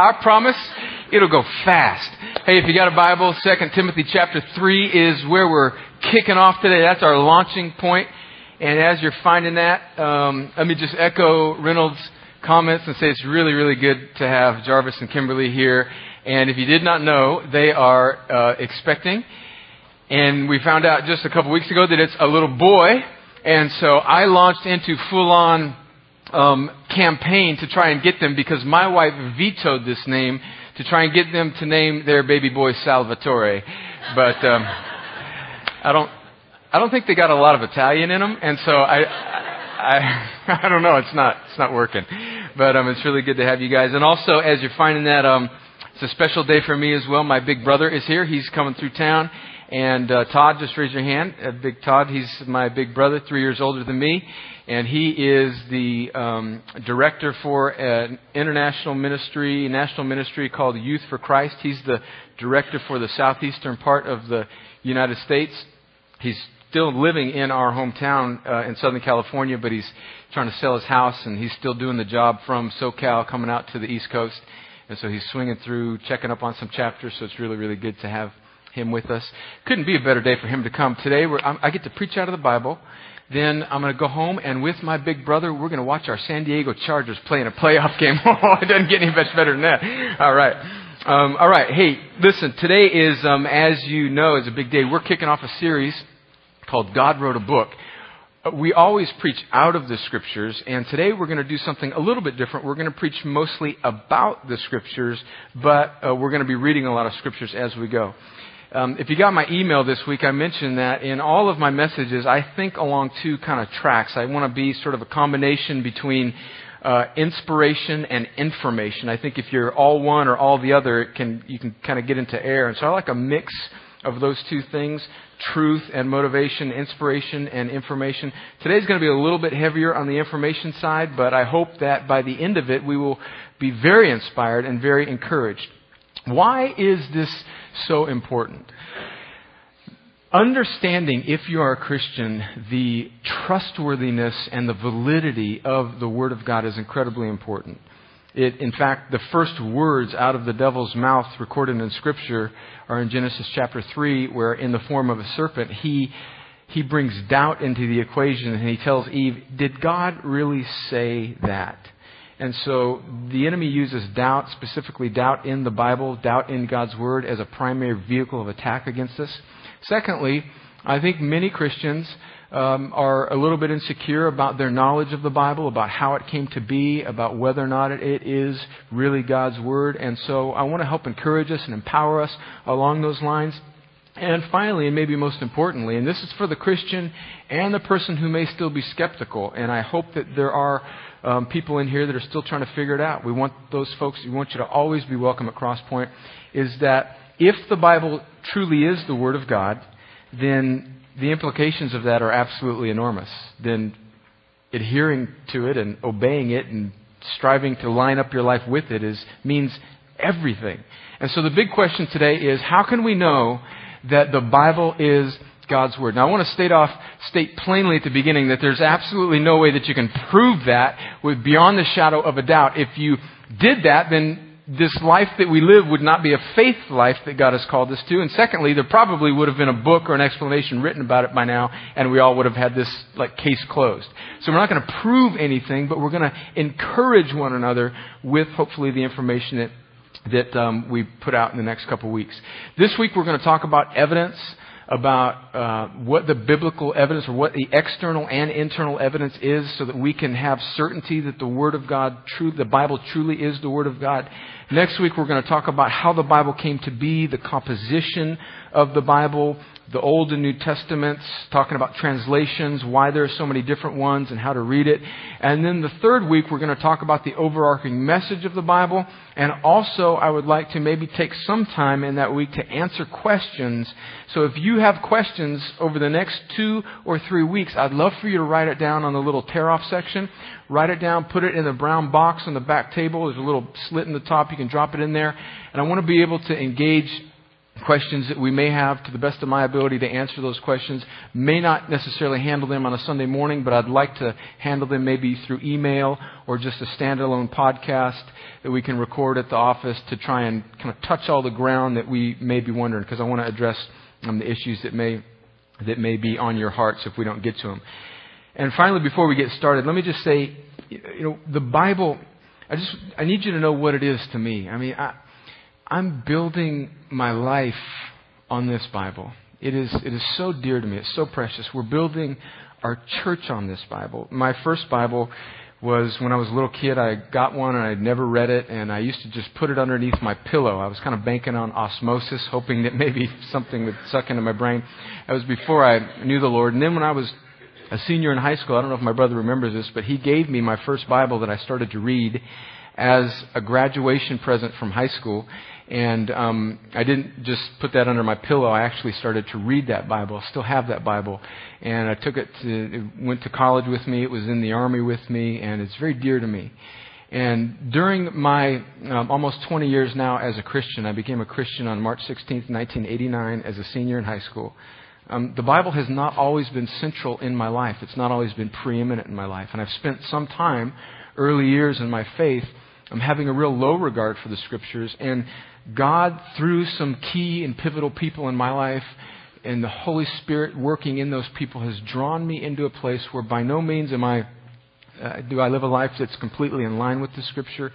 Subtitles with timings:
[0.00, 0.56] I promise
[1.12, 2.08] it'll go fast.
[2.46, 5.72] Hey, if you got a Bible, 2 Timothy chapter 3 is where we're
[6.10, 6.80] kicking off today.
[6.80, 8.08] That's our launching point.
[8.60, 11.98] And as you're finding that, um, let me just echo Reynolds'
[12.42, 15.90] comments and say it's really, really good to have Jarvis and Kimberly here.
[16.24, 19.22] And if you did not know, they are uh, expecting.
[20.08, 23.04] And we found out just a couple weeks ago that it's a little boy.
[23.44, 25.76] And so I launched into full on
[26.32, 30.40] um, campaign to try and get them because my wife vetoed this name
[30.76, 33.62] to try and get them to name their baby boy Salvatore.
[34.14, 34.62] But um,
[35.82, 36.10] I don't.
[36.72, 40.58] I don't think they got a lot of Italian in them, and so I, I,
[40.62, 40.98] I don't know.
[40.98, 42.02] It's not, it's not working,
[42.56, 43.90] but um, it's really good to have you guys.
[43.92, 45.50] And also, as you're finding that, um,
[45.94, 47.24] it's a special day for me as well.
[47.24, 48.24] My big brother is here.
[48.24, 49.30] He's coming through town,
[49.70, 51.34] and uh, Todd, just raise your hand.
[51.40, 54.22] Uh, big Todd, he's my big brother, three years older than me,
[54.66, 61.18] and he is the um, director for an international ministry, national ministry called Youth for
[61.18, 61.54] Christ.
[61.62, 62.00] He's the
[62.38, 64.48] director for the southeastern part of the
[64.82, 65.52] United States.
[66.18, 66.40] He's
[66.70, 69.88] still living in our hometown uh, in Southern California, but he's
[70.32, 73.68] trying to sell his house, and he's still doing the job from SoCal, coming out
[73.72, 74.40] to the East Coast,
[74.88, 77.14] and so he's swinging through, checking up on some chapters.
[77.20, 78.32] So it's really, really good to have
[78.72, 79.24] him with us.
[79.66, 81.26] Couldn't be a better day for him to come today.
[81.62, 82.78] I get to preach out of the Bible.
[83.32, 86.08] Then I'm going to go home and with my big brother, we're going to watch
[86.08, 88.18] our San Diego Chargers play in a playoff game.
[88.26, 90.20] Oh, it doesn't get any much better than that.
[90.20, 90.56] All right.
[91.06, 91.72] Um, all right.
[91.72, 94.84] Hey, listen, today is, um, as you know, is a big day.
[94.84, 95.94] We're kicking off a series
[96.68, 97.68] called God Wrote a Book.
[98.54, 102.00] We always preach out of the scriptures, and today we're going to do something a
[102.00, 102.64] little bit different.
[102.64, 105.22] We're going to preach mostly about the scriptures,
[105.54, 108.14] but uh, we're going to be reading a lot of scriptures as we go.
[108.72, 111.70] Um, if you got my email this week, I mentioned that in all of my
[111.70, 114.12] messages, I think along two kind of tracks.
[114.14, 116.32] I want to be sort of a combination between
[116.82, 119.08] uh, inspiration and information.
[119.08, 121.98] I think if you're all one or all the other, it can you can kind
[121.98, 122.68] of get into air.
[122.68, 123.52] And so I like a mix
[124.04, 125.04] of those two things
[125.52, 128.32] truth and motivation, inspiration and information.
[128.62, 131.68] Today's going to be a little bit heavier on the information side, but I hope
[131.80, 133.18] that by the end of it, we will
[133.58, 135.66] be very inspired and very encouraged.
[136.26, 137.44] Why is this
[137.86, 138.70] so important?
[140.32, 146.44] Understanding, if you are a Christian, the trustworthiness and the validity of the Word of
[146.44, 147.80] God is incredibly important.
[148.34, 152.52] It, in fact, the first words out of the devil's mouth recorded in Scripture
[152.88, 156.12] are in Genesis chapter 3, where in the form of a serpent, he,
[156.68, 161.88] he brings doubt into the equation and he tells Eve, Did God really say that?
[162.40, 167.26] And so the enemy uses doubt, specifically doubt in the Bible, doubt in God's Word,
[167.26, 169.30] as a primary vehicle of attack against us.
[169.82, 170.44] Secondly,
[170.82, 172.08] I think many Christians
[172.50, 176.26] um, are a little bit insecure about their knowledge of the Bible, about how it
[176.28, 178.58] came to be, about whether or not it is
[178.90, 179.96] really God's Word.
[179.96, 182.34] And so I want to help encourage us and empower us
[182.64, 183.52] along those lines.
[184.16, 187.12] And finally, and maybe most importantly, and this is for the Christian
[187.48, 190.82] and the person who may still be skeptical, and I hope that there are
[191.22, 193.24] um, people in here that are still trying to figure it out.
[193.24, 196.10] We want those folks, we want you to always be welcome at Crosspoint,
[196.54, 198.22] is that if the Bible
[198.52, 199.80] truly is the Word of God,
[200.32, 203.28] then the implications of that are absolutely enormous.
[203.62, 203.94] Then
[204.72, 206.92] adhering to it and obeying it and
[207.36, 209.76] striving to line up your life with it is means
[210.18, 210.82] everything.
[211.18, 213.60] And so the big question today is how can we know
[214.08, 215.36] that the Bible is
[215.70, 216.14] God's Word?
[216.16, 216.90] Now I want to state off,
[217.28, 220.98] state plainly at the beginning that there's absolutely no way that you can prove that
[221.22, 222.76] with beyond the shadow of a doubt.
[222.76, 223.16] If you
[223.58, 227.36] did that, then this life that we live would not be a faith life that
[227.36, 228.20] God has called us to.
[228.20, 231.34] And secondly, there probably would have been a book or an explanation written about it
[231.34, 234.06] by now, and we all would have had this like case closed.
[234.42, 237.92] So we're not going to prove anything, but we're going to encourage one another
[238.22, 239.70] with hopefully the information that
[240.30, 242.38] that um, we put out in the next couple weeks.
[242.76, 244.36] This week we're going to talk about evidence
[244.90, 249.84] about uh, what the biblical evidence or what the external and internal evidence is so
[249.84, 253.60] that we can have certainty that the Word of God, true, the Bible truly is
[253.60, 254.28] the Word of God.
[254.68, 258.36] Next week we're going to talk about how the Bible came to be, the composition
[258.72, 259.56] of the Bible,
[259.92, 264.30] the Old and New Testaments, talking about translations, why there are so many different ones,
[264.30, 265.00] and how to read it.
[265.40, 268.62] And then the third week, we're going to talk about the overarching message of the
[268.62, 269.04] Bible.
[269.34, 273.04] And also, I would like to maybe take some time in that week to answer
[273.04, 273.92] questions.
[274.32, 278.28] So if you have questions over the next two or three weeks, I'd love for
[278.28, 280.28] you to write it down on the little tear off section.
[280.68, 283.26] Write it down, put it in the brown box on the back table.
[283.26, 284.52] There's a little slit in the top.
[284.52, 285.36] You can drop it in there.
[285.72, 287.10] And I want to be able to engage
[287.84, 291.04] questions that we may have to the best of my ability to answer those questions.
[291.32, 295.04] May not necessarily handle them on a Sunday morning, but I'd like to handle them
[295.04, 298.22] maybe through email or just a standalone podcast
[298.62, 301.50] that we can record at the office to try and kind of touch all the
[301.50, 303.76] ground that we may be wondering because I want to address
[304.22, 305.22] um, the issues that may
[305.86, 307.80] that may be on your hearts if we don't get to them.
[308.54, 310.54] And finally, before we get started, let me just say,
[310.90, 312.18] you know, the Bible.
[312.68, 314.68] I just I need you to know what it is to me.
[314.68, 315.14] I mean, I
[315.90, 317.74] I'm building my life
[318.48, 319.32] on this Bible.
[319.60, 320.98] It is, it is so dear to me.
[320.98, 321.68] It's so precious.
[321.74, 322.36] We're building
[322.84, 324.28] our church on this Bible.
[324.30, 325.28] My first Bible
[325.82, 326.96] was when I was a little kid.
[326.96, 329.80] I got one and I'd never read it, and I used to just put it
[329.80, 330.78] underneath my pillow.
[330.78, 334.52] I was kind of banking on osmosis, hoping that maybe something would suck into my
[334.52, 334.84] brain.
[335.26, 336.72] That was before I knew the Lord.
[336.74, 337.28] And then when I was
[337.90, 340.18] a senior in high school, I don't know if my brother remembers this, but he
[340.18, 342.40] gave me my first Bible that I started to read
[342.96, 345.46] as a graduation present from high school.
[345.88, 348.68] And um, I didn't just put that under my pillow.
[348.68, 350.36] I actually started to read that Bible.
[350.36, 351.40] I still have that Bible,
[351.82, 354.22] and I took it to it went to college with me.
[354.22, 356.70] It was in the army with me, and it's very dear to me.
[357.32, 361.86] And during my um, almost 20 years now as a Christian, I became a Christian
[361.86, 364.74] on March 16th, 1989, as a senior in high school.
[365.28, 367.96] Um, the Bible has not always been central in my life.
[368.02, 370.92] It's not always been preeminent in my life, and I've spent some time,
[371.40, 372.64] early years in my faith,
[373.10, 375.46] I'm having a real low regard for the Scriptures and
[375.94, 379.02] God, through some key and pivotal people in my life,
[379.64, 383.42] and the Holy Spirit working in those people, has drawn me into a place where
[383.42, 384.46] by no means am I,
[385.20, 387.90] uh, do I live a life that's completely in line with the Scripture,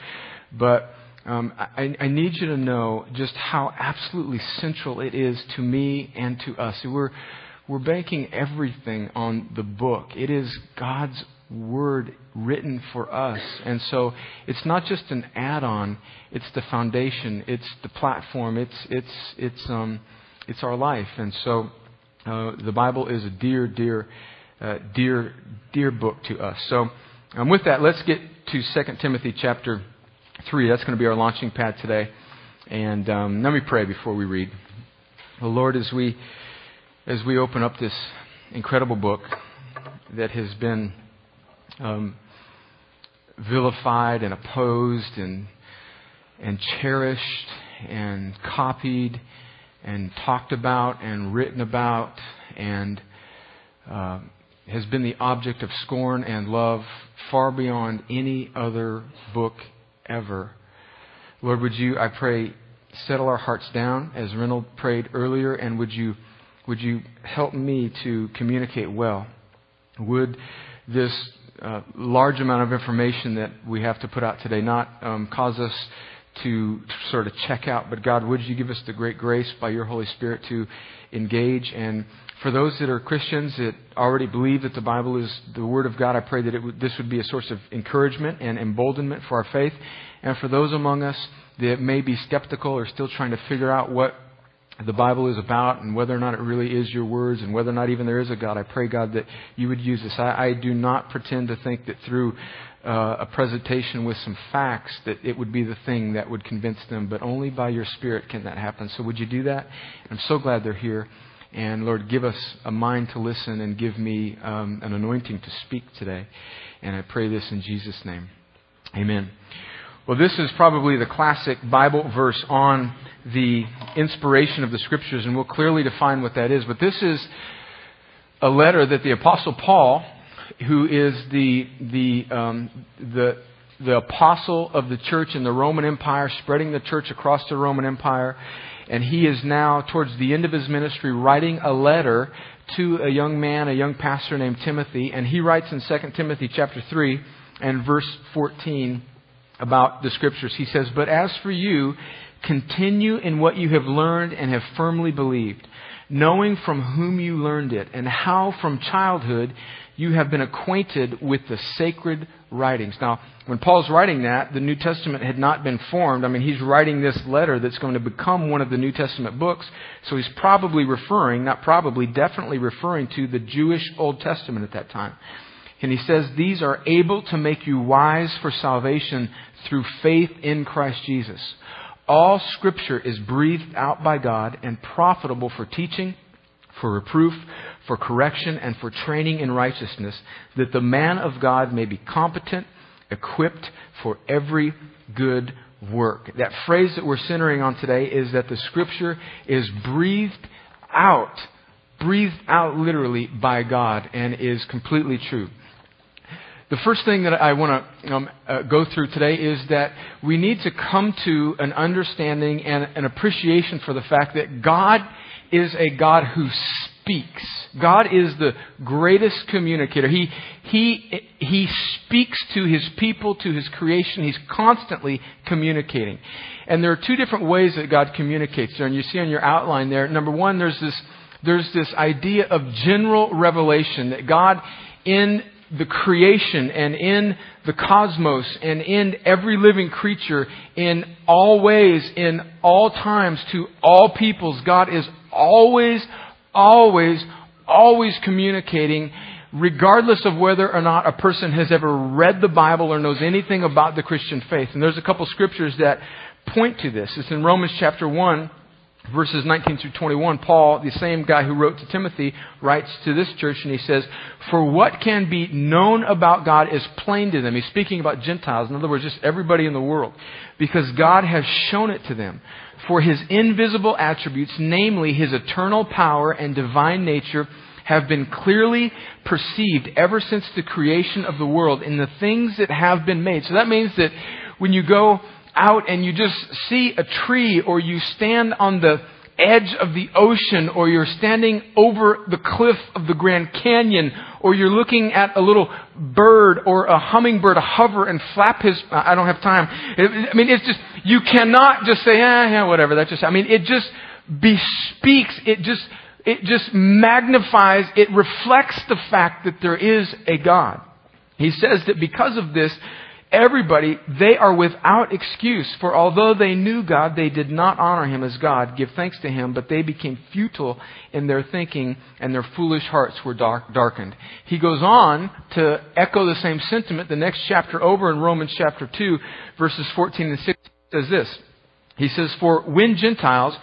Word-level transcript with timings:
but 0.52 0.90
um, 1.26 1.54
I, 1.58 1.96
I, 2.00 2.08
need 2.08 2.34
you 2.36 2.48
to 2.48 2.58
know 2.58 3.06
just 3.14 3.34
how 3.34 3.74
absolutely 3.80 4.40
central 4.58 5.00
it 5.00 5.16
is 5.16 5.42
to 5.56 5.62
me 5.62 6.14
and 6.16 6.40
to 6.46 6.56
us. 6.56 6.76
We're, 6.84 7.10
we're 7.68 7.80
banking 7.80 8.32
everything 8.32 9.10
on 9.16 9.50
the 9.56 9.64
book. 9.64 10.10
It 10.16 10.30
is 10.30 10.56
God's 10.78 11.24
word 11.50 12.16
written 12.34 12.82
for 12.92 13.14
us. 13.14 13.40
And 13.64 13.82
so 13.90 14.14
it's 14.48 14.66
not 14.66 14.86
just 14.86 15.04
an 15.10 15.26
add-on, 15.36 15.98
it's 16.32 16.50
the 16.54 16.62
foundation, 16.64 17.44
it's 17.48 17.70
the 17.84 17.90
platform, 17.90 18.58
it's 18.58 18.76
it's 18.90 19.34
it's 19.38 19.70
um 19.70 20.00
it's 20.48 20.64
our 20.64 20.76
life. 20.76 21.08
And 21.18 21.34
so 21.44 21.70
uh, 22.26 22.54
the 22.64 22.72
Bible 22.72 23.08
is 23.08 23.24
a 23.24 23.30
dear, 23.30 23.68
dear, 23.68 24.08
uh, 24.60 24.80
dear, 24.96 25.34
dear 25.74 25.92
book 25.92 26.18
to 26.28 26.40
us. 26.40 26.58
So 26.70 26.90
um, 27.36 27.50
with 27.50 27.66
that, 27.66 27.82
let's 27.82 28.02
get 28.04 28.20
to 28.48 28.62
2 28.74 28.84
Timothy 29.02 29.34
chapter 29.38 29.82
3. 30.50 30.70
That's 30.70 30.84
going 30.84 30.98
to 30.98 31.00
be 31.00 31.06
our 31.06 31.16
launching 31.16 31.52
pad 31.52 31.76
today. 31.82 32.10
And 32.68 33.08
um, 33.10 33.44
let 33.44 33.54
me 33.54 33.60
pray 33.60 33.86
before 33.86 34.16
we 34.16 34.26
read. 34.26 34.50
Lord, 35.42 35.76
as 35.76 35.92
we 35.92 36.18
as 37.06 37.24
we 37.24 37.38
open 37.38 37.62
up 37.62 37.74
this 37.80 37.94
incredible 38.52 38.96
book 38.96 39.22
that 40.16 40.32
has 40.32 40.52
been 40.56 40.92
um, 41.80 42.16
vilified 43.38 44.24
and 44.24 44.34
opposed 44.34 45.18
and 45.18 45.48
and 46.40 46.60
cherished 46.82 47.48
and 47.88 48.34
copied 48.44 49.20
and 49.84 50.12
talked 50.26 50.52
about 50.52 51.02
and 51.02 51.34
written 51.34 51.62
about 51.62 52.14
and 52.58 53.02
uh, 53.90 54.20
has 54.68 54.86
been 54.86 55.04
the 55.04 55.16
object 55.20 55.62
of 55.64 55.70
scorn 55.84 56.24
and 56.24 56.48
love 56.48 56.82
far 57.30 57.52
beyond 57.52 58.04
any 58.10 58.52
other 58.56 59.04
book 59.34 59.54
ever. 60.08 60.52
Lord, 61.42 61.62
would 61.62 61.74
you, 61.74 62.00
I 62.00 62.08
pray, 62.08 62.54
settle 63.08 63.28
our 63.28 63.38
hearts 63.38 63.70
down 63.74 64.12
as 64.16 64.34
Reynold 64.34 64.66
prayed 64.78 65.10
earlier, 65.14 65.54
and 65.54 65.78
would 65.78 65.92
you, 65.92 66.16
would 66.68 66.80
you 66.80 67.02
help 67.24 67.54
me 67.54 67.92
to 68.04 68.30
communicate 68.36 68.92
well? 68.92 69.28
Would 70.00 70.38
this 70.88 71.14
uh, 71.62 71.82
large 71.96 72.40
amount 72.40 72.64
of 72.64 72.74
information 72.74 73.36
that 73.36 73.52
we 73.68 73.82
have 73.82 74.00
to 74.02 74.08
put 74.08 74.24
out 74.24 74.42
today 74.42 74.62
not 74.62 74.90
um, 75.02 75.28
cause 75.32 75.58
us 75.58 75.74
to 76.44 76.82
sort 77.12 77.28
of 77.28 77.34
check 77.48 77.68
out, 77.68 77.90
but 77.90 78.04
God, 78.04 78.26
would 78.26 78.42
you 78.42 78.56
give 78.56 78.70
us 78.70 78.82
the 78.86 78.94
great 78.94 79.18
grace 79.18 79.52
by 79.62 79.70
your 79.70 79.86
Holy 79.86 80.06
Spirit 80.06 80.42
to 80.50 80.68
engage? 81.14 81.72
And 81.74 82.06
for 82.42 82.52
those 82.52 82.78
that 82.80 82.90
are 82.90 83.00
Christians 83.00 83.56
that 83.58 83.74
already 83.96 84.26
believe 84.26 84.64
that 84.64 84.74
the 84.74 84.82
Bible 84.82 85.16
is 85.24 85.32
the 85.56 85.66
Word 85.66 85.86
of 85.86 85.96
God, 85.98 86.18
I 86.18 86.20
pray 86.20 86.42
that 86.42 86.74
this 86.80 86.92
would 86.98 87.10
be 87.10 87.20
a 87.20 87.24
source 87.24 87.50
of 87.52 87.60
encouragement 87.72 88.40
and 88.42 88.60
emboldenment 88.60 89.24
for 89.30 89.38
our 89.38 89.50
faith. 89.52 89.74
And 90.24 90.38
for 90.38 90.50
those 90.50 90.74
among 90.74 91.04
us 91.04 91.18
that 91.60 91.80
may 91.80 92.02
be 92.02 92.18
skeptical 92.18 92.74
or 92.74 92.86
still 92.86 93.08
trying 93.08 93.32
to 93.32 93.40
figure 93.48 93.72
out 93.72 93.92
what 93.92 94.14
the 94.84 94.94
Bible 94.94 95.32
is 95.32 95.38
about 95.38 95.82
and 95.82 95.96
whether 95.96 96.14
or 96.14 96.18
not 96.18 96.34
it 96.34 96.42
really 96.42 96.76
is 96.76 96.90
your 96.90 97.06
words 97.06 97.42
and 97.42 97.54
whether 97.54 97.70
or 97.70 97.74
not 97.74 97.90
even 97.90 98.06
there 98.06 98.20
is 98.20 98.30
a 98.30 98.36
God. 98.36 98.58
I 98.58 98.64
pray, 98.64 98.88
God, 98.88 99.14
that 99.14 99.26
you 99.56 99.70
would 99.70 99.80
use 99.80 100.02
this. 100.02 100.14
I, 100.18 100.48
I 100.48 100.54
do 100.54 100.74
not 100.74 101.10
pretend 101.10 101.48
to 101.48 101.56
think 101.58 101.86
that 101.86 101.96
through 102.06 102.34
uh, 102.86 103.18
a 103.20 103.26
presentation 103.26 104.04
with 104.04 104.18
some 104.18 104.38
facts 104.52 104.92
that 105.06 105.18
it 105.24 105.38
would 105.38 105.52
be 105.52 105.64
the 105.64 105.78
thing 105.86 106.14
that 106.14 106.30
would 106.30 106.44
convince 106.44 106.78
them, 106.90 107.08
but 107.08 107.22
only 107.22 107.50
by 107.50 107.70
your 107.70 107.86
Spirit 107.86 108.28
can 108.30 108.44
that 108.44 108.58
happen. 108.58 108.90
So 108.98 109.04
would 109.04 109.18
you 109.18 109.26
do 109.26 109.44
that? 109.44 109.68
I'm 110.12 110.20
so 110.28 110.38
glad 110.40 110.64
they're 110.64 110.74
here. 110.74 111.08
And 111.54 111.86
Lord, 111.86 112.10
give 112.10 112.26
us 112.26 112.36
a 112.66 112.72
mind 112.72 113.10
to 113.14 113.20
listen 113.20 113.62
and 113.62 113.78
give 113.78 113.98
me 113.98 114.38
um, 114.44 114.82
an 114.84 114.94
anointing 114.94 115.40
to 115.40 115.52
speak 115.66 115.84
today. 115.98 116.28
And 116.82 116.96
I 116.96 117.02
pray 117.02 117.30
this 117.30 117.50
in 117.50 117.62
Jesus' 117.62 118.02
name. 118.04 118.30
Amen. 118.96 119.32
Well, 120.08 120.20
this 120.20 120.38
is 120.38 120.52
probably 120.56 120.98
the 120.98 121.08
classic 121.08 121.58
Bible 121.68 122.12
verse 122.14 122.46
on 122.48 122.94
the 123.34 123.64
inspiration 123.96 124.64
of 124.64 124.70
the 124.70 124.78
Scriptures, 124.78 125.26
and 125.26 125.36
we'll 125.36 125.46
clearly 125.46 125.82
define 125.82 126.22
what 126.22 126.36
that 126.36 126.52
is. 126.52 126.64
But 126.64 126.80
this 126.80 126.94
is 127.02 127.28
a 128.40 128.50
letter 128.50 128.86
that 128.86 129.02
the 129.02 129.10
Apostle 129.10 129.54
Paul, 129.54 130.06
who 130.68 130.86
is 130.86 131.16
the, 131.32 131.68
the, 131.82 132.26
um, 132.30 132.86
the, 133.00 133.42
the 133.84 133.98
apostle 133.98 134.70
of 134.76 134.90
the 134.90 134.98
church 134.98 135.30
in 135.34 135.44
the 135.44 135.52
Roman 135.52 135.86
Empire, 135.86 136.30
spreading 136.44 136.72
the 136.72 136.82
church 136.82 137.10
across 137.10 137.42
the 137.50 137.58
Roman 137.58 137.84
Empire, 137.84 138.38
and 138.88 139.04
he 139.04 139.26
is 139.26 139.44
now, 139.44 139.82
towards 139.92 140.16
the 140.20 140.36
end 140.36 140.46
of 140.46 140.52
his 140.52 140.70
ministry, 140.70 141.12
writing 141.14 141.58
a 141.64 141.74
letter 141.74 142.32
to 142.76 142.98
a 142.98 143.10
young 143.10 143.40
man, 143.40 143.70
a 143.70 143.74
young 143.74 143.96
pastor 143.96 144.38
named 144.38 144.58
Timothy, 144.64 145.12
and 145.12 145.26
he 145.26 145.40
writes 145.40 145.72
in 145.72 145.82
2 145.82 146.12
Timothy 146.16 146.48
chapter 146.48 146.84
3 146.92 147.20
and 147.60 147.84
verse 147.84 148.18
14 148.36 149.02
about 149.60 150.04
the 150.04 150.10
scriptures. 150.12 150.54
He 150.58 150.66
says, 150.66 150.88
But 150.96 151.10
as 151.10 151.32
for 151.44 151.52
you, 151.52 151.96
continue 152.44 153.18
in 153.18 153.40
what 153.40 153.58
you 153.58 153.70
have 153.70 153.86
learned 153.86 154.34
and 154.34 154.52
have 154.52 154.64
firmly 154.78 155.12
believed, 155.12 155.68
knowing 156.10 156.58
from 156.66 156.82
whom 156.82 157.20
you 157.20 157.38
learned 157.38 157.74
it, 157.74 157.88
and 157.94 158.08
how 158.08 158.54
from 158.62 158.80
childhood 158.80 159.54
you 159.98 160.12
have 160.12 160.30
been 160.30 160.42
acquainted 160.42 161.22
with 161.22 161.42
the 161.48 161.58
sacred 161.78 162.28
writings. 162.52 162.96
Now, 163.00 163.20
when 163.46 163.60
Paul's 163.60 163.90
writing 163.90 164.24
that, 164.24 164.54
the 164.54 164.60
New 164.60 164.76
Testament 164.76 165.24
had 165.24 165.38
not 165.38 165.64
been 165.64 165.80
formed. 165.90 166.26
I 166.26 166.28
mean, 166.28 166.42
he's 166.42 166.62
writing 166.62 167.02
this 167.02 167.18
letter 167.26 167.60
that's 167.60 167.78
going 167.78 167.94
to 167.94 168.00
become 168.00 168.50
one 168.50 168.62
of 168.62 168.70
the 168.70 168.78
New 168.78 168.92
Testament 168.92 169.40
books. 169.40 169.66
So 170.10 170.18
he's 170.18 170.30
probably 170.36 170.84
referring, 170.84 171.46
not 171.46 171.62
probably, 171.62 172.08
definitely 172.08 172.58
referring 172.58 173.08
to 173.16 173.28
the 173.28 173.40
Jewish 173.40 173.90
Old 173.98 174.20
Testament 174.20 174.66
at 174.66 174.74
that 174.74 174.90
time. 174.90 175.14
And 175.82 175.92
he 175.92 175.98
says, 176.00 176.26
These 176.36 176.62
are 176.62 176.82
able 176.88 177.22
to 177.24 177.38
make 177.38 177.68
you 177.68 177.80
wise 177.80 178.36
for 178.42 178.52
salvation 178.52 179.30
through 179.68 179.84
faith 180.02 180.32
in 180.42 180.66
Christ 180.66 181.02
Jesus. 181.06 181.42
All 182.08 182.40
Scripture 182.54 183.00
is 183.00 183.18
breathed 183.20 183.76
out 183.76 184.04
by 184.04 184.18
God 184.20 184.60
and 184.64 184.82
profitable 184.82 185.52
for 185.56 185.66
teaching, 185.66 186.16
for 186.80 186.92
reproof, 186.92 187.34
for 187.88 187.98
correction, 187.98 188.58
and 188.58 188.76
for 188.78 188.92
training 188.92 189.40
in 189.40 189.52
righteousness, 189.52 190.16
that 190.56 190.72
the 190.72 190.82
man 190.82 191.18
of 191.18 191.40
God 191.40 191.74
may 191.74 191.86
be 191.86 191.98
competent, 191.98 192.68
equipped 193.10 193.72
for 194.04 194.18
every 194.28 194.74
good 195.16 195.54
work. 195.92 196.32
That 196.38 196.52
phrase 196.66 196.92
that 196.96 197.06
we're 197.06 197.18
centering 197.18 197.62
on 197.62 197.76
today 197.76 198.06
is 198.06 198.32
that 198.34 198.50
the 198.50 198.58
Scripture 198.58 199.18
is 199.48 199.68
breathed 199.84 200.48
out, 200.94 201.38
breathed 202.00 202.40
out 202.48 202.78
literally 202.78 203.28
by 203.28 203.64
God, 203.64 204.10
and 204.14 204.36
is 204.36 204.64
completely 204.66 205.18
true. 205.18 205.50
The 206.72 206.78
first 206.78 207.06
thing 207.06 207.24
that 207.24 207.34
I 207.34 207.54
want 207.54 207.86
to 208.02 208.16
um, 208.16 208.30
uh, 208.48 208.64
go 208.64 208.86
through 208.86 209.08
today 209.12 209.36
is 209.36 209.60
that 209.70 209.92
we 210.24 210.36
need 210.38 210.62
to 210.62 210.72
come 210.72 211.14
to 211.24 211.56
an 211.60 211.72
understanding 211.74 212.66
and 212.66 212.90
an 212.96 213.06
appreciation 213.06 213.80
for 213.86 213.94
the 213.94 214.02
fact 214.02 214.34
that 214.34 214.64
God 214.64 215.02
is 215.52 215.76
a 215.78 215.92
God 215.92 216.24
who 216.24 216.48
speaks. 217.04 217.44
God 217.80 218.08
is 218.12 218.36
the 218.40 218.54
greatest 218.84 219.48
communicator. 219.50 220.08
He, 220.08 220.32
he, 220.64 221.22
he 221.38 221.68
speaks 222.06 222.44
to 222.56 222.64
his 222.64 222.90
people, 222.98 223.36
to 223.36 223.54
his 223.54 223.70
creation. 223.70 224.24
He's 224.24 224.40
constantly 224.50 225.22
communicating. 225.46 226.18
And 226.66 226.84
there 226.84 226.92
are 226.92 227.00
two 227.00 227.16
different 227.16 227.46
ways 227.46 227.76
that 227.76 227.92
God 227.92 228.14
communicates 228.16 228.76
there. 228.80 228.88
And 228.88 228.96
you 228.96 229.04
see 229.04 229.20
on 229.20 229.30
your 229.30 229.44
outline 229.44 229.92
there, 229.92 230.08
number 230.08 230.32
one, 230.32 230.58
there's 230.58 230.80
this, 230.80 231.00
there's 231.44 231.72
this 231.74 231.94
idea 231.94 232.48
of 232.48 232.74
general 232.74 233.30
revelation 233.36 234.10
that 234.10 234.26
God 234.26 234.60
in 235.06 235.44
the 235.78 235.86
creation 235.86 236.70
and 236.70 236.96
in 236.96 237.38
the 237.66 237.74
cosmos 237.74 238.46
and 238.62 238.82
in 238.82 239.16
every 239.26 239.58
living 239.58 239.90
creature 239.90 240.48
in 240.76 241.04
all 241.28 241.62
ways, 241.62 242.10
in 242.16 242.42
all 242.62 242.90
times, 242.92 243.40
to 243.52 243.68
all 243.82 244.10
peoples. 244.10 244.62
God 244.66 244.94
is 244.94 245.08
always, 245.32 246.06
always, 246.54 247.24
always 247.68 248.18
communicating 248.24 249.12
regardless 249.54 250.22
of 250.26 250.38
whether 250.38 250.72
or 250.72 250.82
not 250.82 251.08
a 251.08 251.14
person 251.14 251.52
has 251.54 251.72
ever 251.72 251.96
read 252.10 252.42
the 252.42 252.48
Bible 252.48 252.94
or 252.94 253.00
knows 253.00 253.22
anything 253.22 253.64
about 253.64 253.96
the 253.96 254.04
Christian 254.04 254.44
faith. 254.50 254.70
And 254.74 254.84
there's 254.84 254.98
a 254.98 255.02
couple 255.02 255.26
scriptures 255.28 255.74
that 255.80 256.00
point 256.48 256.80
to 256.80 256.92
this. 256.92 257.12
It's 257.16 257.32
in 257.32 257.44
Romans 257.44 257.72
chapter 257.80 258.08
1 258.08 258.52
verses 259.14 259.46
19 259.46 259.78
through 259.78 259.92
21, 259.92 260.40
Paul, 260.40 260.84
the 260.84 260.92
same 260.92 261.24
guy 261.24 261.44
who 261.44 261.54
wrote 261.54 261.78
to 261.80 261.86
Timothy, 261.88 262.34
writes 262.62 262.90
to 263.04 263.14
this 263.14 263.30
church 263.38 263.58
and 263.64 263.72
he 263.72 263.78
says, 263.78 264.04
For 264.50 264.64
what 264.64 265.02
can 265.02 265.30
be 265.30 265.48
known 265.48 266.04
about 266.04 266.46
God 266.46 266.74
is 266.74 266.86
plain 266.98 267.32
to 267.32 267.42
them. 267.42 267.56
He's 267.56 267.66
speaking 267.68 268.00
about 268.00 268.22
Gentiles, 268.22 268.70
in 268.70 268.76
other 268.76 268.88
words, 268.88 269.04
just 269.04 269.20
everybody 269.24 269.66
in 269.66 269.74
the 269.74 269.82
world, 269.82 270.14
because 270.58 270.92
God 270.94 271.24
has 271.24 271.46
shown 271.70 271.90
it 271.90 272.04
to 272.08 272.16
them. 272.16 272.42
For 272.88 273.02
his 273.02 273.20
invisible 273.30 273.96
attributes, 273.98 274.54
namely 274.60 275.14
his 275.14 275.34
eternal 275.34 275.86
power 275.86 276.32
and 276.32 276.54
divine 276.54 277.06
nature, 277.06 277.48
have 277.86 278.08
been 278.08 278.26
clearly 278.26 278.92
perceived 279.26 279.90
ever 279.96 280.20
since 280.20 280.44
the 280.56 280.64
creation 280.64 281.24
of 281.24 281.38
the 281.38 281.46
world 281.46 281.84
in 281.84 281.98
the 281.98 282.10
things 282.20 282.58
that 282.58 282.72
have 282.72 283.06
been 283.06 283.24
made. 283.24 283.44
So 283.46 283.54
that 283.54 283.68
means 283.68 283.92
that 283.98 284.12
when 284.58 284.74
you 284.74 284.84
go 284.84 285.22
out 285.56 285.90
and 285.90 286.04
you 286.04 286.14
just 286.14 286.36
see 286.70 286.94
a 286.98 287.04
tree 287.04 287.62
or 287.62 287.80
you 287.80 288.00
stand 288.00 288.54
on 288.56 288.82
the 288.82 289.02
edge 289.38 289.76
of 289.80 289.94
the 289.94 290.10
ocean 290.16 290.70
or 290.70 290.88
you're 290.88 291.06
standing 291.06 291.62
over 291.76 292.20
the 292.30 292.38
cliff 292.38 292.78
of 292.96 293.08
the 293.08 293.14
Grand 293.14 293.52
Canyon 293.52 294.12
or 294.42 294.56
you're 294.56 294.70
looking 294.70 295.12
at 295.12 295.36
a 295.36 295.42
little 295.42 295.70
bird 295.96 296.60
or 296.66 296.86
a 296.86 296.98
hummingbird 297.00 297.58
hover 297.58 298.08
and 298.08 298.22
flap 298.34 298.62
his, 298.62 298.82
I 298.92 299.16
don't 299.16 299.28
have 299.28 299.42
time. 299.42 299.68
I 299.70 300.34
mean, 300.34 300.50
it's 300.50 300.66
just, 300.66 300.80
you 301.04 301.20
cannot 301.22 301.84
just 301.86 302.04
say, 302.04 302.22
ah, 302.22 302.50
yeah, 302.50 302.64
whatever, 302.66 302.96
that 302.96 303.10
just, 303.10 303.24
I 303.24 303.30
mean, 303.30 303.48
it 303.48 303.64
just 303.64 303.90
bespeaks, 304.28 305.40
it 305.46 305.60
just, 305.62 305.86
it 306.26 306.44
just 306.44 306.74
magnifies, 306.74 307.86
it 307.96 308.10
reflects 308.12 308.82
the 308.88 308.98
fact 309.10 309.46
that 309.46 309.56
there 309.62 309.76
is 309.76 310.14
a 310.28 310.38
God. 310.38 310.82
He 311.38 311.52
says 311.52 311.84
that 311.88 312.00
because 312.00 312.38
of 312.38 312.54
this, 312.54 312.76
everybody, 313.32 314.00
they 314.20 314.38
are 314.38 314.54
without 314.54 315.14
excuse. 315.14 315.74
For 315.80 315.96
although 315.96 316.34
they 316.34 316.56
knew 316.56 316.84
God, 316.84 317.16
they 317.16 317.30
did 317.30 317.50
not 317.50 317.80
honor 317.80 318.06
him 318.06 318.24
as 318.24 318.38
God, 318.38 318.78
give 318.78 318.90
thanks 318.96 319.20
to 319.22 319.30
him, 319.30 319.54
but 319.54 319.70
they 319.70 319.82
became 319.82 320.18
futile 320.32 320.80
in 321.14 321.28
their 321.28 321.44
thinking, 321.44 321.98
and 322.20 322.34
their 322.34 322.46
foolish 322.56 322.84
hearts 322.84 323.16
were 323.26 323.34
dark, 323.34 323.74
darkened. 323.74 324.16
He 324.46 324.60
goes 324.60 324.82
on 324.82 325.30
to 325.56 325.84
echo 325.96 326.26
the 326.26 326.36
same 326.36 326.60
sentiment 326.70 327.10
the 327.10 327.16
next 327.16 327.42
chapter 327.48 327.82
over 327.82 328.12
in 328.12 328.20
Romans 328.20 328.54
chapter 328.58 328.90
2, 328.98 329.18
verses 329.58 329.86
14 329.96 330.28
and 330.28 330.40
16 330.40 330.56
says 330.92 331.10
this. 331.10 331.38
He 331.98 332.08
says, 332.10 332.34
For 332.40 332.62
when 332.62 332.98
Gentiles 332.98 333.56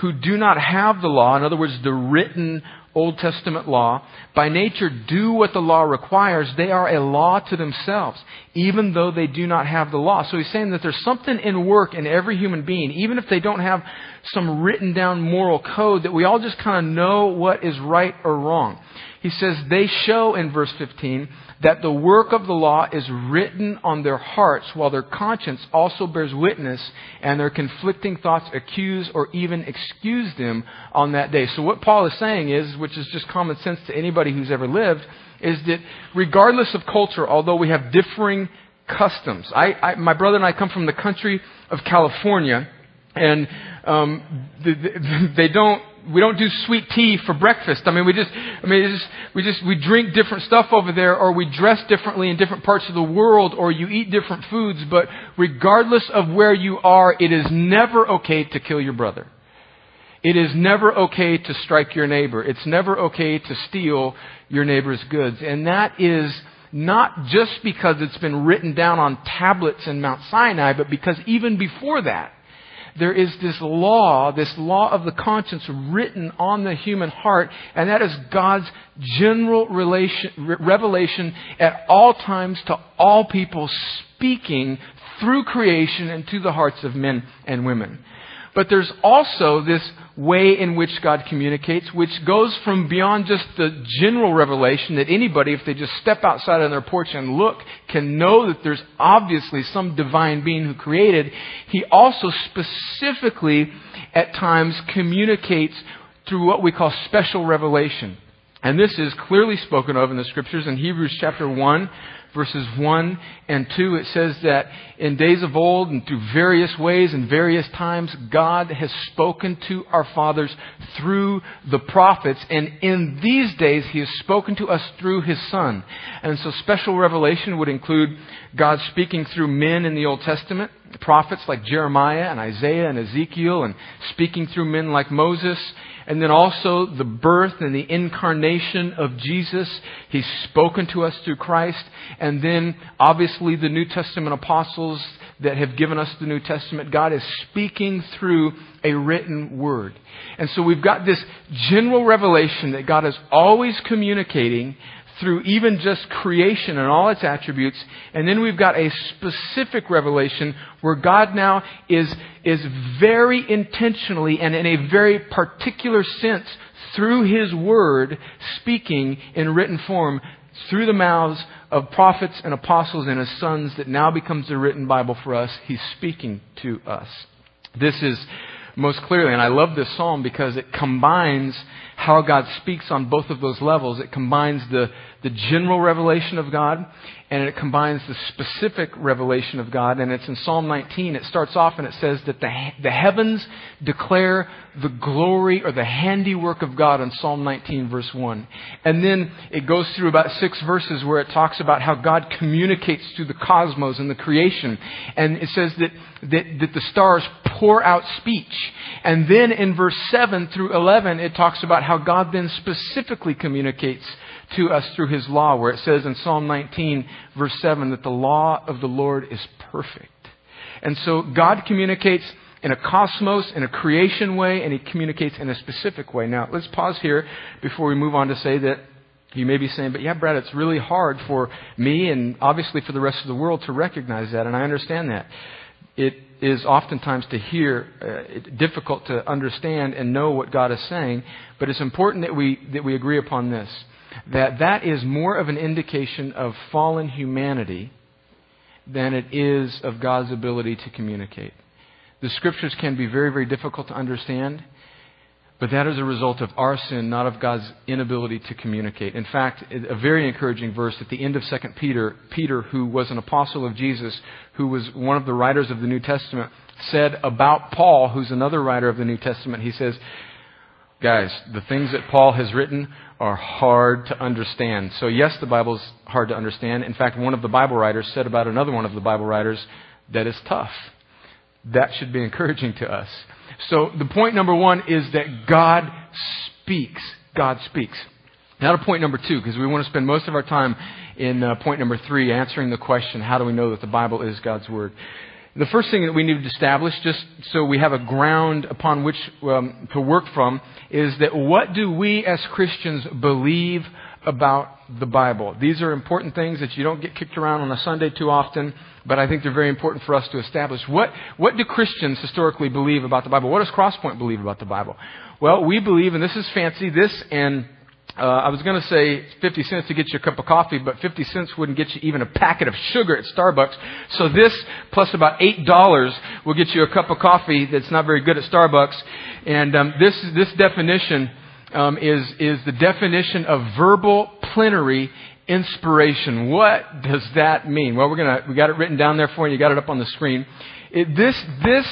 who 0.00 0.12
do 0.12 0.36
not 0.36 0.58
have 0.58 1.00
the 1.00 1.08
law, 1.08 1.36
in 1.36 1.44
other 1.44 1.56
words, 1.56 1.78
the 1.82 1.92
written 1.92 2.62
Old 2.94 3.18
Testament 3.18 3.68
law, 3.68 4.02
by 4.34 4.48
nature 4.48 4.90
do 4.90 5.32
what 5.32 5.52
the 5.52 5.60
law 5.60 5.82
requires, 5.82 6.50
they 6.56 6.72
are 6.72 6.88
a 6.88 7.00
law 7.00 7.38
to 7.38 7.56
themselves, 7.56 8.20
even 8.54 8.94
though 8.94 9.12
they 9.12 9.28
do 9.28 9.46
not 9.46 9.66
have 9.66 9.92
the 9.92 9.96
law. 9.96 10.24
So 10.28 10.38
he's 10.38 10.50
saying 10.50 10.70
that 10.72 10.82
there's 10.82 11.00
something 11.04 11.38
in 11.38 11.66
work 11.66 11.94
in 11.94 12.06
every 12.06 12.36
human 12.36 12.64
being, 12.64 12.90
even 12.90 13.18
if 13.18 13.28
they 13.28 13.38
don't 13.38 13.60
have 13.60 13.84
some 14.32 14.62
written 14.62 14.92
down 14.92 15.20
moral 15.20 15.60
code, 15.60 16.02
that 16.02 16.12
we 16.12 16.24
all 16.24 16.40
just 16.40 16.58
kind 16.58 16.84
of 16.84 16.92
know 16.92 17.26
what 17.26 17.64
is 17.64 17.78
right 17.78 18.14
or 18.24 18.36
wrong. 18.36 18.80
He 19.22 19.30
says 19.30 19.56
they 19.68 19.86
show 19.86 20.34
in 20.34 20.50
verse 20.50 20.72
15 20.78 21.28
that 21.62 21.82
the 21.82 21.92
work 21.92 22.32
of 22.32 22.46
the 22.46 22.52
law 22.54 22.88
is 22.90 23.08
written 23.10 23.78
on 23.84 24.02
their 24.02 24.16
hearts 24.16 24.66
while 24.74 24.88
their 24.88 25.02
conscience 25.02 25.60
also 25.72 26.06
bears 26.06 26.34
witness 26.34 26.80
and 27.20 27.38
their 27.38 27.50
conflicting 27.50 28.16
thoughts 28.16 28.46
accuse 28.54 29.10
or 29.14 29.28
even 29.32 29.60
excuse 29.64 30.32
them 30.38 30.64
on 30.92 31.12
that 31.12 31.30
day. 31.30 31.46
So 31.54 31.62
what 31.62 31.82
Paul 31.82 32.06
is 32.06 32.18
saying 32.18 32.48
is, 32.48 32.76
which 32.78 32.96
is 32.96 33.06
just 33.12 33.28
common 33.28 33.56
sense 33.58 33.78
to 33.88 33.96
anybody 33.96 34.32
who's 34.32 34.50
ever 34.50 34.66
lived, 34.66 35.02
is 35.40 35.58
that 35.66 35.80
regardless 36.14 36.74
of 36.74 36.82
culture, 36.86 37.28
although 37.28 37.56
we 37.56 37.68
have 37.68 37.92
differing 37.92 38.48
customs, 38.86 39.50
I, 39.54 39.72
I 39.74 39.94
my 39.96 40.14
brother 40.14 40.36
and 40.36 40.44
I 40.44 40.52
come 40.52 40.70
from 40.70 40.86
the 40.86 40.92
country 40.92 41.40
of 41.70 41.80
California, 41.84 42.68
and 43.14 43.48
um, 43.84 44.48
they 45.36 45.48
don't 45.48 45.82
we 46.12 46.20
don't 46.20 46.38
do 46.38 46.48
sweet 46.66 46.88
tea 46.90 47.18
for 47.26 47.34
breakfast. 47.34 47.82
I 47.86 47.90
mean, 47.90 48.06
we 48.06 48.12
just, 48.12 48.30
I 48.32 48.66
mean, 48.66 48.90
just, 48.90 49.10
we 49.34 49.42
just, 49.42 49.64
we 49.66 49.74
drink 49.74 50.14
different 50.14 50.44
stuff 50.44 50.66
over 50.72 50.92
there, 50.92 51.16
or 51.16 51.32
we 51.32 51.50
dress 51.50 51.80
differently 51.88 52.30
in 52.30 52.36
different 52.36 52.64
parts 52.64 52.84
of 52.88 52.94
the 52.94 53.02
world, 53.02 53.54
or 53.56 53.70
you 53.70 53.88
eat 53.88 54.10
different 54.10 54.44
foods. 54.50 54.80
But 54.90 55.06
regardless 55.36 56.08
of 56.12 56.28
where 56.28 56.54
you 56.54 56.78
are, 56.78 57.14
it 57.18 57.32
is 57.32 57.46
never 57.50 58.08
okay 58.08 58.44
to 58.44 58.60
kill 58.60 58.80
your 58.80 58.92
brother. 58.92 59.26
It 60.22 60.36
is 60.36 60.50
never 60.54 60.92
okay 60.92 61.38
to 61.38 61.54
strike 61.54 61.94
your 61.94 62.06
neighbor. 62.06 62.42
It's 62.44 62.66
never 62.66 62.98
okay 62.98 63.38
to 63.38 63.54
steal 63.68 64.14
your 64.48 64.64
neighbor's 64.64 65.02
goods. 65.08 65.38
And 65.40 65.66
that 65.66 65.98
is 65.98 66.32
not 66.72 67.24
just 67.26 67.62
because 67.62 67.96
it's 68.00 68.18
been 68.18 68.44
written 68.44 68.74
down 68.74 68.98
on 68.98 69.18
tablets 69.24 69.86
in 69.86 70.00
Mount 70.00 70.20
Sinai, 70.30 70.74
but 70.74 70.90
because 70.90 71.16
even 71.26 71.56
before 71.56 72.02
that, 72.02 72.32
there 72.98 73.12
is 73.12 73.30
this 73.40 73.60
law, 73.60 74.32
this 74.32 74.52
law 74.56 74.90
of 74.90 75.04
the 75.04 75.12
conscience 75.12 75.64
written 75.68 76.32
on 76.38 76.64
the 76.64 76.74
human 76.74 77.10
heart, 77.10 77.50
and 77.74 77.88
that 77.88 78.02
is 78.02 78.14
God's 78.30 78.70
general 79.18 79.68
relation, 79.68 80.56
revelation 80.60 81.34
at 81.58 81.84
all 81.88 82.14
times 82.14 82.60
to 82.66 82.78
all 82.98 83.24
people, 83.24 83.70
speaking 84.16 84.78
through 85.20 85.44
creation 85.44 86.08
and 86.08 86.26
to 86.28 86.40
the 86.40 86.52
hearts 86.52 86.82
of 86.82 86.94
men 86.94 87.22
and 87.46 87.64
women. 87.64 88.04
But 88.54 88.68
there's 88.68 88.90
also 89.02 89.62
this 89.62 89.82
way 90.16 90.58
in 90.58 90.74
which 90.74 91.00
God 91.02 91.24
communicates, 91.28 91.92
which 91.94 92.24
goes 92.24 92.56
from 92.64 92.88
beyond 92.88 93.26
just 93.26 93.44
the 93.56 93.84
general 94.00 94.34
revelation 94.34 94.96
that 94.96 95.08
anybody, 95.08 95.52
if 95.52 95.64
they 95.64 95.74
just 95.74 95.92
step 96.02 96.24
outside 96.24 96.60
on 96.60 96.70
their 96.70 96.80
porch 96.80 97.08
and 97.14 97.36
look, 97.36 97.58
can 97.88 98.18
know 98.18 98.48
that 98.48 98.62
there's 98.64 98.82
obviously 98.98 99.62
some 99.62 99.94
divine 99.94 100.42
being 100.44 100.64
who 100.64 100.74
created. 100.74 101.32
He 101.68 101.84
also 101.84 102.30
specifically, 102.50 103.72
at 104.14 104.34
times, 104.34 104.80
communicates 104.88 105.74
through 106.28 106.44
what 106.44 106.62
we 106.62 106.72
call 106.72 106.92
special 107.06 107.46
revelation. 107.46 108.18
And 108.62 108.78
this 108.78 108.98
is 108.98 109.14
clearly 109.26 109.56
spoken 109.56 109.96
of 109.96 110.10
in 110.10 110.16
the 110.16 110.24
scriptures 110.24 110.66
in 110.66 110.76
Hebrews 110.76 111.16
chapter 111.18 111.48
1, 111.48 111.90
verses 112.34 112.66
1 112.78 113.18
and 113.48 113.66
2, 113.76 113.96
it 113.96 114.06
says 114.08 114.36
that 114.42 114.66
in 114.98 115.16
days 115.16 115.42
of 115.42 115.56
old 115.56 115.88
and 115.88 116.06
through 116.06 116.20
various 116.32 116.78
ways 116.78 117.12
and 117.14 117.28
various 117.28 117.66
times, 117.70 118.14
God 118.30 118.70
has 118.70 118.90
spoken 119.12 119.56
to 119.68 119.84
our 119.90 120.04
fathers 120.14 120.54
through 120.98 121.40
the 121.70 121.78
prophets. 121.78 122.40
And 122.50 122.70
in 122.82 123.20
these 123.22 123.54
days, 123.56 123.84
He 123.90 124.00
has 124.00 124.08
spoken 124.20 124.56
to 124.56 124.68
us 124.68 124.82
through 124.98 125.22
His 125.22 125.40
Son. 125.50 125.84
And 126.22 126.38
so 126.38 126.50
special 126.50 126.96
revelation 126.96 127.58
would 127.58 127.68
include 127.68 128.16
God 128.56 128.80
speaking 128.90 129.24
through 129.26 129.48
men 129.48 129.84
in 129.84 129.94
the 129.94 130.06
Old 130.06 130.22
Testament, 130.22 130.70
prophets 131.00 131.42
like 131.46 131.64
Jeremiah 131.64 132.30
and 132.30 132.40
Isaiah 132.40 132.88
and 132.88 132.98
Ezekiel, 132.98 133.62
and 133.62 133.74
speaking 134.10 134.46
through 134.48 134.64
men 134.64 134.92
like 134.92 135.10
Moses 135.10 135.58
and 136.10 136.20
then 136.20 136.32
also 136.32 136.86
the 136.86 137.04
birth 137.04 137.54
and 137.60 137.72
the 137.72 137.88
incarnation 137.88 138.94
of 138.94 139.16
Jesus. 139.16 139.68
He's 140.08 140.26
spoken 140.44 140.86
to 140.88 141.04
us 141.04 141.16
through 141.24 141.36
Christ. 141.36 141.84
And 142.18 142.42
then 142.42 142.74
obviously 142.98 143.54
the 143.54 143.68
New 143.68 143.84
Testament 143.84 144.34
apostles 144.34 145.00
that 145.38 145.56
have 145.56 145.76
given 145.76 145.98
us 145.98 146.12
the 146.18 146.26
New 146.26 146.40
Testament. 146.40 146.90
God 146.90 147.12
is 147.12 147.22
speaking 147.48 148.02
through 148.18 148.54
a 148.82 148.92
written 148.92 149.56
word. 149.56 149.98
And 150.36 150.50
so 150.50 150.62
we've 150.62 150.82
got 150.82 151.06
this 151.06 151.22
general 151.68 152.04
revelation 152.04 152.72
that 152.72 152.86
God 152.86 153.04
is 153.04 153.16
always 153.30 153.80
communicating 153.84 154.76
through 155.20 155.42
even 155.42 155.78
just 155.80 156.08
creation 156.08 156.78
and 156.78 156.88
all 156.88 157.10
its 157.10 157.22
attributes. 157.22 157.76
And 158.14 158.26
then 158.26 158.40
we've 158.40 158.56
got 158.56 158.76
a 158.76 158.90
specific 158.90 159.90
revelation 159.90 160.54
where 160.80 160.94
God 160.94 161.34
now 161.34 161.62
is, 161.88 162.12
is 162.44 162.60
very 162.98 163.48
intentionally 163.48 164.40
and 164.40 164.54
in 164.54 164.66
a 164.66 164.88
very 164.88 165.18
particular 165.18 166.02
sense 166.02 166.46
through 166.96 167.24
His 167.24 167.54
Word 167.54 168.18
speaking 168.56 169.18
in 169.34 169.54
written 169.54 169.78
form 169.86 170.20
through 170.68 170.86
the 170.86 170.92
mouths 170.92 171.42
of 171.70 171.90
prophets 171.92 172.40
and 172.42 172.52
apostles 172.52 173.06
and 173.06 173.20
His 173.20 173.30
sons 173.38 173.76
that 173.76 173.88
now 173.88 174.10
becomes 174.10 174.48
the 174.48 174.58
written 174.58 174.86
Bible 174.86 175.16
for 175.22 175.34
us. 175.34 175.50
He's 175.66 175.80
speaking 175.96 176.40
to 176.62 176.80
us. 176.86 177.08
This 177.78 178.02
is 178.02 178.18
most 178.76 179.02
clearly, 179.02 179.32
and 179.32 179.42
I 179.42 179.48
love 179.48 179.76
this 179.76 179.88
psalm 179.96 180.22
because 180.22 180.56
it 180.56 180.72
combines 180.72 181.54
how 181.96 182.22
God 182.22 182.46
speaks 182.62 182.90
on 182.90 183.10
both 183.10 183.28
of 183.30 183.40
those 183.40 183.60
levels. 183.60 184.00
It 184.00 184.10
combines 184.10 184.62
the, 184.70 184.90
the 185.22 185.30
general 185.30 185.80
revelation 185.80 186.38
of 186.38 186.50
God 186.50 186.86
and 187.30 187.44
it 187.44 187.56
combines 187.56 188.00
the 188.08 188.16
specific 188.28 188.90
revelation 188.96 189.60
of 189.60 189.70
God. 189.70 190.00
And 190.00 190.10
it's 190.10 190.26
in 190.26 190.34
Psalm 190.34 190.66
19. 190.66 191.14
It 191.14 191.22
starts 191.24 191.54
off 191.54 191.74
and 191.78 191.86
it 191.86 191.94
says 192.00 192.18
that 192.26 192.40
the, 192.40 192.68
the 192.82 192.90
heavens 192.90 193.46
declare 193.84 194.50
the 194.82 194.88
glory 194.88 195.62
or 195.62 195.70
the 195.70 195.84
handiwork 195.84 196.62
of 196.62 196.76
God 196.76 197.00
in 197.00 197.12
Psalm 197.12 197.44
19 197.44 197.88
verse 197.88 198.10
1. 198.12 198.48
And 198.84 199.04
then 199.04 199.30
it 199.52 199.64
goes 199.64 199.88
through 199.96 200.08
about 200.08 200.32
six 200.40 200.60
verses 200.66 201.04
where 201.04 201.20
it 201.20 201.28
talks 201.32 201.60
about 201.60 201.82
how 201.82 201.94
God 201.94 202.34
communicates 202.36 203.04
to 203.16 203.24
the 203.24 203.34
cosmos 203.34 204.00
and 204.00 204.10
the 204.10 204.16
creation. 204.16 204.76
And 205.16 205.36
it 205.36 205.50
says 205.50 205.72
that, 205.78 205.92
that, 206.22 206.44
that 206.60 206.74
the 206.74 206.82
stars 206.90 207.22
pour 207.60 207.84
out 207.84 208.02
speech. 208.16 208.72
And 209.04 209.30
then 209.30 209.52
in 209.52 209.76
verse 209.76 209.96
7 210.10 210.48
through 210.48 210.74
11, 210.74 211.20
it 211.20 211.36
talks 211.36 211.62
about 211.62 211.84
how 211.84 211.98
God 211.98 212.30
then 212.32 212.50
specifically 212.58 213.34
communicates 213.34 214.04
to 214.56 214.70
us 214.70 214.84
through 214.94 215.08
His 215.08 215.28
law, 215.28 215.56
where 215.56 215.72
it 215.72 215.80
says 215.80 216.04
in 216.04 216.14
Psalm 216.16 216.46
19, 216.46 217.06
verse 217.36 217.54
7, 217.60 217.90
that 217.90 218.02
the 218.02 218.10
law 218.10 218.62
of 218.66 218.80
the 218.80 218.86
Lord 218.86 219.26
is 219.30 219.40
perfect. 219.70 220.08
And 220.82 220.96
so 221.04 221.22
God 221.22 221.62
communicates 221.66 222.24
in 222.62 222.72
a 222.72 222.76
cosmos, 222.76 223.52
in 223.54 223.62
a 223.62 223.68
creation 223.68 224.36
way, 224.36 224.62
and 224.62 224.72
He 224.72 224.78
communicates 224.78 225.36
in 225.38 225.48
a 225.48 225.54
specific 225.54 226.12
way. 226.12 226.26
Now, 226.26 226.48
let's 226.52 226.68
pause 226.68 226.98
here 227.00 227.26
before 227.62 227.88
we 227.88 227.94
move 227.94 228.14
on 228.14 228.28
to 228.28 228.36
say 228.36 228.58
that 228.58 228.78
you 229.32 229.46
may 229.46 229.56
be 229.56 229.68
saying, 229.68 229.92
but 229.92 230.00
yeah, 230.00 230.14
Brad, 230.14 230.36
it's 230.36 230.52
really 230.54 230.78
hard 230.78 231.18
for 231.26 231.50
me 231.76 232.10
and 232.10 232.36
obviously 232.40 232.80
for 232.80 232.92
the 232.92 233.00
rest 233.00 233.18
of 233.22 233.28
the 233.28 233.34
world 233.34 233.62
to 233.66 233.72
recognize 233.72 234.32
that, 234.32 234.46
and 234.46 234.56
I 234.56 234.62
understand 234.62 235.10
that. 235.10 235.26
It 235.96 236.14
is 236.40 236.64
oftentimes 236.64 237.26
to 237.30 237.38
hear 237.38 237.86
uh, 238.00 238.56
difficult 238.56 239.06
to 239.06 239.28
understand 239.30 239.94
and 239.94 240.12
know 240.12 240.30
what 240.30 240.50
God 240.50 240.72
is 240.72 240.80
saying, 240.88 241.22
but 241.58 241.68
it's 241.68 241.80
important 241.80 242.24
that 242.24 242.34
we 242.34 242.58
that 242.72 242.82
we 242.82 242.94
agree 242.94 243.18
upon 243.18 243.50
this 243.50 243.68
that 244.32 244.58
that 244.58 244.84
is 244.84 245.02
more 245.04 245.36
of 245.36 245.48
an 245.48 245.56
indication 245.56 246.32
of 246.32 246.54
fallen 246.72 247.08
humanity 247.08 247.92
than 248.86 249.14
it 249.14 249.32
is 249.32 249.80
of 249.82 250.00
God's 250.00 250.32
ability 250.32 250.76
to 250.76 250.90
communicate. 250.90 251.52
The 252.22 252.30
scriptures 252.30 252.74
can 252.80 252.96
be 252.96 253.06
very, 253.06 253.30
very 253.30 253.46
difficult 253.46 253.88
to 253.88 253.94
understand, 253.94 254.62
but 255.58 255.70
that 255.70 255.86
is 255.86 255.98
a 255.98 256.04
result 256.04 256.40
of 256.40 256.50
our 256.56 256.76
sin, 256.76 257.08
not 257.10 257.26
of 257.26 257.40
God's 257.40 257.70
inability 257.86 258.40
to 258.40 258.54
communicate. 258.54 259.14
In 259.14 259.26
fact, 259.30 259.64
a 259.72 259.94
very 259.94 260.28
encouraging 260.28 260.74
verse 260.74 260.96
at 261.00 261.08
the 261.08 261.22
end 261.22 261.36
of 261.36 261.42
2 261.44 261.56
Peter, 261.76 262.16
Peter, 262.30 262.62
who 262.62 262.86
was 262.86 263.10
an 263.10 263.18
apostle 263.18 263.66
of 263.66 263.74
Jesus, 263.74 264.18
who 264.54 264.66
was 264.68 264.88
one 264.94 265.16
of 265.16 265.26
the 265.26 265.34
writers 265.34 265.70
of 265.70 265.80
the 265.80 265.86
New 265.86 266.00
Testament, 266.00 266.50
said 266.90 267.18
about 267.22 267.72
Paul, 267.72 268.08
who's 268.08 268.30
another 268.30 268.62
writer 268.62 268.88
of 268.88 268.96
the 268.96 269.04
New 269.04 269.18
Testament, 269.18 269.62
he 269.62 269.72
says, 269.72 269.98
Guys, 271.02 271.30
the 271.54 271.62
things 271.62 271.92
that 271.92 272.08
Paul 272.10 272.32
has 272.32 272.52
written 272.52 272.88
are 273.18 273.36
hard 273.36 274.06
to 274.06 274.22
understand. 274.22 274.92
So, 275.00 275.06
yes, 275.06 275.34
the 275.40 275.46
Bible's 275.46 275.80
hard 276.04 276.28
to 276.28 276.36
understand. 276.36 276.84
In 276.84 276.92
fact, 276.92 277.18
one 277.18 277.32
of 277.32 277.40
the 277.40 277.48
Bible 277.48 277.76
writers 277.76 278.10
said 278.12 278.26
about 278.26 278.46
another 278.46 278.70
one 278.70 278.84
of 278.84 278.92
the 278.92 279.00
Bible 279.00 279.24
writers 279.24 279.58
that 280.12 280.26
is 280.26 280.36
tough. 280.46 280.70
That 281.64 281.90
should 281.98 282.12
be 282.12 282.22
encouraging 282.24 282.74
to 282.80 282.92
us. 282.92 283.08
So, 283.68 283.90
the 283.98 284.04
point 284.04 284.34
number 284.34 284.54
one 284.54 284.82
is 284.88 285.10
that 285.12 285.46
God 285.46 285.90
speaks. 286.64 287.02
God 287.34 287.58
speaks. 287.66 287.96
Now 288.60 288.76
to 288.76 288.84
point 288.84 289.00
number 289.00 289.18
two, 289.26 289.40
because 289.40 289.56
we 289.56 289.66
want 289.66 289.84
to 289.84 289.90
spend 289.90 290.06
most 290.06 290.28
of 290.28 290.34
our 290.34 290.42
time 290.42 290.76
in 291.16 291.42
uh, 291.42 291.54
point 291.56 291.78
number 291.78 291.98
three 292.06 292.30
answering 292.30 292.68
the 292.68 292.76
question, 292.76 293.22
how 293.22 293.38
do 293.38 293.46
we 293.46 293.54
know 293.54 293.70
that 293.70 293.80
the 293.80 293.86
Bible 293.86 294.20
is 294.20 294.38
God's 294.40 294.68
Word? 294.68 294.92
The 295.56 295.66
first 295.66 295.90
thing 295.90 296.06
that 296.06 296.12
we 296.12 296.22
need 296.22 296.40
to 296.42 296.48
establish, 296.48 296.94
just 297.00 297.24
so 297.50 297.64
we 297.64 297.78
have 297.78 297.92
a 297.92 297.98
ground 297.98 298.66
upon 298.66 299.02
which 299.02 299.16
um, 299.42 299.88
to 299.92 300.00
work 300.00 300.24
from, 300.32 300.60
is 300.90 301.18
that 301.18 301.34
what 301.34 301.72
do 301.72 301.90
we 301.90 302.24
as 302.24 302.40
Christians 302.52 303.04
believe 303.20 303.84
about 304.24 304.68
the 305.00 305.06
Bible? 305.06 305.56
These 305.60 305.82
are 305.82 305.90
important 305.90 306.36
things 306.36 306.60
that 306.60 306.76
you 306.76 306.84
don't 306.84 307.00
get 307.00 307.16
kicked 307.16 307.36
around 307.36 307.62
on 307.62 307.72
a 307.72 307.78
Sunday 307.78 308.10
too 308.10 308.30
often, 308.30 308.72
but 309.04 309.18
I 309.18 309.26
think 309.26 309.42
they're 309.42 309.52
very 309.52 309.68
important 309.68 310.04
for 310.04 310.14
us 310.14 310.28
to 310.28 310.38
establish. 310.38 310.86
What, 310.88 311.12
what 311.36 311.56
do 311.56 311.64
Christians 311.64 312.20
historically 312.20 312.68
believe 312.68 313.02
about 313.02 313.24
the 313.24 313.30
Bible? 313.30 313.50
What 313.50 313.64
does 313.64 313.74
Crosspoint 313.74 314.18
believe 314.18 314.40
about 314.40 314.60
the 314.60 314.66
Bible? 314.66 314.96
Well, 315.40 315.64
we 315.64 315.80
believe, 315.80 316.14
and 316.14 316.22
this 316.22 316.36
is 316.36 316.48
fancy, 316.50 316.90
this 316.90 317.24
and 317.32 317.66
uh, 318.20 318.42
I 318.44 318.48
was 318.50 318.60
going 318.62 318.78
to 318.78 318.86
say 318.88 319.24
50 319.40 319.62
cents 319.62 319.88
to 319.88 319.94
get 319.94 320.12
you 320.12 320.18
a 320.18 320.22
cup 320.22 320.38
of 320.38 320.44
coffee, 320.44 320.76
but 320.76 320.98
50 320.98 321.24
cents 321.24 321.56
wouldn't 321.56 321.78
get 321.78 321.88
you 321.94 322.00
even 322.02 322.20
a 322.20 322.26
packet 322.26 322.68
of 322.68 322.74
sugar 322.92 323.16
at 323.16 323.24
Starbucks. 323.34 323.74
So 324.10 324.28
this 324.28 324.52
plus 324.92 325.12
about 325.14 325.40
$8 325.40 326.44
will 326.44 326.52
get 326.52 326.68
you 326.68 326.82
a 326.82 326.88
cup 326.92 327.08
of 327.08 327.18
coffee 327.18 327.64
that's 327.64 327.90
not 327.90 328.04
very 328.04 328.20
good 328.20 328.36
at 328.36 328.44
Starbucks. 328.44 329.00
And 329.46 329.74
um, 329.74 329.94
this, 329.98 330.14
this 330.34 330.52
definition 330.58 331.30
um, 331.72 331.96
is, 331.96 332.30
is 332.38 332.62
the 332.66 332.72
definition 332.72 333.46
of 333.46 333.62
verbal 333.78 334.30
plenary 334.52 335.10
inspiration. 335.48 336.50
What 336.50 337.02
does 337.02 337.26
that 337.34 337.70
mean? 337.70 337.96
Well, 337.96 338.10
we're 338.10 338.16
gonna, 338.16 338.44
we 338.46 338.54
got 338.54 338.68
it 338.68 338.76
written 338.76 338.98
down 338.98 339.16
there 339.16 339.30
for 339.34 339.48
you. 339.48 339.54
You 339.54 339.58
got 339.58 339.72
it 339.72 339.78
up 339.78 339.88
on 339.88 339.98
the 339.98 340.06
screen. 340.06 340.44
It, 340.90 341.16
this, 341.16 341.42
this 341.64 341.86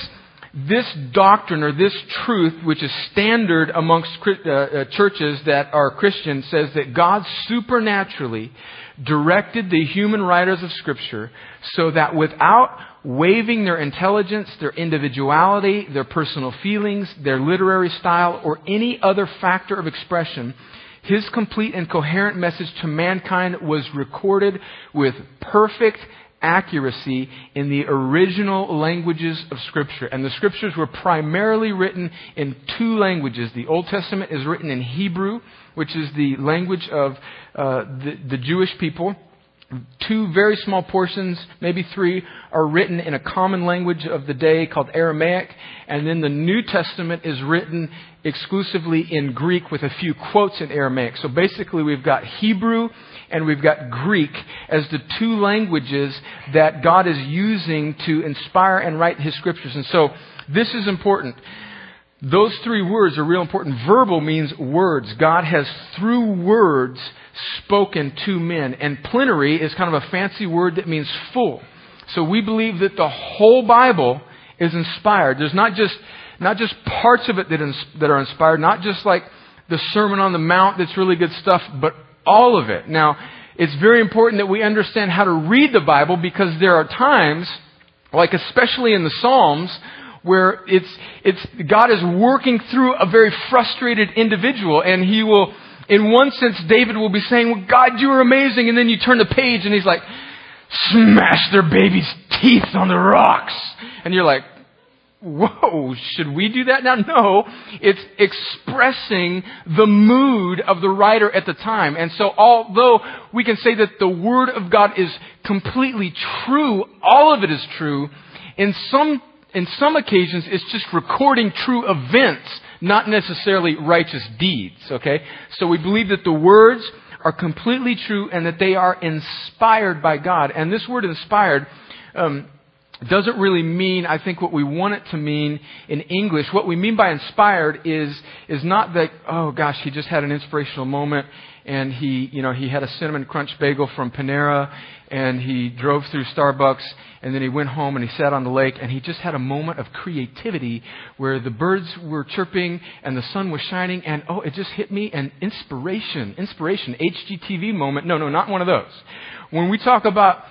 this 0.54 0.86
doctrine 1.12 1.62
or 1.62 1.72
this 1.72 1.94
truth, 2.24 2.64
which 2.64 2.82
is 2.82 2.90
standard 3.12 3.70
amongst 3.70 4.10
uh, 4.26 4.50
uh, 4.50 4.84
churches 4.92 5.40
that 5.46 5.72
are 5.72 5.90
Christian, 5.90 6.42
says 6.50 6.70
that 6.74 6.94
God 6.94 7.24
supernaturally 7.46 8.52
directed 9.04 9.70
the 9.70 9.84
human 9.84 10.22
writers 10.22 10.62
of 10.62 10.72
Scripture 10.72 11.30
so 11.74 11.90
that 11.90 12.14
without 12.14 12.76
waiving 13.04 13.64
their 13.64 13.78
intelligence, 13.78 14.48
their 14.60 14.70
individuality, 14.70 15.86
their 15.92 16.04
personal 16.04 16.52
feelings, 16.62 17.12
their 17.22 17.40
literary 17.40 17.90
style, 17.90 18.40
or 18.44 18.58
any 18.66 18.98
other 19.02 19.28
factor 19.40 19.78
of 19.78 19.86
expression, 19.86 20.54
his 21.02 21.28
complete 21.30 21.74
and 21.74 21.88
coherent 21.88 22.36
message 22.36 22.72
to 22.80 22.86
mankind 22.86 23.56
was 23.62 23.88
recorded 23.94 24.60
with 24.92 25.14
perfect 25.40 25.98
accuracy 26.40 27.28
in 27.54 27.70
the 27.70 27.84
original 27.86 28.78
languages 28.78 29.42
of 29.50 29.58
Scripture. 29.68 30.06
And 30.06 30.24
the 30.24 30.30
Scriptures 30.30 30.74
were 30.76 30.86
primarily 30.86 31.72
written 31.72 32.10
in 32.36 32.56
two 32.78 32.98
languages. 32.98 33.50
The 33.54 33.66
Old 33.66 33.86
Testament 33.86 34.30
is 34.32 34.46
written 34.46 34.70
in 34.70 34.82
Hebrew, 34.82 35.40
which 35.74 35.94
is 35.96 36.10
the 36.16 36.36
language 36.36 36.88
of 36.90 37.12
uh, 37.54 37.84
the, 38.04 38.18
the 38.30 38.38
Jewish 38.38 38.76
people. 38.78 39.14
Two 40.08 40.32
very 40.32 40.56
small 40.56 40.82
portions, 40.82 41.38
maybe 41.60 41.86
three, 41.94 42.22
are 42.52 42.66
written 42.66 43.00
in 43.00 43.12
a 43.12 43.18
common 43.18 43.66
language 43.66 44.06
of 44.06 44.26
the 44.26 44.32
day 44.32 44.66
called 44.66 44.88
Aramaic. 44.94 45.50
And 45.86 46.06
then 46.06 46.22
the 46.22 46.30
New 46.30 46.62
Testament 46.62 47.26
is 47.26 47.42
written 47.42 47.90
exclusively 48.24 49.06
in 49.10 49.34
Greek 49.34 49.70
with 49.70 49.82
a 49.82 49.90
few 50.00 50.14
quotes 50.32 50.60
in 50.62 50.72
Aramaic. 50.72 51.18
So 51.18 51.28
basically, 51.28 51.82
we've 51.82 52.02
got 52.02 52.24
Hebrew 52.24 52.88
and 53.30 53.46
we've 53.46 53.62
got 53.62 53.90
Greek 53.90 54.30
as 54.68 54.88
the 54.90 54.98
two 55.18 55.40
languages 55.40 56.18
that 56.54 56.82
God 56.82 57.06
is 57.06 57.18
using 57.18 57.94
to 58.06 58.22
inspire 58.24 58.78
and 58.78 58.98
write 58.98 59.20
His 59.20 59.34
scriptures. 59.36 59.74
And 59.74 59.86
so 59.86 60.10
this 60.48 60.68
is 60.74 60.86
important. 60.88 61.36
Those 62.20 62.56
three 62.64 62.82
words 62.82 63.16
are 63.16 63.24
real 63.24 63.42
important. 63.42 63.86
Verbal 63.86 64.20
means 64.20 64.56
words. 64.58 65.12
God 65.14 65.44
has, 65.44 65.68
through 65.96 66.42
words, 66.42 66.98
spoken 67.64 68.12
to 68.24 68.40
men. 68.40 68.74
And 68.74 69.02
plenary 69.04 69.60
is 69.60 69.72
kind 69.74 69.94
of 69.94 70.02
a 70.02 70.06
fancy 70.10 70.46
word 70.46 70.76
that 70.76 70.88
means 70.88 71.08
full. 71.32 71.62
So 72.14 72.24
we 72.24 72.40
believe 72.40 72.80
that 72.80 72.96
the 72.96 73.08
whole 73.08 73.62
Bible 73.66 74.20
is 74.58 74.74
inspired. 74.74 75.38
There's 75.38 75.54
not 75.54 75.74
just, 75.74 75.96
not 76.40 76.56
just 76.56 76.74
parts 76.84 77.28
of 77.28 77.38
it 77.38 77.48
that, 77.50 77.74
that 78.00 78.10
are 78.10 78.18
inspired, 78.18 78.58
not 78.58 78.80
just 78.80 79.06
like 79.06 79.22
the 79.68 79.78
Sermon 79.92 80.18
on 80.18 80.32
the 80.32 80.38
Mount 80.38 80.78
that's 80.78 80.96
really 80.96 81.16
good 81.16 81.32
stuff, 81.40 81.62
but 81.80 81.94
all 82.26 82.60
of 82.60 82.70
it. 82.70 82.88
Now, 82.88 83.16
it's 83.56 83.74
very 83.80 84.00
important 84.00 84.40
that 84.40 84.46
we 84.46 84.62
understand 84.62 85.10
how 85.10 85.24
to 85.24 85.32
read 85.32 85.72
the 85.72 85.80
Bible 85.80 86.16
because 86.16 86.58
there 86.60 86.76
are 86.76 86.86
times, 86.86 87.48
like 88.12 88.32
especially 88.32 88.94
in 88.94 89.04
the 89.04 89.12
Psalms, 89.20 89.76
where 90.22 90.60
it's, 90.66 90.98
it's, 91.24 91.46
God 91.68 91.90
is 91.90 92.02
working 92.02 92.60
through 92.70 92.94
a 92.94 93.10
very 93.10 93.32
frustrated 93.50 94.10
individual 94.16 94.82
and 94.82 95.04
he 95.04 95.22
will, 95.22 95.54
in 95.88 96.12
one 96.12 96.30
sense, 96.32 96.56
David 96.68 96.96
will 96.96 97.10
be 97.10 97.20
saying, 97.20 97.50
well, 97.50 97.66
God, 97.68 97.98
you 97.98 98.10
are 98.10 98.20
amazing. 98.20 98.68
And 98.68 98.76
then 98.76 98.88
you 98.88 98.98
turn 98.98 99.18
the 99.18 99.26
page 99.26 99.64
and 99.64 99.74
he's 99.74 99.86
like, 99.86 100.00
smash 100.90 101.50
their 101.50 101.62
baby's 101.62 102.08
teeth 102.40 102.74
on 102.74 102.88
the 102.88 102.96
rocks. 102.96 103.54
And 104.04 104.12
you're 104.12 104.24
like, 104.24 104.42
whoa, 105.20 105.94
should 106.12 106.32
we 106.32 106.48
do 106.48 106.64
that 106.64 106.84
now? 106.84 106.94
No. 106.94 107.44
It's 107.80 108.00
expressing 108.18 109.42
the 109.66 109.86
mood 109.86 110.60
of 110.60 110.80
the 110.80 110.88
writer 110.88 111.30
at 111.30 111.46
the 111.46 111.54
time. 111.54 111.96
And 111.96 112.12
so 112.12 112.30
although 112.36 113.00
we 113.32 113.44
can 113.44 113.56
say 113.56 113.74
that 113.74 113.98
the 113.98 114.08
Word 114.08 114.48
of 114.48 114.70
God 114.70 114.92
is 114.96 115.10
completely 115.44 116.14
true, 116.44 116.84
all 117.02 117.34
of 117.34 117.42
it 117.42 117.50
is 117.50 117.66
true, 117.76 118.08
in 118.56 118.74
some, 118.90 119.20
in 119.54 119.66
some 119.78 119.96
occasions 119.96 120.44
it's 120.46 120.70
just 120.70 120.86
recording 120.92 121.52
true 121.52 121.90
events, 121.90 122.48
not 122.80 123.08
necessarily 123.08 123.76
righteous 123.76 124.26
deeds, 124.38 124.76
okay? 124.90 125.22
So 125.58 125.66
we 125.66 125.78
believe 125.78 126.08
that 126.10 126.22
the 126.24 126.32
words 126.32 126.82
are 127.24 127.32
completely 127.32 127.96
true 127.96 128.30
and 128.30 128.46
that 128.46 128.60
they 128.60 128.76
are 128.76 128.94
inspired 128.94 130.00
by 130.00 130.18
God. 130.18 130.52
And 130.54 130.72
this 130.72 130.86
word 130.88 131.04
inspired, 131.04 131.66
um, 132.14 132.48
doesn't 133.06 133.38
really 133.38 133.62
mean, 133.62 134.06
I 134.06 134.18
think, 134.18 134.42
what 134.42 134.52
we 134.52 134.64
want 134.64 134.94
it 134.94 135.02
to 135.10 135.16
mean 135.16 135.60
in 135.88 136.00
English. 136.00 136.52
What 136.52 136.66
we 136.66 136.74
mean 136.74 136.96
by 136.96 137.10
inspired 137.10 137.82
is, 137.84 138.20
is 138.48 138.64
not 138.64 138.94
that, 138.94 139.12
oh 139.28 139.52
gosh, 139.52 139.78
he 139.82 139.90
just 139.90 140.08
had 140.08 140.24
an 140.24 140.32
inspirational 140.32 140.84
moment 140.84 141.26
and 141.64 141.92
he, 141.92 142.28
you 142.32 142.42
know, 142.42 142.52
he 142.52 142.68
had 142.68 142.82
a 142.82 142.88
cinnamon 142.88 143.24
crunch 143.26 143.56
bagel 143.60 143.88
from 143.94 144.10
Panera 144.10 144.72
and 145.10 145.40
he 145.40 145.68
drove 145.68 146.04
through 146.06 146.24
Starbucks 146.24 146.82
and 147.22 147.34
then 147.34 147.42
he 147.42 147.48
went 147.48 147.68
home 147.68 147.94
and 147.94 148.08
he 148.08 148.16
sat 148.16 148.32
on 148.32 148.42
the 148.42 148.50
lake 148.50 148.74
and 148.80 148.90
he 148.90 149.00
just 149.00 149.20
had 149.20 149.34
a 149.34 149.38
moment 149.38 149.78
of 149.78 149.86
creativity 149.92 150.82
where 151.18 151.38
the 151.38 151.50
birds 151.50 151.86
were 152.02 152.24
chirping 152.24 152.80
and 153.02 153.16
the 153.16 153.22
sun 153.22 153.50
was 153.50 153.60
shining 153.60 154.02
and 154.04 154.24
oh, 154.28 154.40
it 154.40 154.54
just 154.54 154.70
hit 154.70 154.90
me 154.90 155.10
and 155.12 155.30
inspiration, 155.40 156.34
inspiration, 156.36 156.96
HGTV 157.00 157.74
moment. 157.74 158.06
No, 158.06 158.18
no, 158.18 158.28
not 158.28 158.48
one 158.48 158.60
of 158.60 158.66
those. 158.66 158.90
When 159.50 159.68
we 159.68 159.78
talk 159.78 160.04
about 160.04 160.42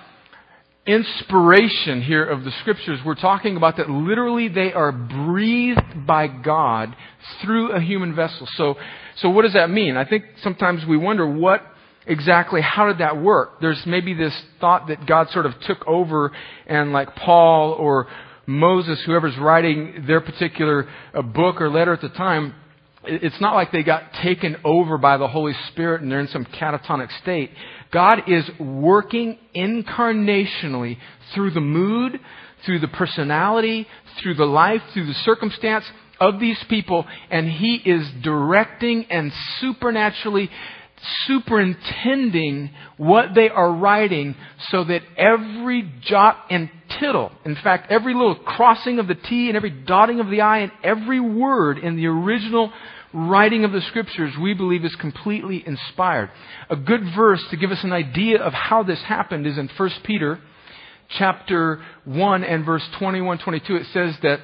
inspiration 0.88 2.00
here 2.00 2.24
of 2.24 2.44
the 2.44 2.50
scriptures, 2.60 2.98
we're 3.04 3.14
talking 3.14 3.56
about 3.56 3.76
that 3.76 3.90
literally 3.90 4.48
they 4.48 4.72
are 4.72 4.90
breathed 4.90 6.06
by 6.06 6.26
God 6.26 6.96
through 7.42 7.72
a 7.72 7.80
human 7.80 8.16
vessel. 8.16 8.48
So, 8.56 8.76
so 9.16 9.28
what 9.28 9.42
does 9.42 9.52
that 9.52 9.68
mean? 9.68 9.98
I 9.98 10.06
think 10.06 10.24
sometimes 10.42 10.86
we 10.86 10.96
wonder 10.96 11.28
what 11.28 11.62
exactly, 12.06 12.62
how 12.62 12.86
did 12.86 12.98
that 12.98 13.20
work? 13.20 13.60
There's 13.60 13.84
maybe 13.84 14.14
this 14.14 14.32
thought 14.60 14.88
that 14.88 15.06
God 15.06 15.28
sort 15.30 15.44
of 15.44 15.60
took 15.60 15.86
over 15.86 16.32
and 16.66 16.90
like 16.92 17.14
Paul 17.14 17.72
or 17.72 18.08
Moses, 18.46 18.98
whoever's 19.04 19.36
writing 19.36 20.04
their 20.06 20.22
particular 20.22 20.88
uh, 21.12 21.20
book 21.20 21.60
or 21.60 21.68
letter 21.68 21.92
at 21.92 22.00
the 22.00 22.08
time, 22.08 22.54
it's 23.08 23.40
not 23.40 23.54
like 23.54 23.72
they 23.72 23.82
got 23.82 24.12
taken 24.22 24.56
over 24.64 24.98
by 24.98 25.16
the 25.16 25.28
Holy 25.28 25.54
Spirit 25.68 26.02
and 26.02 26.10
they're 26.10 26.20
in 26.20 26.28
some 26.28 26.44
catatonic 26.44 27.08
state. 27.22 27.50
God 27.90 28.22
is 28.28 28.48
working 28.58 29.38
incarnationally 29.54 30.98
through 31.34 31.52
the 31.52 31.60
mood, 31.60 32.20
through 32.66 32.80
the 32.80 32.88
personality, 32.88 33.86
through 34.20 34.34
the 34.34 34.44
life, 34.44 34.82
through 34.92 35.06
the 35.06 35.14
circumstance 35.14 35.84
of 36.20 36.40
these 36.40 36.62
people, 36.68 37.06
and 37.30 37.48
He 37.48 37.76
is 37.76 38.06
directing 38.22 39.06
and 39.10 39.32
supernaturally 39.60 40.50
superintending 41.26 42.70
what 42.96 43.34
they 43.34 43.48
are 43.48 43.72
writing 43.72 44.34
so 44.70 44.84
that 44.84 45.02
every 45.16 45.90
jot 46.02 46.36
and 46.50 46.70
tittle, 46.98 47.30
in 47.44 47.54
fact, 47.56 47.90
every 47.90 48.14
little 48.14 48.34
crossing 48.34 48.98
of 48.98 49.06
the 49.06 49.14
T 49.14 49.48
and 49.48 49.56
every 49.56 49.70
dotting 49.70 50.20
of 50.20 50.28
the 50.28 50.40
I 50.40 50.58
and 50.58 50.72
every 50.82 51.20
word 51.20 51.78
in 51.78 51.96
the 51.96 52.06
original 52.06 52.72
writing 53.12 53.64
of 53.64 53.72
the 53.72 53.80
scriptures 53.80 54.34
we 54.40 54.54
believe 54.54 54.84
is 54.84 54.94
completely 54.96 55.62
inspired. 55.66 56.30
A 56.68 56.76
good 56.76 57.02
verse 57.14 57.42
to 57.50 57.56
give 57.56 57.70
us 57.70 57.82
an 57.84 57.92
idea 57.92 58.40
of 58.40 58.52
how 58.52 58.82
this 58.82 59.00
happened 59.02 59.46
is 59.46 59.58
in 59.58 59.68
1 59.76 59.90
Peter 60.04 60.40
chapter 61.10 61.82
1 62.04 62.44
and 62.44 62.66
verse 62.66 62.86
21 62.98 63.38
22 63.38 63.76
it 63.76 63.86
says 63.94 64.14
that 64.22 64.40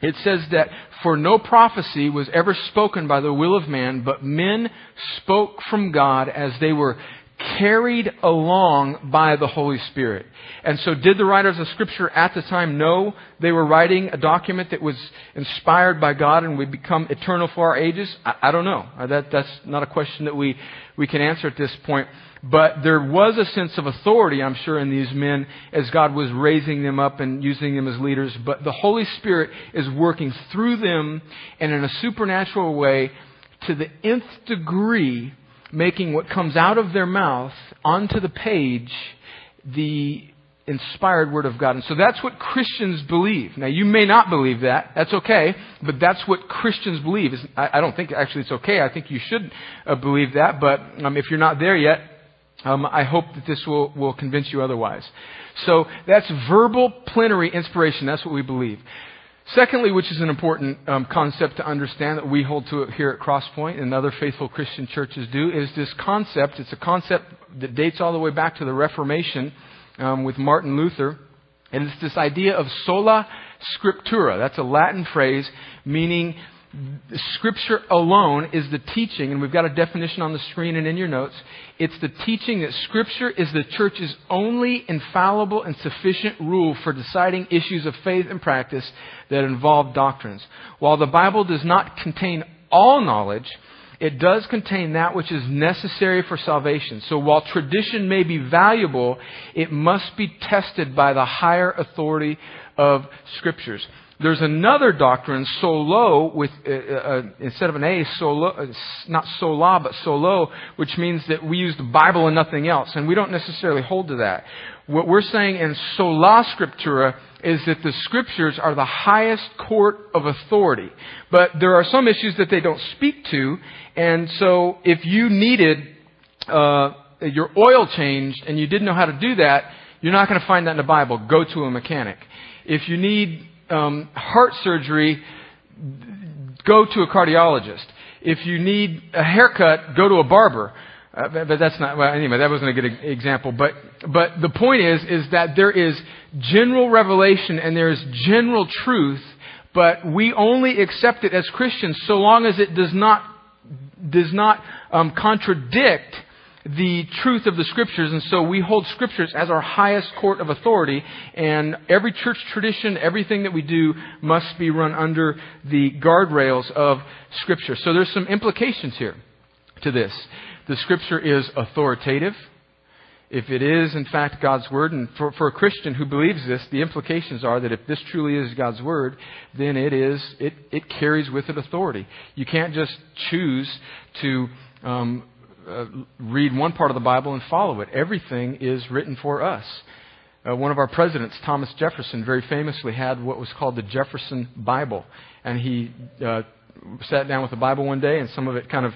it 0.00 0.14
says 0.22 0.40
that 0.52 0.68
for 1.02 1.16
no 1.16 1.38
prophecy 1.38 2.08
was 2.08 2.28
ever 2.32 2.54
spoken 2.68 3.08
by 3.08 3.20
the 3.20 3.32
will 3.32 3.56
of 3.56 3.68
man 3.68 4.04
but 4.04 4.22
men 4.22 4.70
spoke 5.16 5.60
from 5.68 5.90
God 5.90 6.28
as 6.28 6.52
they 6.60 6.72
were 6.72 6.96
carried 7.38 8.10
along 8.22 9.10
by 9.10 9.36
the 9.36 9.46
Holy 9.46 9.78
Spirit. 9.90 10.26
And 10.62 10.78
so 10.80 10.94
did 10.94 11.18
the 11.18 11.24
writers 11.24 11.58
of 11.58 11.66
Scripture 11.68 12.08
at 12.10 12.32
the 12.34 12.42
time 12.42 12.78
know 12.78 13.14
they 13.40 13.52
were 13.52 13.66
writing 13.66 14.10
a 14.12 14.16
document 14.16 14.70
that 14.70 14.80
was 14.80 14.96
inspired 15.34 16.00
by 16.00 16.14
God 16.14 16.44
and 16.44 16.58
would 16.58 16.70
become 16.70 17.06
eternal 17.10 17.48
for 17.54 17.70
our 17.70 17.76
ages? 17.76 18.14
I, 18.24 18.34
I 18.42 18.50
don't 18.52 18.64
know. 18.64 18.86
That, 19.08 19.30
that's 19.32 19.48
not 19.64 19.82
a 19.82 19.86
question 19.86 20.26
that 20.26 20.36
we, 20.36 20.56
we 20.96 21.06
can 21.06 21.20
answer 21.20 21.48
at 21.48 21.56
this 21.56 21.74
point. 21.84 22.08
But 22.42 22.82
there 22.82 23.00
was 23.00 23.36
a 23.38 23.46
sense 23.46 23.76
of 23.78 23.86
authority, 23.86 24.42
I'm 24.42 24.54
sure, 24.54 24.78
in 24.78 24.90
these 24.90 25.10
men 25.12 25.46
as 25.72 25.90
God 25.90 26.14
was 26.14 26.30
raising 26.30 26.82
them 26.82 27.00
up 27.00 27.20
and 27.20 27.42
using 27.42 27.74
them 27.74 27.88
as 27.88 27.98
leaders. 27.98 28.36
But 28.44 28.62
the 28.62 28.72
Holy 28.72 29.06
Spirit 29.18 29.50
is 29.72 29.88
working 29.88 30.32
through 30.52 30.76
them 30.76 31.22
and 31.58 31.72
in 31.72 31.82
a 31.82 31.88
supernatural 32.00 32.74
way 32.74 33.10
to 33.66 33.74
the 33.74 33.88
nth 34.04 34.24
degree 34.46 35.32
making 35.74 36.12
what 36.12 36.28
comes 36.28 36.56
out 36.56 36.78
of 36.78 36.92
their 36.92 37.06
mouth 37.06 37.52
onto 37.84 38.20
the 38.20 38.28
page 38.28 38.90
the 39.64 40.24
inspired 40.66 41.30
word 41.30 41.44
of 41.44 41.58
God. 41.58 41.76
And 41.76 41.84
so 41.84 41.94
that's 41.94 42.22
what 42.22 42.38
Christians 42.38 43.02
believe. 43.02 43.56
Now, 43.56 43.66
you 43.66 43.84
may 43.84 44.06
not 44.06 44.30
believe 44.30 44.60
that. 44.60 44.92
That's 44.94 45.12
okay. 45.12 45.54
But 45.82 46.00
that's 46.00 46.26
what 46.26 46.48
Christians 46.48 47.00
believe. 47.00 47.32
I 47.56 47.80
don't 47.80 47.94
think 47.94 48.12
actually 48.12 48.42
it's 48.42 48.52
okay. 48.52 48.80
I 48.80 48.92
think 48.92 49.10
you 49.10 49.20
should 49.26 49.52
uh, 49.86 49.94
believe 49.94 50.34
that. 50.34 50.60
But 50.60 50.80
um, 51.04 51.16
if 51.16 51.30
you're 51.30 51.38
not 51.38 51.58
there 51.58 51.76
yet, 51.76 52.00
um, 52.64 52.86
I 52.86 53.04
hope 53.04 53.26
that 53.34 53.46
this 53.46 53.62
will, 53.66 53.92
will 53.94 54.14
convince 54.14 54.52
you 54.52 54.62
otherwise. 54.62 55.04
So 55.66 55.84
that's 56.06 56.30
verbal 56.48 56.90
plenary 57.08 57.50
inspiration. 57.52 58.06
That's 58.06 58.24
what 58.24 58.34
we 58.34 58.42
believe. 58.42 58.78
Secondly, 59.48 59.92
which 59.92 60.10
is 60.10 60.20
an 60.20 60.30
important 60.30 60.78
um, 60.88 61.06
concept 61.10 61.58
to 61.58 61.66
understand 61.66 62.16
that 62.16 62.28
we 62.28 62.42
hold 62.42 62.66
to 62.68 62.86
here 62.96 63.10
at 63.10 63.20
Crosspoint 63.20 63.80
and 63.80 63.92
other 63.92 64.10
faithful 64.18 64.48
Christian 64.48 64.86
churches 64.86 65.28
do, 65.30 65.50
is 65.50 65.68
this 65.76 65.92
concept. 66.00 66.54
It's 66.58 66.72
a 66.72 66.76
concept 66.76 67.26
that 67.60 67.74
dates 67.74 68.00
all 68.00 68.12
the 68.12 68.18
way 68.18 68.30
back 68.30 68.56
to 68.56 68.64
the 68.64 68.72
Reformation 68.72 69.52
um, 69.98 70.24
with 70.24 70.38
Martin 70.38 70.76
Luther. 70.78 71.18
And 71.72 71.88
it's 71.88 72.00
this 72.00 72.16
idea 72.16 72.54
of 72.54 72.66
sola 72.86 73.26
scriptura. 73.76 74.38
That's 74.38 74.56
a 74.58 74.62
Latin 74.62 75.06
phrase 75.12 75.48
meaning 75.84 76.36
Scripture 77.34 77.82
alone 77.90 78.50
is 78.52 78.68
the 78.70 78.78
teaching, 78.78 79.30
and 79.30 79.40
we've 79.40 79.52
got 79.52 79.64
a 79.64 79.74
definition 79.74 80.22
on 80.22 80.32
the 80.32 80.38
screen 80.50 80.74
and 80.76 80.86
in 80.86 80.96
your 80.96 81.08
notes. 81.08 81.34
It's 81.78 81.98
the 82.00 82.08
teaching 82.08 82.62
that 82.62 82.72
Scripture 82.84 83.30
is 83.30 83.52
the 83.52 83.62
church's 83.62 84.14
only 84.28 84.84
infallible 84.88 85.62
and 85.62 85.76
sufficient 85.76 86.40
rule 86.40 86.76
for 86.82 86.92
deciding 86.92 87.46
issues 87.50 87.86
of 87.86 87.94
faith 88.02 88.26
and 88.28 88.42
practice 88.42 88.90
that 89.30 89.44
involve 89.44 89.94
doctrines. 89.94 90.42
While 90.78 90.96
the 90.96 91.06
Bible 91.06 91.44
does 91.44 91.64
not 91.64 91.96
contain 91.98 92.42
all 92.72 93.00
knowledge, 93.00 93.48
it 94.00 94.18
does 94.18 94.44
contain 94.46 94.94
that 94.94 95.14
which 95.14 95.30
is 95.30 95.48
necessary 95.48 96.22
for 96.22 96.36
salvation. 96.36 97.02
So 97.08 97.18
while 97.18 97.42
tradition 97.42 98.08
may 98.08 98.24
be 98.24 98.38
valuable, 98.38 99.18
it 99.54 99.70
must 99.70 100.16
be 100.16 100.36
tested 100.40 100.96
by 100.96 101.12
the 101.12 101.24
higher 101.24 101.70
authority 101.70 102.36
of 102.76 103.06
Scriptures. 103.36 103.86
There's 104.20 104.40
another 104.40 104.92
doctrine, 104.92 105.44
solo, 105.60 106.32
with 106.32 106.50
uh, 106.66 106.70
uh, 106.70 107.22
instead 107.40 107.68
of 107.68 107.76
an 107.76 107.82
A, 107.82 108.04
solo, 108.18 108.48
uh, 108.48 108.66
not 109.08 109.26
sola, 109.40 109.80
but 109.82 109.92
solo, 110.04 110.50
which 110.76 110.96
means 110.96 111.22
that 111.28 111.44
we 111.44 111.56
use 111.56 111.76
the 111.76 111.82
Bible 111.82 112.26
and 112.26 112.34
nothing 112.34 112.68
else, 112.68 112.90
and 112.94 113.08
we 113.08 113.16
don't 113.16 113.32
necessarily 113.32 113.82
hold 113.82 114.08
to 114.08 114.16
that. 114.16 114.44
What 114.86 115.08
we're 115.08 115.22
saying 115.22 115.56
in 115.56 115.74
sola 115.96 116.44
scriptura 116.56 117.16
is 117.42 117.60
that 117.66 117.82
the 117.82 117.92
scriptures 118.04 118.58
are 118.62 118.74
the 118.74 118.84
highest 118.84 119.44
court 119.58 119.98
of 120.14 120.26
authority. 120.26 120.90
But 121.30 121.50
there 121.58 121.74
are 121.74 121.84
some 121.84 122.06
issues 122.06 122.36
that 122.36 122.50
they 122.50 122.60
don't 122.60 122.80
speak 122.96 123.24
to, 123.32 123.58
and 123.96 124.30
so 124.38 124.78
if 124.84 125.04
you 125.04 125.28
needed 125.28 125.78
uh, 126.46 126.92
your 127.20 127.50
oil 127.56 127.88
changed 127.96 128.44
and 128.46 128.58
you 128.58 128.66
didn't 128.66 128.84
know 128.84 128.94
how 128.94 129.06
to 129.06 129.18
do 129.18 129.34
that, 129.36 129.64
you're 130.00 130.12
not 130.12 130.28
going 130.28 130.40
to 130.40 130.46
find 130.46 130.66
that 130.66 130.72
in 130.72 130.76
the 130.76 130.82
Bible. 130.82 131.18
Go 131.18 131.44
to 131.44 131.64
a 131.64 131.70
mechanic. 131.70 132.18
If 132.64 132.88
you 132.88 132.96
need 132.96 133.48
um, 133.70 134.08
heart 134.14 134.52
surgery, 134.62 135.22
go 136.66 136.84
to 136.84 137.00
a 137.02 137.06
cardiologist. 137.08 137.84
If 138.22 138.46
you 138.46 138.58
need 138.58 139.02
a 139.12 139.22
haircut, 139.22 139.96
go 139.96 140.08
to 140.08 140.16
a 140.16 140.24
barber. 140.24 140.72
Uh, 141.12 141.44
but 141.44 141.58
that's 141.58 141.78
not, 141.78 141.96
well, 141.96 142.12
anyway, 142.12 142.38
that 142.38 142.50
wasn't 142.50 142.70
a 142.70 142.72
good 142.72 142.98
example. 143.02 143.52
But, 143.52 143.72
but 144.12 144.40
the 144.40 144.48
point 144.48 144.82
is, 144.82 145.02
is 145.04 145.30
that 145.30 145.50
there 145.54 145.70
is 145.70 145.96
general 146.40 146.90
revelation 146.90 147.58
and 147.58 147.76
there 147.76 147.90
is 147.90 148.04
general 148.26 148.66
truth, 148.66 149.22
but 149.72 150.04
we 150.04 150.32
only 150.32 150.80
accept 150.80 151.22
it 151.22 151.32
as 151.32 151.48
Christians 151.52 152.02
so 152.06 152.14
long 152.14 152.46
as 152.46 152.58
it 152.58 152.74
does 152.74 152.92
not, 152.92 153.22
does 154.10 154.32
not 154.32 154.60
um, 154.90 155.12
contradict 155.16 156.16
the 156.64 157.04
truth 157.22 157.46
of 157.46 157.56
the 157.56 157.64
scriptures, 157.64 158.10
and 158.10 158.22
so 158.24 158.42
we 158.42 158.60
hold 158.60 158.86
scriptures 158.86 159.32
as 159.36 159.50
our 159.50 159.60
highest 159.60 160.08
court 160.18 160.40
of 160.40 160.48
authority, 160.48 161.04
and 161.34 161.76
every 161.90 162.10
church 162.12 162.38
tradition, 162.52 162.96
everything 162.96 163.42
that 163.42 163.52
we 163.52 163.60
do 163.60 163.92
must 164.22 164.58
be 164.58 164.70
run 164.70 164.92
under 164.92 165.36
the 165.64 165.90
guardrails 166.00 166.70
of 166.70 166.98
scripture. 167.42 167.76
So 167.76 167.92
there's 167.92 168.12
some 168.14 168.26
implications 168.28 168.96
here 168.96 169.14
to 169.82 169.92
this. 169.92 170.12
The 170.66 170.76
scripture 170.76 171.18
is 171.18 171.50
authoritative. 171.54 172.34
if 173.34 173.50
it 173.50 173.62
is 173.62 173.94
in 173.96 174.04
fact 174.06 174.40
God's 174.40 174.70
Word, 174.70 174.92
and 174.92 175.08
for, 175.18 175.32
for 175.32 175.48
a 175.48 175.52
Christian 175.52 175.94
who 175.94 176.04
believes 176.04 176.46
this, 176.46 176.62
the 176.70 176.82
implications 176.82 177.42
are 177.42 177.58
that 177.60 177.72
if 177.72 177.80
this 177.88 178.00
truly 178.10 178.36
is 178.36 178.54
God's 178.54 178.80
Word, 178.80 179.16
then 179.58 179.76
it 179.76 179.92
is, 179.92 180.22
it, 180.38 180.52
it 180.70 180.88
carries 180.88 181.28
with 181.30 181.48
it 181.48 181.58
authority. 181.58 182.06
You 182.36 182.46
can't 182.46 182.74
just 182.74 182.96
choose 183.30 183.68
to 184.22 184.48
um, 184.84 185.24
uh, 185.68 185.86
read 186.18 186.56
one 186.56 186.72
part 186.72 186.90
of 186.90 186.94
the 186.94 187.00
Bible 187.00 187.34
and 187.34 187.42
follow 187.48 187.80
it. 187.80 187.88
Everything 187.92 188.56
is 188.60 188.90
written 188.90 189.16
for 189.20 189.42
us. 189.42 189.64
Uh, 190.48 190.54
one 190.54 190.70
of 190.70 190.78
our 190.78 190.88
presidents, 190.88 191.34
Thomas 191.44 191.72
Jefferson, 191.78 192.24
very 192.24 192.42
famously 192.48 192.92
had 192.92 193.22
what 193.22 193.38
was 193.38 193.48
called 193.58 193.76
the 193.76 193.82
Jefferson 193.82 194.48
Bible. 194.56 195.04
And 195.42 195.58
he 195.58 195.92
uh, 196.24 196.42
sat 197.08 197.28
down 197.28 197.42
with 197.42 197.50
the 197.50 197.56
Bible 197.56 197.86
one 197.86 198.00
day, 198.00 198.18
and 198.20 198.28
some 198.30 198.46
of 198.48 198.56
it 198.56 198.68
kind 198.68 198.84
of 198.84 198.92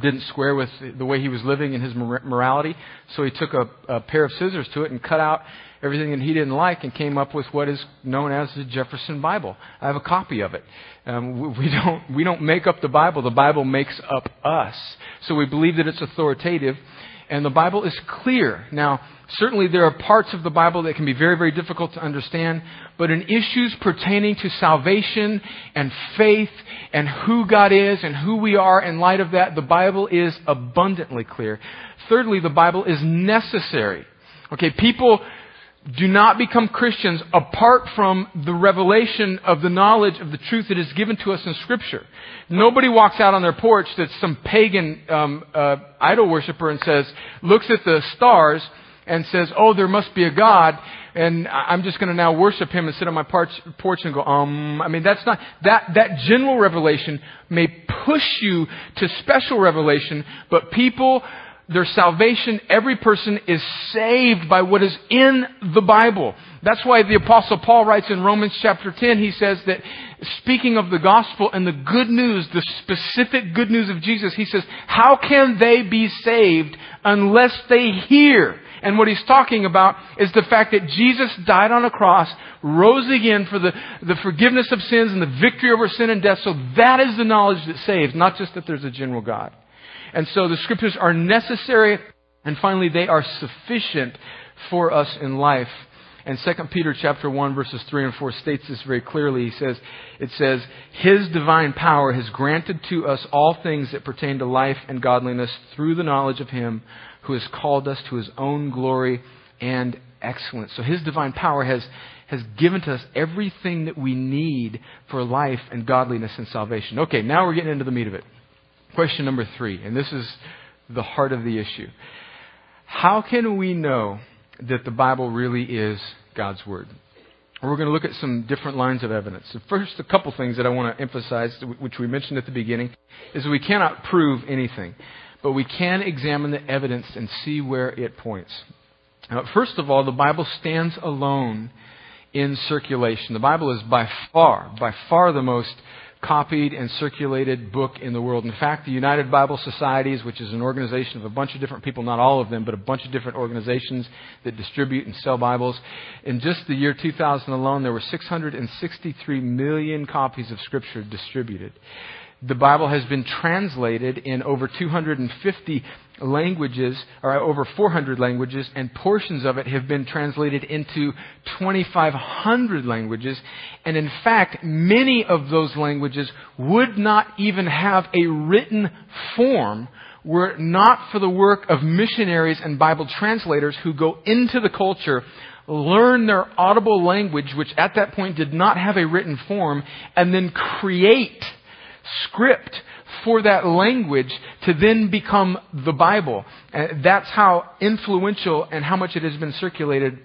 didn't 0.00 0.22
square 0.22 0.54
with 0.54 0.70
the 0.98 1.04
way 1.04 1.20
he 1.20 1.28
was 1.28 1.42
living 1.42 1.74
and 1.74 1.82
his 1.82 1.94
morality. 1.94 2.76
So 3.16 3.24
he 3.24 3.30
took 3.30 3.52
a, 3.54 3.68
a 3.88 4.00
pair 4.00 4.24
of 4.24 4.32
scissors 4.32 4.68
to 4.74 4.84
it 4.84 4.90
and 4.90 5.02
cut 5.02 5.20
out 5.20 5.42
everything 5.82 6.10
that 6.12 6.20
he 6.20 6.32
didn't 6.32 6.54
like 6.54 6.82
and 6.82 6.94
came 6.94 7.18
up 7.18 7.34
with 7.34 7.46
what 7.52 7.68
is 7.68 7.84
known 8.02 8.32
as 8.32 8.48
the 8.56 8.64
Jefferson 8.64 9.20
Bible. 9.20 9.56
I 9.80 9.86
have 9.86 9.96
a 9.96 10.00
copy 10.00 10.40
of 10.40 10.54
it. 10.54 10.64
Um, 11.06 11.56
we 11.58 11.68
don't 11.68 12.14
we 12.14 12.24
don't 12.24 12.42
make 12.42 12.66
up 12.66 12.80
the 12.80 12.88
Bible. 12.88 13.22
The 13.22 13.30
Bible 13.30 13.64
makes 13.64 14.00
up 14.08 14.28
us. 14.42 14.74
So 15.26 15.34
we 15.34 15.46
believe 15.46 15.76
that 15.76 15.86
it's 15.86 16.00
authoritative, 16.00 16.76
and 17.30 17.44
the 17.44 17.50
Bible 17.50 17.84
is 17.84 17.98
clear. 18.22 18.66
Now, 18.72 19.00
certainly 19.28 19.68
there 19.68 19.84
are 19.84 19.96
parts 19.98 20.32
of 20.32 20.42
the 20.42 20.50
Bible 20.50 20.82
that 20.84 20.96
can 20.96 21.04
be 21.04 21.12
very 21.12 21.36
very 21.36 21.50
difficult 21.50 21.94
to 21.94 22.02
understand, 22.02 22.62
but 22.98 23.10
in 23.10 23.22
issues 23.22 23.74
pertaining 23.80 24.36
to 24.36 24.50
salvation 24.50 25.40
and 25.74 25.92
faith 26.16 26.50
and 26.92 27.08
who 27.08 27.46
God 27.46 27.72
is 27.72 27.98
and 28.02 28.14
who 28.14 28.36
we 28.36 28.56
are 28.56 28.82
in 28.82 28.98
light 28.98 29.20
of 29.20 29.32
that, 29.32 29.54
the 29.54 29.62
Bible 29.62 30.06
is 30.08 30.36
abundantly 30.46 31.24
clear. 31.24 31.58
Thirdly, 32.08 32.40
the 32.40 32.50
Bible 32.50 32.84
is 32.84 32.98
necessary. 33.02 34.04
Okay, 34.52 34.70
people 34.70 35.20
do 35.98 36.08
not 36.08 36.38
become 36.38 36.68
Christians 36.68 37.22
apart 37.32 37.88
from 37.94 38.28
the 38.46 38.54
revelation 38.54 39.38
of 39.44 39.60
the 39.60 39.68
knowledge 39.68 40.18
of 40.18 40.30
the 40.30 40.38
truth 40.38 40.68
that 40.68 40.78
is 40.78 40.90
given 40.94 41.16
to 41.18 41.32
us 41.32 41.44
in 41.44 41.54
Scripture. 41.62 42.06
Nobody 42.48 42.88
walks 42.88 43.20
out 43.20 43.34
on 43.34 43.42
their 43.42 43.52
porch 43.52 43.86
that's 43.98 44.18
some 44.18 44.36
pagan 44.44 45.02
um, 45.10 45.44
uh, 45.54 45.76
idol 46.00 46.28
worshiper 46.28 46.70
and 46.70 46.80
says, 46.80 47.06
looks 47.42 47.68
at 47.68 47.84
the 47.84 48.02
stars 48.16 48.62
and 49.06 49.26
says, 49.26 49.52
"Oh, 49.56 49.74
there 49.74 49.88
must 49.88 50.14
be 50.14 50.24
a 50.24 50.30
God." 50.30 50.78
And 51.14 51.46
I'm 51.46 51.84
just 51.84 52.00
going 52.00 52.08
to 52.08 52.14
now 52.14 52.32
worship 52.32 52.70
him 52.70 52.88
and 52.88 52.96
sit 52.96 53.06
on 53.06 53.14
my 53.14 53.22
porch, 53.22 53.50
porch 53.78 54.00
and 54.04 54.12
go, 54.12 54.24
um, 54.24 54.82
I 54.82 54.88
mean, 54.88 55.04
that's 55.04 55.24
not, 55.24 55.38
that, 55.62 55.92
that 55.94 56.18
general 56.24 56.58
revelation 56.58 57.20
may 57.48 57.68
push 58.04 58.42
you 58.42 58.66
to 58.96 59.08
special 59.20 59.60
revelation, 59.60 60.24
but 60.50 60.72
people 60.72 61.22
their 61.68 61.86
salvation, 61.86 62.60
every 62.68 62.96
person 62.96 63.40
is 63.48 63.62
saved 63.90 64.48
by 64.48 64.62
what 64.62 64.82
is 64.82 64.96
in 65.08 65.46
the 65.74 65.80
Bible. 65.80 66.34
That's 66.62 66.84
why 66.84 67.02
the 67.02 67.14
apostle 67.14 67.58
Paul 67.58 67.86
writes 67.86 68.10
in 68.10 68.22
Romans 68.22 68.56
chapter 68.60 68.92
10, 68.92 69.18
he 69.18 69.30
says 69.30 69.58
that 69.66 69.80
speaking 70.38 70.76
of 70.76 70.90
the 70.90 70.98
gospel 70.98 71.50
and 71.52 71.66
the 71.66 71.72
good 71.72 72.10
news, 72.10 72.46
the 72.52 72.62
specific 72.82 73.54
good 73.54 73.70
news 73.70 73.88
of 73.88 74.02
Jesus, 74.02 74.34
he 74.34 74.44
says, 74.44 74.62
how 74.86 75.16
can 75.16 75.58
they 75.58 75.82
be 75.82 76.08
saved 76.08 76.76
unless 77.02 77.58
they 77.70 77.90
hear? 77.90 78.60
And 78.82 78.98
what 78.98 79.08
he's 79.08 79.24
talking 79.26 79.64
about 79.64 79.96
is 80.18 80.30
the 80.32 80.42
fact 80.42 80.72
that 80.72 80.86
Jesus 80.88 81.30
died 81.46 81.70
on 81.70 81.86
a 81.86 81.90
cross, 81.90 82.28
rose 82.62 83.10
again 83.10 83.46
for 83.46 83.58
the, 83.58 83.72
the 84.02 84.16
forgiveness 84.16 84.70
of 84.70 84.82
sins 84.82 85.12
and 85.12 85.22
the 85.22 85.38
victory 85.40 85.70
over 85.72 85.88
sin 85.88 86.10
and 86.10 86.22
death. 86.22 86.40
So 86.44 86.52
that 86.76 87.00
is 87.00 87.16
the 87.16 87.24
knowledge 87.24 87.66
that 87.66 87.78
saves, 87.78 88.14
not 88.14 88.36
just 88.36 88.52
that 88.54 88.66
there's 88.66 88.84
a 88.84 88.90
general 88.90 89.22
God. 89.22 89.52
And 90.14 90.28
so 90.28 90.48
the 90.48 90.56
scriptures 90.58 90.96
are 90.98 91.12
necessary, 91.12 91.98
and 92.44 92.56
finally, 92.58 92.88
they 92.88 93.08
are 93.08 93.24
sufficient 93.40 94.16
for 94.70 94.92
us 94.92 95.08
in 95.20 95.38
life. 95.38 95.68
And 96.24 96.38
2 96.38 96.52
Peter 96.70 96.94
chapter 96.98 97.28
1 97.28 97.54
verses 97.54 97.82
3 97.90 98.04
and 98.04 98.14
4 98.14 98.32
states 98.32 98.66
this 98.68 98.80
very 98.82 99.02
clearly. 99.02 99.50
He 99.50 99.50
says, 99.50 99.76
it 100.18 100.30
says, 100.38 100.62
His 100.92 101.28
divine 101.28 101.74
power 101.74 102.12
has 102.12 102.30
granted 102.30 102.80
to 102.88 103.06
us 103.06 103.26
all 103.30 103.58
things 103.62 103.92
that 103.92 104.04
pertain 104.04 104.38
to 104.38 104.46
life 104.46 104.78
and 104.88 105.02
godliness 105.02 105.50
through 105.74 105.96
the 105.96 106.02
knowledge 106.02 106.40
of 106.40 106.48
Him 106.48 106.82
who 107.22 107.34
has 107.34 107.46
called 107.52 107.88
us 107.88 107.98
to 108.08 108.16
His 108.16 108.30
own 108.38 108.70
glory 108.70 109.20
and 109.60 109.98
excellence. 110.22 110.72
So 110.76 110.82
His 110.82 111.02
divine 111.02 111.32
power 111.32 111.64
has, 111.64 111.84
has 112.28 112.40
given 112.56 112.80
to 112.82 112.94
us 112.94 113.02
everything 113.14 113.86
that 113.86 113.98
we 113.98 114.14
need 114.14 114.80
for 115.10 115.24
life 115.24 115.60
and 115.70 115.84
godliness 115.84 116.32
and 116.38 116.48
salvation. 116.48 117.00
Okay, 117.00 117.20
now 117.20 117.44
we're 117.44 117.54
getting 117.54 117.72
into 117.72 117.84
the 117.84 117.90
meat 117.90 118.06
of 118.06 118.14
it. 118.14 118.24
Question 118.94 119.24
number 119.24 119.48
three, 119.56 119.84
and 119.84 119.96
this 119.96 120.12
is 120.12 120.36
the 120.88 121.02
heart 121.02 121.32
of 121.32 121.42
the 121.42 121.58
issue. 121.58 121.88
How 122.86 123.22
can 123.22 123.56
we 123.56 123.74
know 123.74 124.20
that 124.60 124.84
the 124.84 124.92
Bible 124.92 125.30
really 125.30 125.64
is 125.64 125.98
God's 126.36 126.64
Word? 126.64 126.86
We're 127.60 127.76
going 127.76 127.88
to 127.88 127.92
look 127.92 128.04
at 128.04 128.14
some 128.20 128.44
different 128.46 128.76
lines 128.76 129.02
of 129.02 129.10
evidence. 129.10 129.44
First, 129.68 129.94
a 129.98 130.04
couple 130.04 130.30
things 130.32 130.58
that 130.58 130.66
I 130.66 130.68
want 130.68 130.96
to 130.96 131.02
emphasize, 131.02 131.56
which 131.80 131.98
we 131.98 132.06
mentioned 132.06 132.38
at 132.38 132.44
the 132.44 132.52
beginning, 132.52 132.94
is 133.34 133.44
we 133.46 133.58
cannot 133.58 134.04
prove 134.04 134.42
anything, 134.46 134.94
but 135.42 135.52
we 135.52 135.64
can 135.64 136.00
examine 136.02 136.52
the 136.52 136.64
evidence 136.70 137.06
and 137.16 137.28
see 137.44 137.60
where 137.60 137.88
it 137.88 138.16
points. 138.18 138.52
Now, 139.28 139.44
first 139.54 139.78
of 139.78 139.90
all, 139.90 140.04
the 140.04 140.12
Bible 140.12 140.46
stands 140.60 140.96
alone 141.02 141.70
in 142.32 142.56
circulation. 142.68 143.32
The 143.32 143.40
Bible 143.40 143.76
is 143.76 143.82
by 143.84 144.08
far, 144.32 144.72
by 144.78 144.94
far 145.08 145.32
the 145.32 145.42
most 145.42 145.74
copied 146.24 146.72
and 146.72 146.90
circulated 146.92 147.70
book 147.70 147.98
in 148.00 148.12
the 148.12 148.22
world. 148.22 148.44
In 148.44 148.52
fact, 148.58 148.86
the 148.86 148.92
United 148.92 149.30
Bible 149.30 149.58
Societies, 149.62 150.24
which 150.24 150.40
is 150.40 150.52
an 150.52 150.62
organization 150.62 151.18
of 151.18 151.24
a 151.24 151.28
bunch 151.28 151.54
of 151.54 151.60
different 151.60 151.84
people, 151.84 152.02
not 152.02 152.18
all 152.18 152.40
of 152.40 152.50
them, 152.50 152.64
but 152.64 152.74
a 152.74 152.78
bunch 152.78 153.04
of 153.04 153.12
different 153.12 153.36
organizations 153.36 154.08
that 154.44 154.56
distribute 154.56 155.06
and 155.06 155.14
sell 155.16 155.36
Bibles, 155.36 155.78
in 156.24 156.40
just 156.40 156.66
the 156.66 156.74
year 156.74 156.94
2000 156.94 157.52
alone, 157.52 157.82
there 157.82 157.92
were 157.92 158.00
663 158.00 159.40
million 159.40 160.06
copies 160.06 160.50
of 160.50 160.58
Scripture 160.60 161.02
distributed. 161.04 161.72
The 162.46 162.54
Bible 162.54 162.88
has 162.88 163.04
been 163.06 163.24
translated 163.24 164.18
in 164.18 164.42
over 164.42 164.68
250 164.68 165.84
languages, 166.20 167.02
or 167.22 167.32
over 167.38 167.64
400 167.64 168.18
languages, 168.18 168.68
and 168.74 168.92
portions 168.92 169.46
of 169.46 169.56
it 169.56 169.66
have 169.66 169.88
been 169.88 170.04
translated 170.04 170.62
into 170.64 171.12
2,500 171.58 172.84
languages. 172.84 173.40
And 173.86 173.96
in 173.96 174.10
fact, 174.22 174.62
many 174.62 175.24
of 175.24 175.48
those 175.48 175.74
languages 175.74 176.30
would 176.58 176.98
not 176.98 177.28
even 177.38 177.66
have 177.66 178.08
a 178.12 178.26
written 178.26 178.90
form 179.36 179.88
were 180.22 180.50
it 180.52 180.60
not 180.60 181.10
for 181.12 181.18
the 181.18 181.28
work 181.28 181.66
of 181.68 181.82
missionaries 181.82 182.60
and 182.62 182.78
Bible 182.78 183.06
translators 183.18 183.76
who 183.82 183.92
go 183.92 184.18
into 184.24 184.60
the 184.60 184.70
culture, 184.70 185.22
learn 185.66 186.26
their 186.26 186.46
audible 186.58 187.04
language, 187.04 187.52
which 187.54 187.72
at 187.76 187.94
that 187.96 188.12
point 188.12 188.36
did 188.36 188.52
not 188.52 188.76
have 188.76 188.96
a 188.96 189.06
written 189.06 189.38
form, 189.48 189.82
and 190.16 190.32
then 190.32 190.50
create 190.50 191.42
script 192.24 192.82
for 193.24 193.42
that 193.42 193.66
language 193.66 194.32
to 194.64 194.74
then 194.74 195.10
become 195.10 195.58
the 195.72 195.92
Bible. 195.92 196.44
And 196.72 197.04
that's 197.04 197.28
how 197.30 197.70
influential 197.80 198.64
and 198.70 198.84
how 198.84 198.96
much 198.96 199.16
it 199.16 199.22
has 199.22 199.36
been 199.36 199.52
circulated 199.52 200.18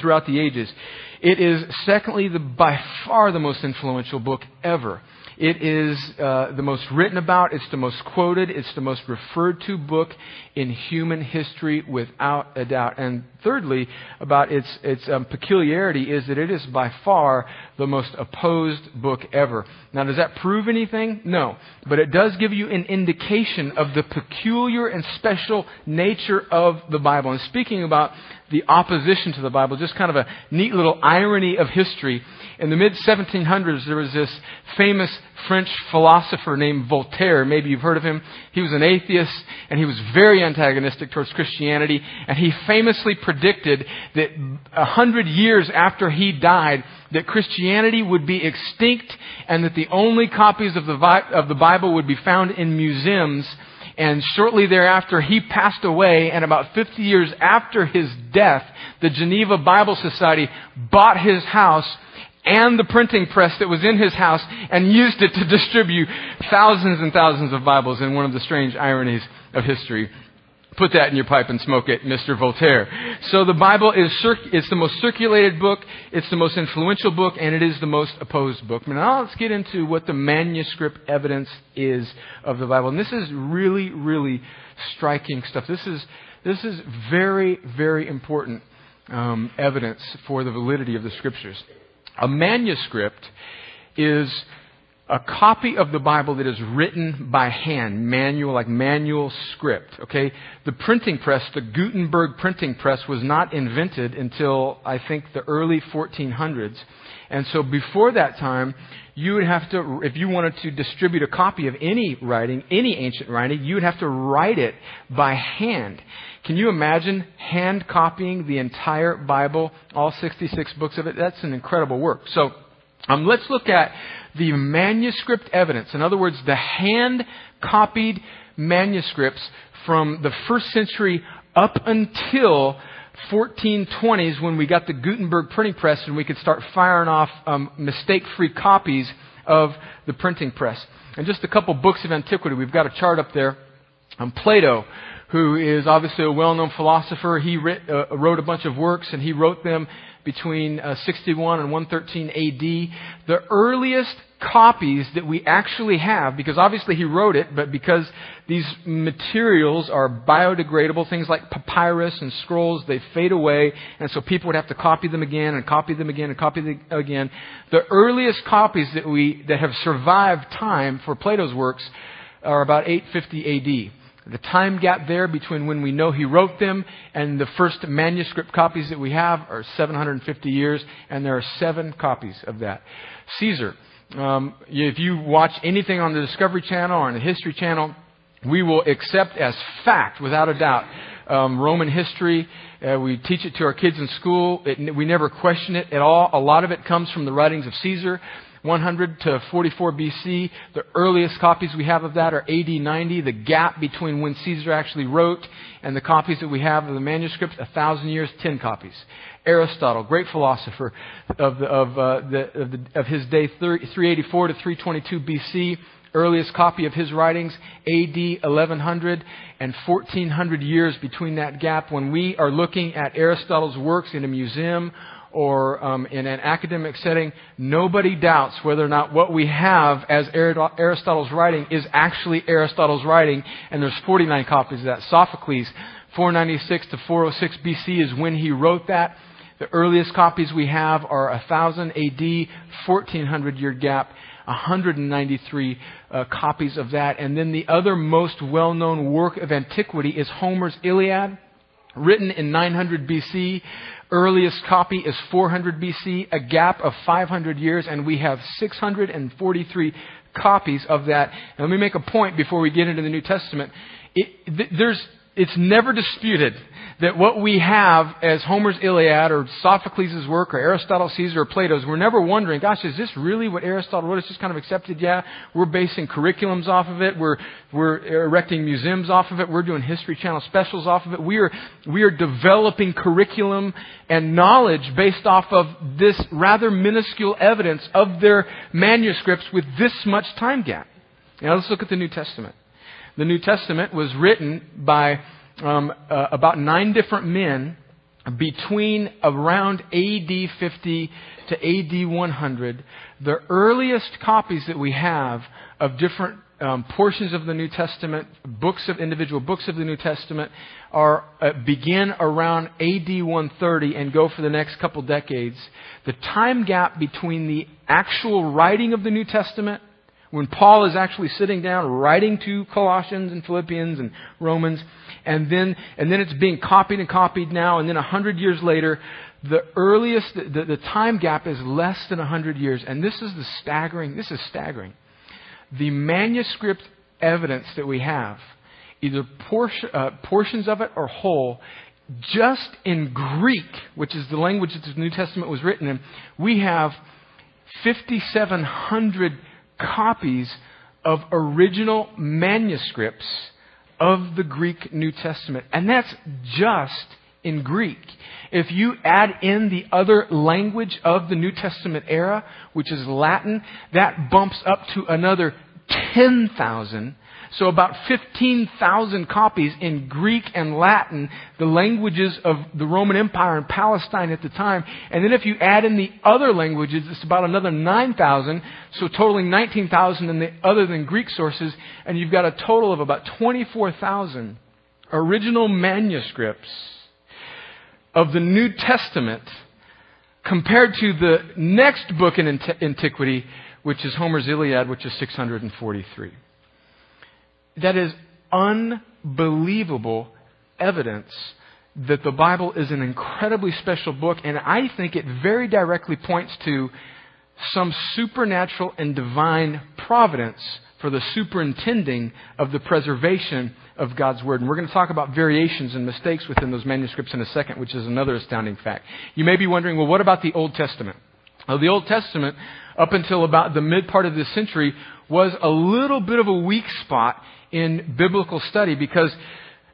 throughout 0.00 0.26
the 0.26 0.38
ages. 0.40 0.72
It 1.20 1.38
is, 1.38 1.64
secondly, 1.84 2.28
the, 2.28 2.38
by 2.38 2.82
far 3.06 3.30
the 3.30 3.38
most 3.38 3.62
influential 3.62 4.18
book 4.18 4.42
ever. 4.64 5.00
It 5.38 5.62
is 5.62 5.98
uh, 6.18 6.52
the 6.52 6.62
most 6.62 6.84
written 6.92 7.16
about, 7.16 7.52
it's 7.52 7.68
the 7.70 7.76
most 7.76 8.04
quoted, 8.04 8.50
it's 8.50 8.72
the 8.74 8.80
most 8.80 9.02
referred 9.08 9.60
to 9.62 9.78
book 9.78 10.10
in 10.54 10.70
human 10.70 11.22
history 11.22 11.82
without 11.88 12.48
a 12.56 12.64
doubt. 12.64 12.98
And 12.98 13.24
thirdly, 13.42 13.88
about 14.20 14.52
its, 14.52 14.66
its 14.82 15.08
um, 15.08 15.24
peculiarity 15.24 16.10
is 16.10 16.26
that 16.28 16.38
it 16.38 16.50
is 16.50 16.64
by 16.66 16.92
far 17.04 17.46
the 17.78 17.86
most 17.86 18.10
opposed 18.18 18.82
book 19.00 19.20
ever. 19.32 19.64
Now, 19.92 20.04
does 20.04 20.16
that 20.16 20.36
prove 20.36 20.68
anything? 20.68 21.20
No. 21.24 21.56
But 21.86 21.98
it 21.98 22.10
does 22.10 22.36
give 22.36 22.52
you 22.52 22.70
an 22.70 22.84
indication 22.84 23.72
of 23.72 23.94
the 23.94 24.02
peculiar 24.02 24.88
and 24.88 25.04
special 25.16 25.66
nature 25.86 26.40
of 26.50 26.80
the 26.90 26.98
Bible. 26.98 27.32
And 27.32 27.40
speaking 27.42 27.82
about 27.84 28.12
the 28.50 28.62
opposition 28.68 29.32
to 29.32 29.40
the 29.40 29.50
Bible, 29.50 29.76
just 29.76 29.94
kind 29.96 30.10
of 30.10 30.16
a 30.16 30.26
neat 30.50 30.74
little 30.74 30.98
irony 31.02 31.56
of 31.56 31.68
history. 31.68 32.22
In 32.58 32.70
the 32.70 32.76
mid 32.76 32.92
1700s, 32.92 33.86
there 33.86 33.96
was 33.96 34.12
this 34.12 34.30
famous 34.76 35.10
French 35.48 35.68
philosopher 35.90 36.56
named 36.56 36.88
Voltaire. 36.88 37.44
Maybe 37.44 37.70
you've 37.70 37.80
heard 37.80 37.96
of 37.96 38.02
him. 38.02 38.22
He 38.52 38.60
was 38.60 38.72
an 38.72 38.82
atheist 38.82 39.32
and 39.70 39.78
he 39.78 39.84
was 39.84 39.98
very 40.14 40.44
antagonistic 40.44 41.10
towards 41.10 41.32
Christianity. 41.32 42.00
And 42.28 42.36
he 42.38 42.52
famously 42.66 43.14
predicted 43.32 43.86
that 44.14 44.28
a 44.72 44.84
hundred 44.84 45.26
years 45.26 45.70
after 45.72 46.10
he 46.10 46.32
died, 46.32 46.84
that 47.12 47.26
Christianity 47.26 48.02
would 48.02 48.26
be 48.26 48.44
extinct 48.44 49.12
and 49.48 49.64
that 49.64 49.74
the 49.74 49.88
only 49.90 50.28
copies 50.28 50.76
of 50.76 50.86
the, 50.86 50.94
of 51.32 51.48
the 51.48 51.54
Bible 51.54 51.94
would 51.94 52.06
be 52.06 52.16
found 52.24 52.52
in 52.52 52.76
museums. 52.76 53.46
And 53.98 54.22
shortly 54.34 54.66
thereafter, 54.66 55.20
he 55.20 55.40
passed 55.40 55.84
away, 55.84 56.30
and 56.30 56.44
about 56.44 56.74
50 56.74 57.02
years 57.02 57.30
after 57.40 57.84
his 57.84 58.08
death, 58.32 58.64
the 59.00 59.10
Geneva 59.10 59.58
Bible 59.58 59.96
Society 59.96 60.48
bought 60.90 61.18
his 61.20 61.44
house 61.44 61.88
and 62.44 62.78
the 62.78 62.84
printing 62.84 63.26
press 63.26 63.52
that 63.60 63.68
was 63.68 63.84
in 63.84 63.98
his 63.98 64.12
house 64.14 64.40
and 64.70 64.90
used 64.90 65.22
it 65.22 65.32
to 65.34 65.44
distribute 65.46 66.08
thousands 66.50 67.00
and 67.00 67.12
thousands 67.12 67.52
of 67.52 67.64
Bibles 67.64 68.00
in 68.00 68.14
one 68.14 68.24
of 68.24 68.32
the 68.32 68.40
strange 68.40 68.74
ironies 68.74 69.22
of 69.54 69.64
history. 69.64 70.10
Put 70.76 70.92
that 70.94 71.10
in 71.10 71.16
your 71.16 71.26
pipe 71.26 71.50
and 71.50 71.60
smoke 71.60 71.88
it, 71.88 72.00
Mr. 72.02 72.38
Voltaire. 72.38 72.88
So 73.30 73.44
the 73.44 73.52
Bible 73.52 73.92
is 73.92 74.10
it's 74.52 74.70
the 74.70 74.76
most 74.76 74.94
circulated 75.00 75.60
book, 75.60 75.80
it's 76.12 76.28
the 76.30 76.36
most 76.36 76.56
influential 76.56 77.10
book, 77.10 77.34
and 77.38 77.54
it 77.54 77.62
is 77.62 77.78
the 77.80 77.86
most 77.86 78.12
opposed 78.20 78.66
book. 78.66 78.88
Now 78.88 79.22
let's 79.22 79.34
get 79.36 79.50
into 79.50 79.84
what 79.84 80.06
the 80.06 80.14
manuscript 80.14 80.98
evidence 81.08 81.50
is 81.76 82.10
of 82.42 82.58
the 82.58 82.66
Bible. 82.66 82.88
And 82.88 82.98
this 82.98 83.12
is 83.12 83.30
really, 83.32 83.90
really 83.90 84.40
striking 84.96 85.42
stuff. 85.50 85.64
This 85.68 85.86
is 85.86 86.04
this 86.44 86.64
is 86.64 86.80
very, 87.10 87.58
very 87.76 88.08
important 88.08 88.62
um, 89.08 89.50
evidence 89.58 90.00
for 90.26 90.42
the 90.42 90.50
validity 90.50 90.96
of 90.96 91.02
the 91.02 91.10
Scriptures. 91.10 91.62
A 92.18 92.26
manuscript 92.26 93.24
is 93.96 94.32
a 95.12 95.18
copy 95.18 95.76
of 95.76 95.92
the 95.92 95.98
Bible 95.98 96.36
that 96.36 96.46
is 96.46 96.58
written 96.72 97.28
by 97.30 97.50
hand, 97.50 98.08
manual, 98.08 98.54
like 98.54 98.66
manual 98.66 99.30
script. 99.52 99.90
Okay? 100.00 100.32
The 100.64 100.72
printing 100.72 101.18
press, 101.18 101.42
the 101.54 101.60
Gutenberg 101.60 102.38
printing 102.38 102.76
press, 102.76 102.98
was 103.06 103.22
not 103.22 103.52
invented 103.52 104.14
until, 104.14 104.78
I 104.86 104.98
think, 105.06 105.24
the 105.34 105.42
early 105.42 105.82
1400s. 105.92 106.76
And 107.28 107.46
so 107.52 107.62
before 107.62 108.12
that 108.12 108.38
time, 108.38 108.74
you 109.14 109.34
would 109.34 109.44
have 109.44 109.70
to, 109.72 110.00
if 110.02 110.16
you 110.16 110.30
wanted 110.30 110.54
to 110.62 110.70
distribute 110.70 111.22
a 111.22 111.26
copy 111.26 111.66
of 111.66 111.74
any 111.82 112.16
writing, 112.22 112.64
any 112.70 112.96
ancient 112.96 113.28
writing, 113.28 113.62
you 113.62 113.74
would 113.74 113.84
have 113.84 113.98
to 113.98 114.08
write 114.08 114.58
it 114.58 114.74
by 115.10 115.34
hand. 115.34 116.00
Can 116.44 116.56
you 116.56 116.70
imagine 116.70 117.26
hand 117.36 117.86
copying 117.86 118.46
the 118.46 118.56
entire 118.56 119.18
Bible, 119.18 119.72
all 119.94 120.14
66 120.22 120.72
books 120.74 120.96
of 120.96 121.06
it? 121.06 121.16
That's 121.18 121.42
an 121.42 121.52
incredible 121.52 121.98
work. 121.98 122.22
So, 122.28 122.52
um, 123.08 123.26
let's 123.26 123.48
look 123.50 123.68
at 123.68 123.92
the 124.36 124.52
manuscript 124.52 125.48
evidence. 125.52 125.88
In 125.94 126.02
other 126.02 126.16
words, 126.16 126.36
the 126.46 126.56
hand 126.56 127.24
copied 127.60 128.20
manuscripts 128.56 129.40
from 129.86 130.20
the 130.22 130.30
first 130.48 130.66
century 130.70 131.22
up 131.54 131.76
until 131.86 132.80
1420s 133.30 134.40
when 134.40 134.56
we 134.56 134.66
got 134.66 134.86
the 134.86 134.92
Gutenberg 134.92 135.50
printing 135.50 135.74
press 135.74 136.02
and 136.06 136.16
we 136.16 136.24
could 136.24 136.38
start 136.38 136.62
firing 136.74 137.08
off 137.08 137.28
um, 137.46 137.70
mistake 137.78 138.22
free 138.36 138.52
copies 138.52 139.10
of 139.46 139.70
the 140.06 140.12
printing 140.12 140.50
press. 140.50 140.84
And 141.16 141.26
just 141.26 141.44
a 141.44 141.48
couple 141.48 141.74
books 141.74 142.04
of 142.04 142.12
antiquity. 142.12 142.56
We've 142.56 142.72
got 142.72 142.86
a 142.86 142.90
chart 142.90 143.18
up 143.18 143.32
there. 143.34 143.56
Um, 144.18 144.32
Plato, 144.32 144.84
who 145.30 145.56
is 145.56 145.86
obviously 145.86 146.24
a 146.24 146.30
well 146.30 146.54
known 146.54 146.70
philosopher, 146.76 147.40
he 147.42 147.56
writ, 147.56 147.82
uh, 147.88 148.16
wrote 148.16 148.38
a 148.38 148.42
bunch 148.42 148.64
of 148.64 148.76
works 148.76 149.08
and 149.12 149.22
he 149.22 149.32
wrote 149.32 149.64
them 149.64 149.88
between 150.24 150.78
uh, 150.78 150.94
61 151.04 151.60
and 151.60 151.72
113 151.72 152.28
AD. 152.28 153.26
The 153.26 153.44
earliest 153.50 154.14
copies 154.40 155.06
that 155.14 155.26
we 155.26 155.44
actually 155.46 155.98
have, 155.98 156.36
because 156.36 156.58
obviously 156.58 156.94
he 156.94 157.04
wrote 157.04 157.36
it, 157.36 157.54
but 157.54 157.72
because 157.72 158.06
these 158.48 158.66
materials 158.84 159.88
are 159.88 160.08
biodegradable, 160.08 161.08
things 161.08 161.28
like 161.28 161.50
papyrus 161.50 162.16
and 162.20 162.32
scrolls, 162.44 162.82
they 162.86 163.00
fade 163.14 163.32
away, 163.32 163.72
and 163.98 164.10
so 164.10 164.20
people 164.20 164.48
would 164.48 164.56
have 164.56 164.68
to 164.68 164.74
copy 164.74 165.08
them 165.08 165.22
again 165.22 165.54
and 165.54 165.66
copy 165.66 165.94
them 165.94 166.08
again 166.08 166.28
and 166.28 166.38
copy 166.38 166.60
them 166.60 166.84
again. 166.90 167.30
The 167.70 167.86
earliest 167.90 168.44
copies 168.44 168.88
that 168.94 169.08
we 169.08 169.44
that 169.48 169.60
have 169.60 169.72
survived 169.82 170.46
time 170.52 171.00
for 171.04 171.14
Plato's 171.14 171.54
works 171.54 171.88
are 172.42 172.62
about 172.62 172.88
850 172.88 173.88
AD. 173.88 174.01
The 174.30 174.38
time 174.38 174.78
gap 174.78 175.08
there 175.08 175.26
between 175.26 175.66
when 175.66 175.82
we 175.82 175.90
know 175.90 176.12
he 176.12 176.24
wrote 176.24 176.60
them 176.60 176.84
and 177.12 177.40
the 177.40 177.46
first 177.56 177.86
manuscript 177.88 178.52
copies 178.52 178.88
that 178.90 178.98
we 178.98 179.10
have 179.12 179.40
are 179.50 179.64
750 179.76 180.48
years, 180.48 180.82
and 181.10 181.24
there 181.24 181.36
are 181.36 181.42
seven 181.58 181.92
copies 181.92 182.36
of 182.46 182.60
that. 182.60 182.82
Caesar, 183.40 183.74
um, 184.16 184.54
if 184.68 184.98
you 184.98 185.18
watch 185.18 185.52
anything 185.64 186.00
on 186.00 186.14
the 186.14 186.20
Discovery 186.20 186.62
Channel 186.62 186.98
or 186.98 187.08
on 187.08 187.14
the 187.14 187.20
History 187.20 187.52
Channel, 187.52 187.94
we 188.46 188.62
will 188.62 188.82
accept 188.82 189.36
as 189.38 189.54
fact, 189.84 190.20
without 190.20 190.48
a 190.48 190.58
doubt, 190.58 190.84
um, 191.28 191.58
Roman 191.58 191.90
history. 191.90 192.48
Uh, 192.84 192.98
we 192.98 193.16
teach 193.16 193.44
it 193.44 193.54
to 193.56 193.64
our 193.64 193.74
kids 193.74 193.98
in 193.98 194.08
school. 194.20 194.62
It, 194.66 194.94
we 194.94 195.04
never 195.04 195.30
question 195.30 195.76
it 195.76 195.92
at 195.92 196.00
all. 196.00 196.30
A 196.32 196.38
lot 196.38 196.64
of 196.64 196.70
it 196.70 196.84
comes 196.84 197.10
from 197.12 197.24
the 197.24 197.32
writings 197.32 197.66
of 197.66 197.74
Caesar. 197.74 198.20
100 198.62 199.20
to 199.20 199.42
44 199.50 199.92
BC. 199.92 200.50
The 200.74 200.84
earliest 200.94 201.38
copies 201.40 201.70
we 201.76 201.84
have 201.84 202.04
of 202.04 202.14
that 202.14 202.32
are 202.32 202.42
AD 202.42 202.68
90. 202.68 203.20
The 203.22 203.32
gap 203.32 203.80
between 203.80 204.20
when 204.20 204.34
Caesar 204.44 204.72
actually 204.72 205.06
wrote 205.06 205.46
and 205.82 205.96
the 205.96 206.00
copies 206.00 206.38
that 206.40 206.48
we 206.48 206.60
have 206.60 206.84
of 206.84 206.94
the 206.94 207.00
manuscripts, 207.00 207.56
a 207.58 207.66
thousand 207.66 208.08
years, 208.08 208.30
10 208.40 208.58
copies. 208.58 208.94
Aristotle, 209.44 210.04
great 210.04 210.28
philosopher 210.28 210.92
of, 211.38 211.58
the, 211.58 211.66
of, 211.66 211.98
uh, 211.98 212.20
the, 212.30 212.60
of, 212.60 212.70
the, 212.70 212.80
of 212.94 213.06
his 213.06 213.26
day, 213.26 213.48
384 213.58 214.48
to 214.48 214.54
322 214.54 215.20
BC 215.20 215.78
earliest 216.14 216.52
copy 216.54 216.84
of 216.84 216.92
his 216.92 217.12
writings, 217.12 217.56
AD 217.86 218.16
1100 218.16 219.24
and 219.60 219.74
1400 219.86 220.62
years 220.62 220.96
between 221.00 221.36
that 221.36 221.60
gap. 221.60 221.90
When 221.90 222.12
we 222.12 222.36
are 222.36 222.50
looking 222.50 222.94
at 222.94 223.16
Aristotle's 223.16 223.76
works 223.78 224.10
in 224.12 224.24
a 224.24 224.28
museum 224.28 224.92
or 225.32 225.82
um, 225.82 226.06
in 226.06 226.26
an 226.26 226.40
academic 226.40 226.96
setting, 226.96 227.32
nobody 227.58 228.14
doubts 228.14 228.56
whether 228.62 228.84
or 228.84 228.88
not 228.88 229.12
what 229.12 229.32
we 229.32 229.46
have 229.46 230.04
as 230.08 230.26
Aristotle's 230.34 231.32
writing 231.32 231.66
is 231.70 231.84
actually 231.92 232.42
Aristotle's 232.46 233.04
writing, 233.04 233.42
and 233.70 233.82
there's 233.82 233.98
49 234.06 234.44
copies 234.44 234.80
of 234.80 234.86
that. 234.86 235.02
Sophocles, 235.08 235.66
496 236.16 236.88
to 236.88 236.98
406 237.06 237.58
BC 237.64 238.04
is 238.04 238.18
when 238.18 238.36
he 238.36 238.50
wrote 238.50 238.88
that. 238.88 239.16
The 239.58 239.68
earliest 239.72 240.12
copies 240.14 240.52
we 240.52 240.66
have 240.66 241.04
are 241.04 241.30
1000 241.30 241.92
AD, 241.92 242.48
1400 242.86 243.56
year 243.56 243.72
gap, 243.72 244.10
193 244.44 245.78
uh, 246.10 246.24
copies 246.24 246.76
of 246.76 246.90
that. 246.90 247.20
And 247.20 247.36
then 247.36 247.52
the 247.52 247.66
other 247.68 247.94
most 247.94 248.42
well 248.42 248.74
known 248.74 249.12
work 249.12 249.36
of 249.36 249.52
antiquity 249.52 250.10
is 250.10 250.28
Homer's 250.28 250.76
Iliad, 250.82 251.38
written 251.94 252.30
in 252.30 252.50
900 252.50 253.08
BC. 253.08 253.62
Earliest 254.12 254.62
copy 254.68 254.98
is 254.98 255.16
400 255.30 255.80
BC, 255.80 256.28
a 256.30 256.38
gap 256.38 256.82
of 256.82 256.92
500 257.06 257.58
years, 257.58 257.86
and 257.88 258.04
we 258.04 258.18
have 258.18 258.38
643 258.58 259.94
copies 260.36 260.84
of 260.86 261.06
that. 261.06 261.30
And 261.30 261.60
let 261.60 261.70
me 261.70 261.78
make 261.78 261.94
a 261.94 262.00
point 262.00 262.36
before 262.36 262.60
we 262.60 262.70
get 262.70 262.88
into 262.88 263.00
the 263.00 263.08
New 263.08 263.22
Testament. 263.22 263.72
It, 264.14 264.54
th- 264.54 264.68
there's, 264.76 265.02
it's 265.34 265.56
never 265.56 265.92
disputed 265.92 266.54
that 267.00 267.16
what 267.16 267.40
we 267.40 267.58
have 267.58 268.14
as 268.22 268.42
Homer's 268.44 268.76
Iliad 268.80 269.32
or 269.32 269.48
Sophocles' 269.60 270.28
work 270.28 270.54
or 270.54 270.58
Aristotle, 270.58 271.10
Caesar, 271.16 271.40
or 271.40 271.46
Plato's, 271.46 271.84
we're 271.84 271.96
never 271.96 272.20
wondering, 272.20 272.60
gosh, 272.60 272.84
is 272.84 272.96
this 272.96 273.10
really 273.16 273.48
what 273.48 273.64
Aristotle 273.64 274.08
wrote? 274.08 274.18
It's 274.18 274.28
just 274.28 274.40
kind 274.40 274.52
of 274.52 274.56
accepted. 274.56 275.00
Yeah, 275.00 275.22
we're 275.54 275.64
basing 275.66 276.06
curriculums 276.06 276.68
off 276.68 276.86
of 276.86 277.02
it. 277.02 277.18
We're, 277.18 277.38
we're 277.72 277.98
erecting 278.24 278.64
museums 278.64 279.10
off 279.10 279.26
of 279.30 279.40
it. 279.40 279.48
We're 279.48 279.62
doing 279.62 279.82
History 279.82 280.16
Channel 280.20 280.42
specials 280.46 280.86
off 280.86 281.04
of 281.06 281.14
it. 281.14 281.22
We 281.22 281.38
are, 281.38 281.50
we 281.88 282.02
are 282.02 282.10
developing 282.10 282.92
curriculum 282.92 283.74
and 284.08 284.36
knowledge 284.36 284.94
based 284.94 285.26
off 285.26 285.46
of 285.50 285.66
this 285.98 286.22
rather 286.30 286.70
minuscule 286.70 287.36
evidence 287.40 287.82
of 287.94 288.20
their 288.20 288.46
manuscripts 288.72 289.46
with 289.52 289.64
this 289.78 289.92
much 290.06 290.26
time 290.38 290.62
gap. 290.62 290.86
Now 291.40 291.56
let's 291.56 291.68
look 291.68 291.82
at 291.82 291.88
the 291.88 291.96
New 291.96 292.08
Testament. 292.08 292.54
The 293.18 293.26
New 293.26 293.38
Testament 293.38 293.92
was 293.92 294.14
written 294.16 294.62
by 294.74 295.20
um, 295.62 295.92
uh, 296.10 296.28
about 296.32 296.58
nine 296.58 296.94
different 296.94 297.26
men 297.26 297.76
between 298.38 299.10
around 299.22 299.82
AD 299.92 300.50
50 300.58 301.10
to 301.48 301.54
AD 301.54 302.08
100. 302.08 302.84
The 303.22 303.36
earliest 303.50 304.18
copies 304.24 304.64
that 304.66 304.78
we 304.78 304.92
have 304.92 305.42
of 305.78 305.98
different 305.98 306.38
um, 306.62 306.84
portions 306.96 307.34
of 307.34 307.44
the 307.44 307.52
New 307.52 307.68
Testament, 307.68 308.28
books 308.46 308.88
of 308.88 308.98
individual 308.98 309.40
books 309.40 309.68
of 309.68 309.76
the 309.76 309.84
New 309.84 309.96
Testament, 309.96 310.50
are 310.90 311.24
uh, 311.42 311.52
begin 311.66 312.14
around 312.18 312.68
AD 312.80 313.22
130 313.22 313.94
and 313.94 314.10
go 314.10 314.30
for 314.30 314.40
the 314.40 314.48
next 314.48 314.76
couple 314.78 315.02
decades. 315.02 315.56
The 316.06 316.14
time 316.14 316.64
gap 316.64 316.98
between 316.98 317.46
the 317.46 317.66
actual 317.88 318.52
writing 318.52 318.94
of 318.94 319.02
the 319.02 319.10
New 319.10 319.24
Testament 319.24 319.82
when 320.32 320.46
Paul 320.46 320.86
is 320.86 320.96
actually 320.96 321.28
sitting 321.28 321.60
down 321.60 321.90
writing 321.90 322.38
to 322.46 322.64
Colossians 322.72 323.32
and 323.32 323.44
Philippians 323.44 323.98
and 323.98 324.10
Romans, 324.40 324.82
and 325.26 325.52
then 325.52 325.76
and 325.98 326.10
then 326.10 326.22
it's 326.22 326.32
being 326.32 326.58
copied 326.58 327.00
and 327.00 327.08
copied 327.08 327.52
now, 327.52 327.78
and 327.78 327.88
then 327.88 327.98
a 327.98 328.02
hundred 328.02 328.38
years 328.38 328.62
later, 328.62 328.98
the 329.44 329.62
earliest 329.76 330.34
the, 330.34 330.64
the 330.66 330.78
time 330.78 331.18
gap 331.18 331.46
is 331.46 331.60
less 331.60 331.98
than 332.08 332.18
a 332.18 332.24
hundred 332.24 332.56
years, 332.56 332.82
and 332.86 333.04
this 333.04 333.14
is 333.20 333.34
the 333.34 333.44
staggering. 333.60 334.16
This 334.16 334.30
is 334.30 334.40
staggering. 334.48 334.94
The 335.70 335.90
manuscript 335.90 336.82
evidence 337.20 337.66
that 337.76 337.86
we 337.86 338.00
have, 338.00 338.38
either 339.02 339.24
portion, 339.50 339.90
uh, 339.92 340.10
portions 340.22 340.66
of 340.66 340.80
it 340.80 340.92
or 340.96 341.08
whole, 341.08 341.60
just 342.32 342.70
in 342.86 343.12
Greek, 343.12 343.70
which 343.96 344.16
is 344.16 344.26
the 344.30 344.38
language 344.38 344.72
that 344.72 344.94
the 344.94 344.98
New 344.98 345.10
Testament 345.10 345.50
was 345.50 345.62
written 345.62 345.88
in, 345.88 346.00
we 346.38 346.60
have 346.60 346.92
5,700 347.84 349.32
copies 349.94 350.52
of 351.04 351.20
original 351.32 352.08
manuscripts 352.16 353.26
of 353.98 354.36
the 354.36 354.42
Greek 354.42 354.92
New 354.92 355.12
Testament. 355.12 355.64
And 355.72 355.88
that's 355.88 356.12
just 356.56 357.06
in 357.44 357.62
Greek. 357.62 357.98
If 358.50 358.70
you 358.70 358.94
add 359.04 359.30
in 359.42 359.68
the 359.68 359.86
other 359.92 360.26
language 360.30 361.00
of 361.04 361.28
the 361.28 361.34
New 361.34 361.52
Testament 361.52 362.04
era, 362.08 362.44
which 362.72 362.92
is 362.92 363.06
Latin, 363.06 363.62
that 363.92 364.30
bumps 364.30 364.60
up 364.66 364.86
to 364.94 365.06
another 365.06 365.54
10,000. 366.14 367.16
So 367.56 367.66
about 367.66 367.94
15,000 368.08 369.28
copies 369.28 369.74
in 369.80 370.08
Greek 370.08 370.44
and 370.54 370.78
Latin, 370.78 371.28
the 371.58 371.66
languages 371.66 372.38
of 372.44 372.56
the 372.74 372.86
Roman 372.86 373.16
Empire 373.16 373.58
and 373.58 373.68
Palestine 373.68 374.30
at 374.30 374.40
the 374.40 374.48
time. 374.48 374.84
And 375.10 375.22
then 375.22 375.32
if 375.32 375.44
you 375.44 375.56
add 375.60 375.84
in 375.84 375.98
the 375.98 376.10
other 376.24 376.54
languages, 376.54 377.04
it's 377.10 377.22
about 377.22 377.44
another 377.44 377.70
9,000. 377.70 378.62
So 378.92 379.08
totaling 379.08 379.50
19,000 379.50 380.30
in 380.30 380.38
the 380.38 380.50
other 380.64 380.86
than 380.86 381.04
Greek 381.04 381.28
sources. 381.28 381.74
And 382.06 382.18
you've 382.18 382.32
got 382.32 382.46
a 382.46 382.52
total 382.52 382.90
of 382.90 383.00
about 383.00 383.26
24,000 383.38 384.56
original 385.12 385.68
manuscripts 385.68 386.70
of 388.14 388.32
the 388.32 388.40
New 388.40 388.72
Testament 388.72 389.42
compared 390.42 390.94
to 390.94 391.12
the 391.12 391.50
next 391.56 392.16
book 392.16 392.38
in 392.38 392.48
antiquity, 392.80 393.44
which 393.82 394.04
is 394.06 394.14
Homer's 394.14 394.48
Iliad, 394.48 394.88
which 394.88 395.04
is 395.04 395.12
643. 395.18 396.32
That 397.76 397.96
is 397.96 398.12
unbelievable 398.50 400.28
evidence 400.78 401.32
that 401.94 402.22
the 402.22 402.32
Bible 402.32 402.72
is 402.72 402.90
an 402.90 403.02
incredibly 403.02 403.72
special 403.72 404.12
book, 404.12 404.38
and 404.44 404.58
I 404.58 404.88
think 404.96 405.14
it 405.14 405.24
very 405.42 405.68
directly 405.68 406.16
points 406.16 406.56
to 406.64 406.90
some 407.72 407.94
supernatural 408.14 408.92
and 408.96 409.14
divine 409.14 409.82
providence 409.98 410.60
for 411.00 411.10
the 411.10 411.20
superintending 411.34 412.32
of 412.58 412.72
the 412.72 412.80
preservation 412.80 413.74
of 413.96 414.16
God's 414.16 414.42
Word. 414.42 414.60
And 414.60 414.68
we're 414.68 414.76
going 414.76 414.86
to 414.86 414.92
talk 414.92 415.10
about 415.10 415.34
variations 415.34 415.94
and 415.94 416.06
mistakes 416.06 416.46
within 416.48 416.70
those 416.70 416.84
manuscripts 416.84 417.34
in 417.34 417.40
a 417.40 417.46
second, 417.46 417.78
which 417.78 417.94
is 417.94 418.06
another 418.06 418.34
astounding 418.36 418.76
fact. 418.76 419.04
You 419.34 419.44
may 419.44 419.56
be 419.56 419.66
wondering, 419.66 419.96
well, 419.96 420.06
what 420.06 420.20
about 420.20 420.42
the 420.42 420.52
Old 420.52 420.74
Testament? 420.74 421.16
Well, 421.68 421.78
the 421.78 421.88
Old 421.88 422.06
Testament, 422.06 422.56
up 422.96 423.12
until 423.12 423.44
about 423.44 423.74
the 423.74 423.80
mid 423.80 424.08
part 424.08 424.26
of 424.26 424.34
this 424.34 424.48
century, 424.54 424.94
was 425.28 425.52
a 425.60 425.68
little 425.68 426.20
bit 426.20 426.38
of 426.38 426.46
a 426.46 426.52
weak 426.52 426.84
spot 427.04 427.42
in 427.72 428.14
biblical 428.16 428.60
study 428.60 428.94
because 428.94 429.34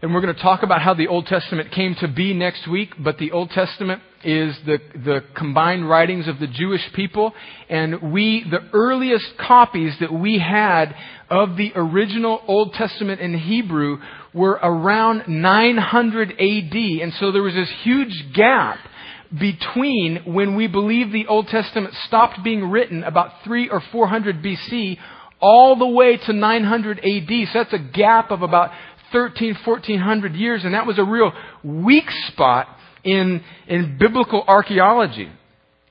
and 0.01 0.15
we're 0.15 0.21
going 0.21 0.35
to 0.35 0.41
talk 0.41 0.63
about 0.63 0.81
how 0.81 0.95
the 0.95 1.09
Old 1.09 1.27
Testament 1.27 1.73
came 1.73 1.97
to 1.97 2.07
be 2.07 2.33
next 2.33 2.69
week, 2.69 2.91
but 3.01 3.19
the 3.19 3.33
Old 3.33 3.51
Testament 3.51 4.01
is 4.23 4.57
the, 4.65 4.79
the 4.95 5.25
combined 5.37 5.89
writings 5.89 6.29
of 6.29 6.39
the 6.39 6.47
Jewish 6.47 6.83
people. 6.95 7.35
And 7.69 8.13
we, 8.13 8.47
the 8.49 8.69
earliest 8.73 9.27
copies 9.39 9.97
that 9.99 10.13
we 10.13 10.39
had 10.39 10.95
of 11.29 11.57
the 11.57 11.73
original 11.75 12.41
Old 12.47 12.75
Testament 12.75 13.21
in 13.21 13.37
Hebrew 13.37 13.99
were 14.33 14.61
around 14.63 15.25
900 15.27 16.31
AD. 16.31 16.75
And 17.03 17.13
so 17.15 17.33
there 17.33 17.43
was 17.43 17.55
this 17.55 17.73
huge 17.83 18.33
gap 18.35 18.79
between 19.37 20.23
when 20.27 20.55
we 20.55 20.69
believe 20.69 21.11
the 21.11 21.27
Old 21.27 21.49
Testament 21.49 21.93
stopped 22.07 22.45
being 22.45 22.71
written 22.71 23.03
about 23.03 23.43
3 23.45 23.69
or 23.69 23.83
400 23.91 24.45
BC 24.45 24.97
all 25.41 25.77
the 25.77 25.87
way 25.87 26.17
to 26.17 26.33
900 26.33 26.99
AD. 26.99 27.49
So 27.53 27.59
that's 27.59 27.73
a 27.73 27.79
gap 27.79 28.31
of 28.31 28.43
about 28.43 28.71
13, 29.13 29.57
1400 29.65 30.35
years, 30.35 30.65
and 30.65 30.75
that 30.75 30.87
was 30.87 30.99
a 30.99 31.05
real 31.05 31.33
weak 31.63 32.11
spot 32.29 32.69
in, 33.05 33.43
in 33.67 33.97
biblical 33.99 34.45
archaeology. 34.47 35.31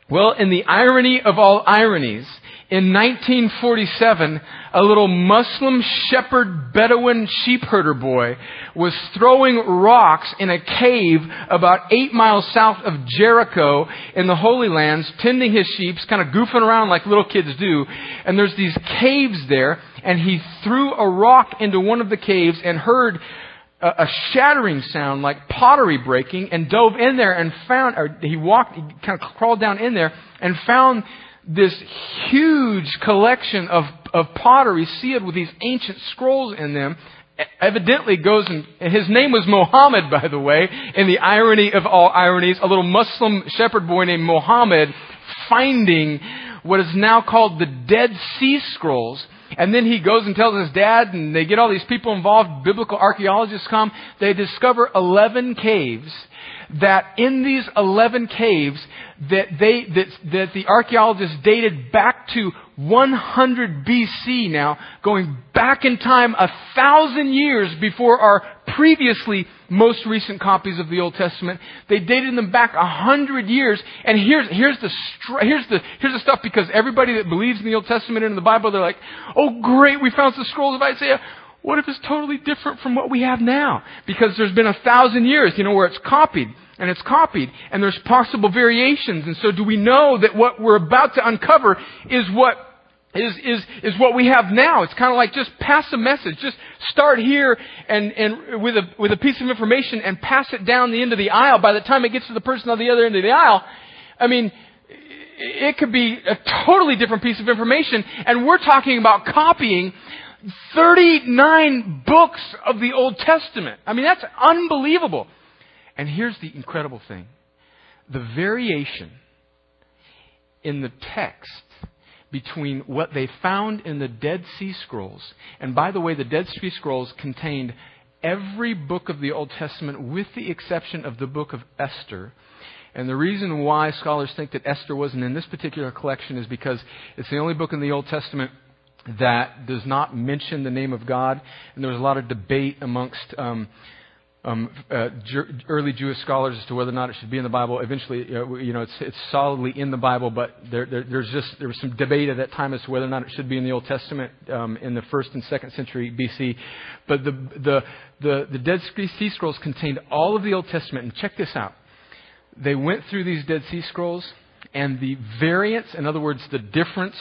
Well, 0.10 0.34
in 0.34 0.50
the 0.50 0.64
irony 0.66 1.22
of 1.24 1.38
all 1.38 1.64
ironies, 1.66 2.28
in 2.70 2.92
1947, 2.92 4.42
a 4.74 4.82
little 4.84 5.08
Muslim 5.08 5.82
shepherd 6.10 6.74
Bedouin 6.74 7.26
sheep 7.46 7.62
herder 7.62 7.94
boy 7.94 8.36
was 8.76 8.94
throwing 9.18 9.56
rocks 9.56 10.28
in 10.38 10.50
a 10.50 10.60
cave 10.60 11.22
about 11.50 11.94
eight 11.94 12.12
miles 12.12 12.46
south 12.54 12.84
of 12.84 13.06
Jericho 13.06 13.88
in 14.18 14.28
the 14.28 14.36
Holy 14.36 14.68
Lands, 14.68 15.10
tending 15.20 15.54
his 15.54 15.66
sheep, 15.78 15.96
kind 16.10 16.22
of 16.22 16.34
goofing 16.34 16.62
around 16.62 16.90
like 16.90 17.06
little 17.06 17.24
kids 17.24 17.48
do. 17.58 17.86
And 18.26 18.38
there's 18.38 18.56
these 18.58 18.78
caves 19.00 19.40
there, 19.48 19.82
and 20.04 20.20
he 20.20 20.42
threw 20.66 20.94
a 20.94 21.10
rock 21.10 21.62
into 21.62 21.80
one 21.80 22.02
of 22.02 22.10
the 22.10 22.18
caves 22.18 22.60
and 22.62 22.78
heard 22.78 23.18
a, 23.80 24.08
shattering 24.32 24.82
sound 24.82 25.22
like 25.22 25.48
pottery 25.48 26.00
breaking 26.00 26.50
and 26.52 26.70
dove 26.70 26.94
in 27.00 27.16
there 27.16 27.32
and 27.32 27.54
found, 27.68 27.96
or 27.98 28.18
he 28.22 28.36
walked, 28.36 28.76
he 28.76 28.82
kind 29.06 29.22
of 29.22 29.36
crawled 29.38 29.62
down 29.62 29.78
in 29.78 29.94
there 29.94 30.12
and 30.42 30.56
found 30.66 31.04
this 31.48 31.74
huge 32.30 33.00
collection 33.02 33.68
of, 33.70 33.86
of 34.14 34.34
pottery 34.36 34.86
sealed 34.86 35.24
with 35.24 35.36
these 35.36 35.50
ancient 35.62 35.98
scrolls 36.12 36.56
in 36.58 36.74
them 36.74 36.98
evidently 37.62 38.18
goes 38.18 38.46
and, 38.48 38.66
his 38.92 39.08
name 39.10 39.32
was 39.32 39.46
Mohammed, 39.48 40.10
by 40.10 40.28
the 40.28 40.40
way, 40.40 40.68
in 40.96 41.08
the 41.08 41.20
irony 41.20 41.72
of 41.72 41.86
all 41.86 42.10
ironies, 42.10 42.58
a 42.62 42.68
little 42.68 42.84
Muslim 42.84 43.44
shepherd 43.48 43.88
boy 43.88 44.06
named 44.06 44.24
Mohammed 44.24 44.94
finding 45.50 46.20
what 46.64 46.80
is 46.80 46.94
now 46.96 47.22
called 47.22 47.60
the 47.60 47.66
Dead 47.66 48.12
Sea 48.40 48.60
Scrolls. 48.74 49.26
And 49.58 49.74
then 49.74 49.86
he 49.86 50.00
goes 50.00 50.26
and 50.26 50.36
tells 50.36 50.62
his 50.62 50.76
dad, 50.76 51.14
and 51.14 51.34
they 51.34 51.46
get 51.46 51.58
all 51.58 51.70
these 51.70 51.84
people 51.88 52.14
involved, 52.14 52.66
biblical 52.66 52.98
archaeologists 52.98 53.68
come. 53.68 53.92
They 54.20 54.34
discover 54.34 54.90
11 54.94 55.56
caves 55.56 56.12
that 56.82 57.14
in 57.18 57.44
these 57.44 57.64
11 57.76 58.28
caves 58.28 58.80
that 59.30 59.48
they, 59.60 59.86
that, 59.86 60.08
that 60.32 60.54
the 60.54 60.68
archaeologists 60.68 61.38
dated 61.44 61.92
back 61.92 62.28
to 62.30 62.52
100 62.76 63.86
BC 63.86 64.52
now, 64.52 64.78
going 65.04 65.38
back 65.54 65.84
in 65.84 65.98
time 65.98 66.36
a 66.36 66.48
thousand 66.76 67.34
years 67.34 67.74
before 67.82 68.20
our 68.20 68.44
previously 68.76 69.48
most 69.70 70.06
recent 70.06 70.40
copies 70.40 70.80
of 70.80 70.90
the 70.90 71.00
Old 71.00 71.16
Testament. 71.16 71.60
They 71.90 72.00
dated 72.00 72.38
them 72.38 72.52
back 72.52 72.74
a 72.76 72.86
hundred 72.86 73.48
years, 73.48 73.82
and 74.04 74.20
here's, 74.20 74.48
here's 74.50 74.78
the, 74.80 74.90
here's 75.42 75.68
the, 75.68 75.80
here's 76.00 76.14
the 76.14 76.20
stuff 76.20 76.40
because 76.44 76.68
everybody 76.74 77.16
that 77.16 77.30
believes 77.30 77.60
in 77.60 77.66
the 77.66 77.76
Old 77.76 77.86
Testament 77.86 78.24
and 78.24 78.34
in 78.34 78.36
the 78.36 78.42
Bible, 78.42 78.72
they're 78.72 78.82
like, 78.82 78.98
oh 79.36 79.60
great, 79.62 80.02
we 80.02 80.12
found 80.12 80.36
some 80.36 80.46
scrolls 80.46 80.76
of 80.76 80.82
Isaiah. 80.82 81.20
What 81.62 81.80
if 81.80 81.88
it's 81.88 82.00
totally 82.08 82.38
different 82.38 82.80
from 82.80 82.96
what 82.96 83.10
we 83.10 83.22
have 83.22 83.42
now? 83.42 83.84
Because 84.06 84.38
there's 84.38 84.54
been 84.54 84.68
a 84.68 84.78
thousand 84.86 85.26
years, 85.26 85.54
you 85.58 85.64
know, 85.64 85.74
where 85.74 85.88
it's 85.88 86.00
copied 86.06 86.48
and 86.78 86.90
it's 86.90 87.02
copied 87.02 87.52
and 87.72 87.82
there's 87.82 88.00
possible 88.06 88.52
variations. 88.52 89.26
And 89.26 89.36
so 89.38 89.52
do 89.52 89.64
we 89.64 89.76
know 89.78 90.18
that 90.20 90.36
what 90.36 90.62
we're 90.62 90.76
about 90.76 91.16
to 91.16 91.28
uncover 91.28 91.78
is 92.10 92.26
what 92.32 92.58
is, 93.16 93.34
is, 93.44 93.66
is 93.84 94.00
what 94.00 94.14
we 94.16 94.28
have 94.28 94.46
now. 94.52 94.84
It's 94.84 94.94
kind 94.94 95.12
of 95.12 95.18
like 95.18 95.34
just 95.34 95.50
pass 95.60 95.86
a 95.92 95.98
message. 95.98 96.38
Just 96.38 96.56
start 96.90 97.20
here 97.20 97.58
and, 97.90 98.12
and 98.12 98.62
with 98.62 98.78
a, 98.78 98.84
with 99.00 99.12
a 99.12 99.18
piece 99.18 99.42
of 99.42 99.50
information 99.50 100.02
and 100.02 100.22
pass 100.22 100.48
it 100.54 100.66
down 100.66 100.92
the 100.92 101.02
end 101.02 101.12
of 101.12 101.18
the 101.18 101.32
aisle. 101.32 101.60
By 101.60 101.74
the 101.74 101.82
time 101.82 102.06
it 102.06 102.12
gets 102.12 102.28
to 102.28 102.34
the 102.34 102.42
person 102.42 102.70
on 102.70 102.80
the 102.80 102.90
other 102.90 103.06
end 103.06 103.16
of 103.16 103.24
the 103.24 103.32
aisle, 103.32 103.64
I 104.20 104.28
mean, 104.28 104.52
it 105.40 105.78
could 105.78 105.92
be 105.92 106.18
a 106.26 106.38
totally 106.66 106.96
different 106.96 107.24
piece 107.24 107.40
of 107.40 107.48
information. 107.48 108.04
And 108.26 108.46
we're 108.46 108.58
talking 108.58 108.98
about 108.98 109.26
copying 109.26 109.94
39 110.76 112.04
books 112.06 112.42
of 112.66 112.80
the 112.80 112.94
Old 112.94 113.18
Testament. 113.18 113.80
I 113.86 113.94
mean, 113.94 114.06
that's 114.06 114.24
unbelievable. 114.40 115.28
And 115.98 116.08
here's 116.08 116.38
the 116.40 116.52
incredible 116.56 117.02
thing 117.08 117.28
the 118.10 118.26
variation 118.36 119.12
in 120.64 120.82
the 120.82 120.92
text 121.14 121.52
between 122.32 122.82
what 122.82 123.14
they 123.14 123.30
found 123.42 123.82
in 123.82 124.00
the 124.00 124.08
Dead 124.08 124.44
Sea 124.58 124.74
Scrolls, 124.86 125.22
and 125.60 125.74
by 125.74 125.92
the 125.92 126.02
way, 126.02 126.14
the 126.14 126.24
Dead 126.24 126.48
Sea 126.48 126.70
Scrolls 126.70 127.14
contained 127.18 127.74
every 128.22 128.74
book 128.74 129.10
of 129.10 129.20
the 129.20 129.32
Old 129.32 129.52
Testament 129.58 130.02
with 130.02 130.28
the 130.36 130.50
exception 130.50 131.06
of 131.06 131.18
the 131.18 131.28
book 131.28 131.54
of 131.54 131.62
Esther. 131.80 132.34
And 132.96 133.08
the 133.08 133.16
reason 133.16 133.60
why 133.60 133.92
scholars 133.92 134.32
think 134.36 134.52
that 134.52 134.66
Esther 134.66 134.96
wasn't 134.96 135.24
in 135.24 135.34
this 135.34 135.46
particular 135.46 135.92
collection 135.92 136.38
is 136.38 136.48
because 136.48 136.80
it's 137.16 137.30
the 137.30 137.38
only 137.38 137.54
book 137.54 137.74
in 137.74 137.80
the 137.80 137.92
Old 137.92 138.08
Testament 138.08 138.52
that 139.20 139.66
does 139.66 139.86
not 139.86 140.16
mention 140.16 140.64
the 140.64 140.72
name 140.72 140.94
of 140.94 141.06
God. 141.06 141.42
And 141.76 141.84
there 141.84 141.92
was 141.92 142.00
a 142.00 142.04
lot 142.04 142.18
of 142.18 142.28
debate 142.28 142.78
amongst 142.82 143.34
um, 143.38 143.68
um, 144.48 144.70
uh, 144.90 145.10
early 145.68 145.92
Jewish 145.92 146.18
scholars 146.20 146.58
as 146.58 146.66
to 146.68 146.76
whether 146.76 146.90
or 146.90 146.94
not 146.94 147.10
it 147.10 147.18
should 147.20 147.30
be 147.30 147.38
in 147.38 147.44
the 147.44 147.50
Bible. 147.50 147.80
Eventually, 147.80 148.24
uh, 148.34 148.46
you 148.56 148.72
know, 148.72 148.82
it's, 148.82 148.94
it's 149.02 149.18
solidly 149.30 149.74
in 149.76 149.92
the 149.92 149.98
Bible, 149.98 150.32
but 150.32 150.56
there, 150.72 150.86
there, 150.86 151.04
there's 151.04 151.30
just 151.32 151.60
there 151.60 151.68
was 151.68 151.78
some 151.82 151.96
debate 151.98 152.30
at 152.30 152.38
that 152.38 152.52
time 152.54 152.74
as 152.74 152.82
to 152.84 152.92
whether 152.92 153.06
or 153.06 153.10
not 153.10 153.24
it 153.24 153.32
should 153.36 153.50
be 153.50 153.58
in 153.58 153.66
the 153.66 153.72
Old 153.72 153.86
Testament 153.86 154.32
um, 154.50 154.78
in 154.78 154.94
the 154.94 155.02
first 155.12 155.32
and 155.34 155.44
second 155.46 155.74
century 155.74 156.12
BC. 156.12 156.56
But 157.10 157.26
the 157.26 157.32
the 157.32 157.84
the, 158.22 158.48
the 158.52 158.58
Dead 158.58 158.82
Sea 158.96 159.30
Scrolls 159.32 159.58
contained 159.62 160.00
all 160.10 160.38
of 160.38 160.44
the 160.44 160.54
Old 160.54 160.68
Testament, 160.70 161.04
and 161.04 161.16
check 161.16 161.36
this 161.38 161.52
out. 161.54 161.74
They 162.56 162.74
went 162.74 163.04
through 163.10 163.26
these 163.26 163.46
Dead 163.46 163.64
Sea 163.70 163.82
Scrolls, 163.82 164.26
and 164.74 165.00
the 165.00 165.18
variance, 165.40 165.88
in 165.94 166.06
other 166.06 166.22
words, 166.22 166.42
the 166.52 166.60
difference 166.60 167.16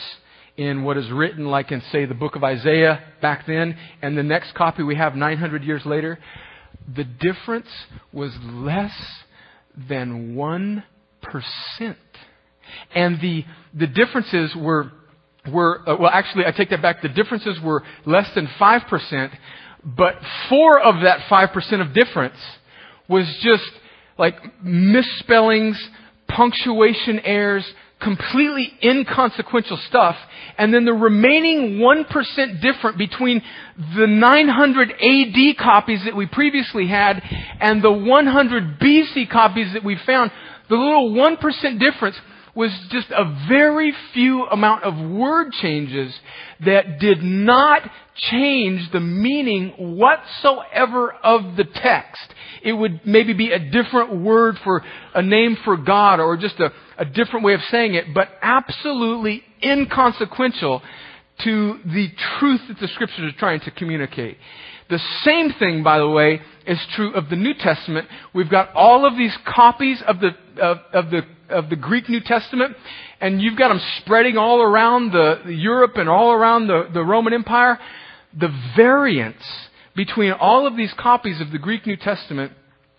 in 0.57 0.83
what 0.83 0.97
is 0.97 1.09
written, 1.11 1.45
like 1.45 1.71
in, 1.71 1.81
say, 1.91 2.05
the 2.05 2.15
book 2.15 2.35
of 2.35 2.43
Isaiah 2.43 3.03
back 3.21 3.45
then, 3.45 3.77
and 4.01 4.17
the 4.17 4.23
next 4.23 4.55
copy 4.55 4.81
we 4.83 4.95
have 4.95 5.15
900 5.15 5.63
years 5.63 5.85
later, 5.85 6.17
the 6.95 7.03
difference 7.03 7.67
was 8.11 8.31
less 8.43 8.93
than 9.87 10.35
1%. 10.35 10.83
And 12.95 13.21
the, 13.21 13.45
the 13.73 13.87
differences 13.87 14.55
were, 14.55 14.91
were 15.51 15.87
uh, 15.87 15.95
well, 15.99 16.11
actually, 16.11 16.45
I 16.45 16.51
take 16.51 16.71
that 16.71 16.81
back. 16.81 17.01
The 17.01 17.09
differences 17.09 17.59
were 17.61 17.83
less 18.05 18.27
than 18.33 18.47
5%, 18.47 19.37
but 19.85 20.15
four 20.49 20.79
of 20.79 21.01
that 21.03 21.19
5% 21.29 21.87
of 21.87 21.93
difference 21.93 22.37
was 23.07 23.25
just 23.41 23.69
like 24.17 24.35
misspellings, 24.63 25.79
punctuation 26.27 27.19
errors, 27.19 27.65
completely 27.99 28.71
inconsequential 28.83 29.77
stuff, 29.87 30.15
and 30.57 30.73
then 30.73 30.85
the 30.85 30.93
remaining 30.93 31.79
1% 31.79 32.61
different 32.61 32.97
between 32.97 33.41
the 33.95 34.07
900 34.07 34.91
AD 34.91 35.57
copies 35.57 36.03
that 36.05 36.15
we 36.15 36.27
previously 36.27 36.87
had 36.87 37.21
and 37.59 37.81
the 37.81 37.91
100 37.91 38.79
BC 38.79 39.29
copies 39.29 39.73
that 39.73 39.83
we 39.83 39.97
found, 40.05 40.31
the 40.69 40.75
little 40.75 41.11
1% 41.11 41.79
difference 41.79 42.15
was 42.57 42.71
just 42.89 43.07
a 43.11 43.45
very 43.47 43.93
few 44.13 44.45
amount 44.45 44.83
of 44.83 45.11
word 45.11 45.51
changes 45.61 46.11
that 46.65 46.99
did 46.99 47.21
not 47.21 47.87
change 48.15 48.91
the 48.91 48.99
meaning 48.99 49.95
whatsoever 49.95 51.13
of 51.23 51.55
the 51.55 51.63
text. 51.63 52.33
It 52.63 52.73
would 52.73 53.01
maybe 53.05 53.33
be 53.33 53.51
a 53.51 53.59
different 53.59 54.21
word 54.21 54.57
for 54.63 54.83
a 55.13 55.21
name 55.21 55.55
for 55.63 55.77
God 55.77 56.19
or 56.19 56.35
just 56.35 56.59
a, 56.59 56.71
a 56.97 57.05
different 57.05 57.45
way 57.45 57.53
of 57.53 57.61
saying 57.69 57.93
it, 57.93 58.13
but 58.13 58.29
absolutely 58.41 59.43
inconsequential 59.61 60.81
to 61.43 61.79
the 61.85 62.09
truth 62.39 62.61
that 62.67 62.79
the 62.79 62.87
scriptures 62.87 63.33
are 63.33 63.37
trying 63.37 63.59
to 63.61 63.71
communicate. 63.71 64.37
The 64.89 64.99
same 65.23 65.51
thing, 65.59 65.83
by 65.83 65.99
the 65.99 66.09
way, 66.09 66.41
is 66.65 66.79
true 66.95 67.13
of 67.13 67.29
the 67.29 67.35
New 67.35 67.53
Testament. 67.53 68.07
We've 68.33 68.49
got 68.49 68.73
all 68.73 69.05
of 69.05 69.17
these 69.17 69.35
copies 69.45 70.01
of 70.07 70.19
the, 70.19 70.29
of, 70.61 70.77
of 70.93 71.11
the, 71.11 71.21
of 71.49 71.69
the 71.69 71.75
Greek 71.75 72.09
New 72.09 72.21
Testament, 72.21 72.75
and 73.19 73.41
you've 73.41 73.57
got 73.57 73.67
them 73.67 73.81
spreading 73.99 74.37
all 74.37 74.61
around 74.61 75.11
the, 75.11 75.41
the 75.45 75.53
Europe 75.53 75.97
and 75.97 76.07
all 76.09 76.31
around 76.31 76.67
the, 76.67 76.89
the 76.93 77.03
Roman 77.03 77.33
Empire. 77.33 77.77
The 78.39 78.49
variance 78.75 79.43
between 79.95 80.31
all 80.31 80.65
of 80.65 80.77
these 80.77 80.93
copies 80.97 81.41
of 81.41 81.51
the 81.51 81.57
Greek 81.59 81.85
New 81.85 81.97
Testament 81.97 82.53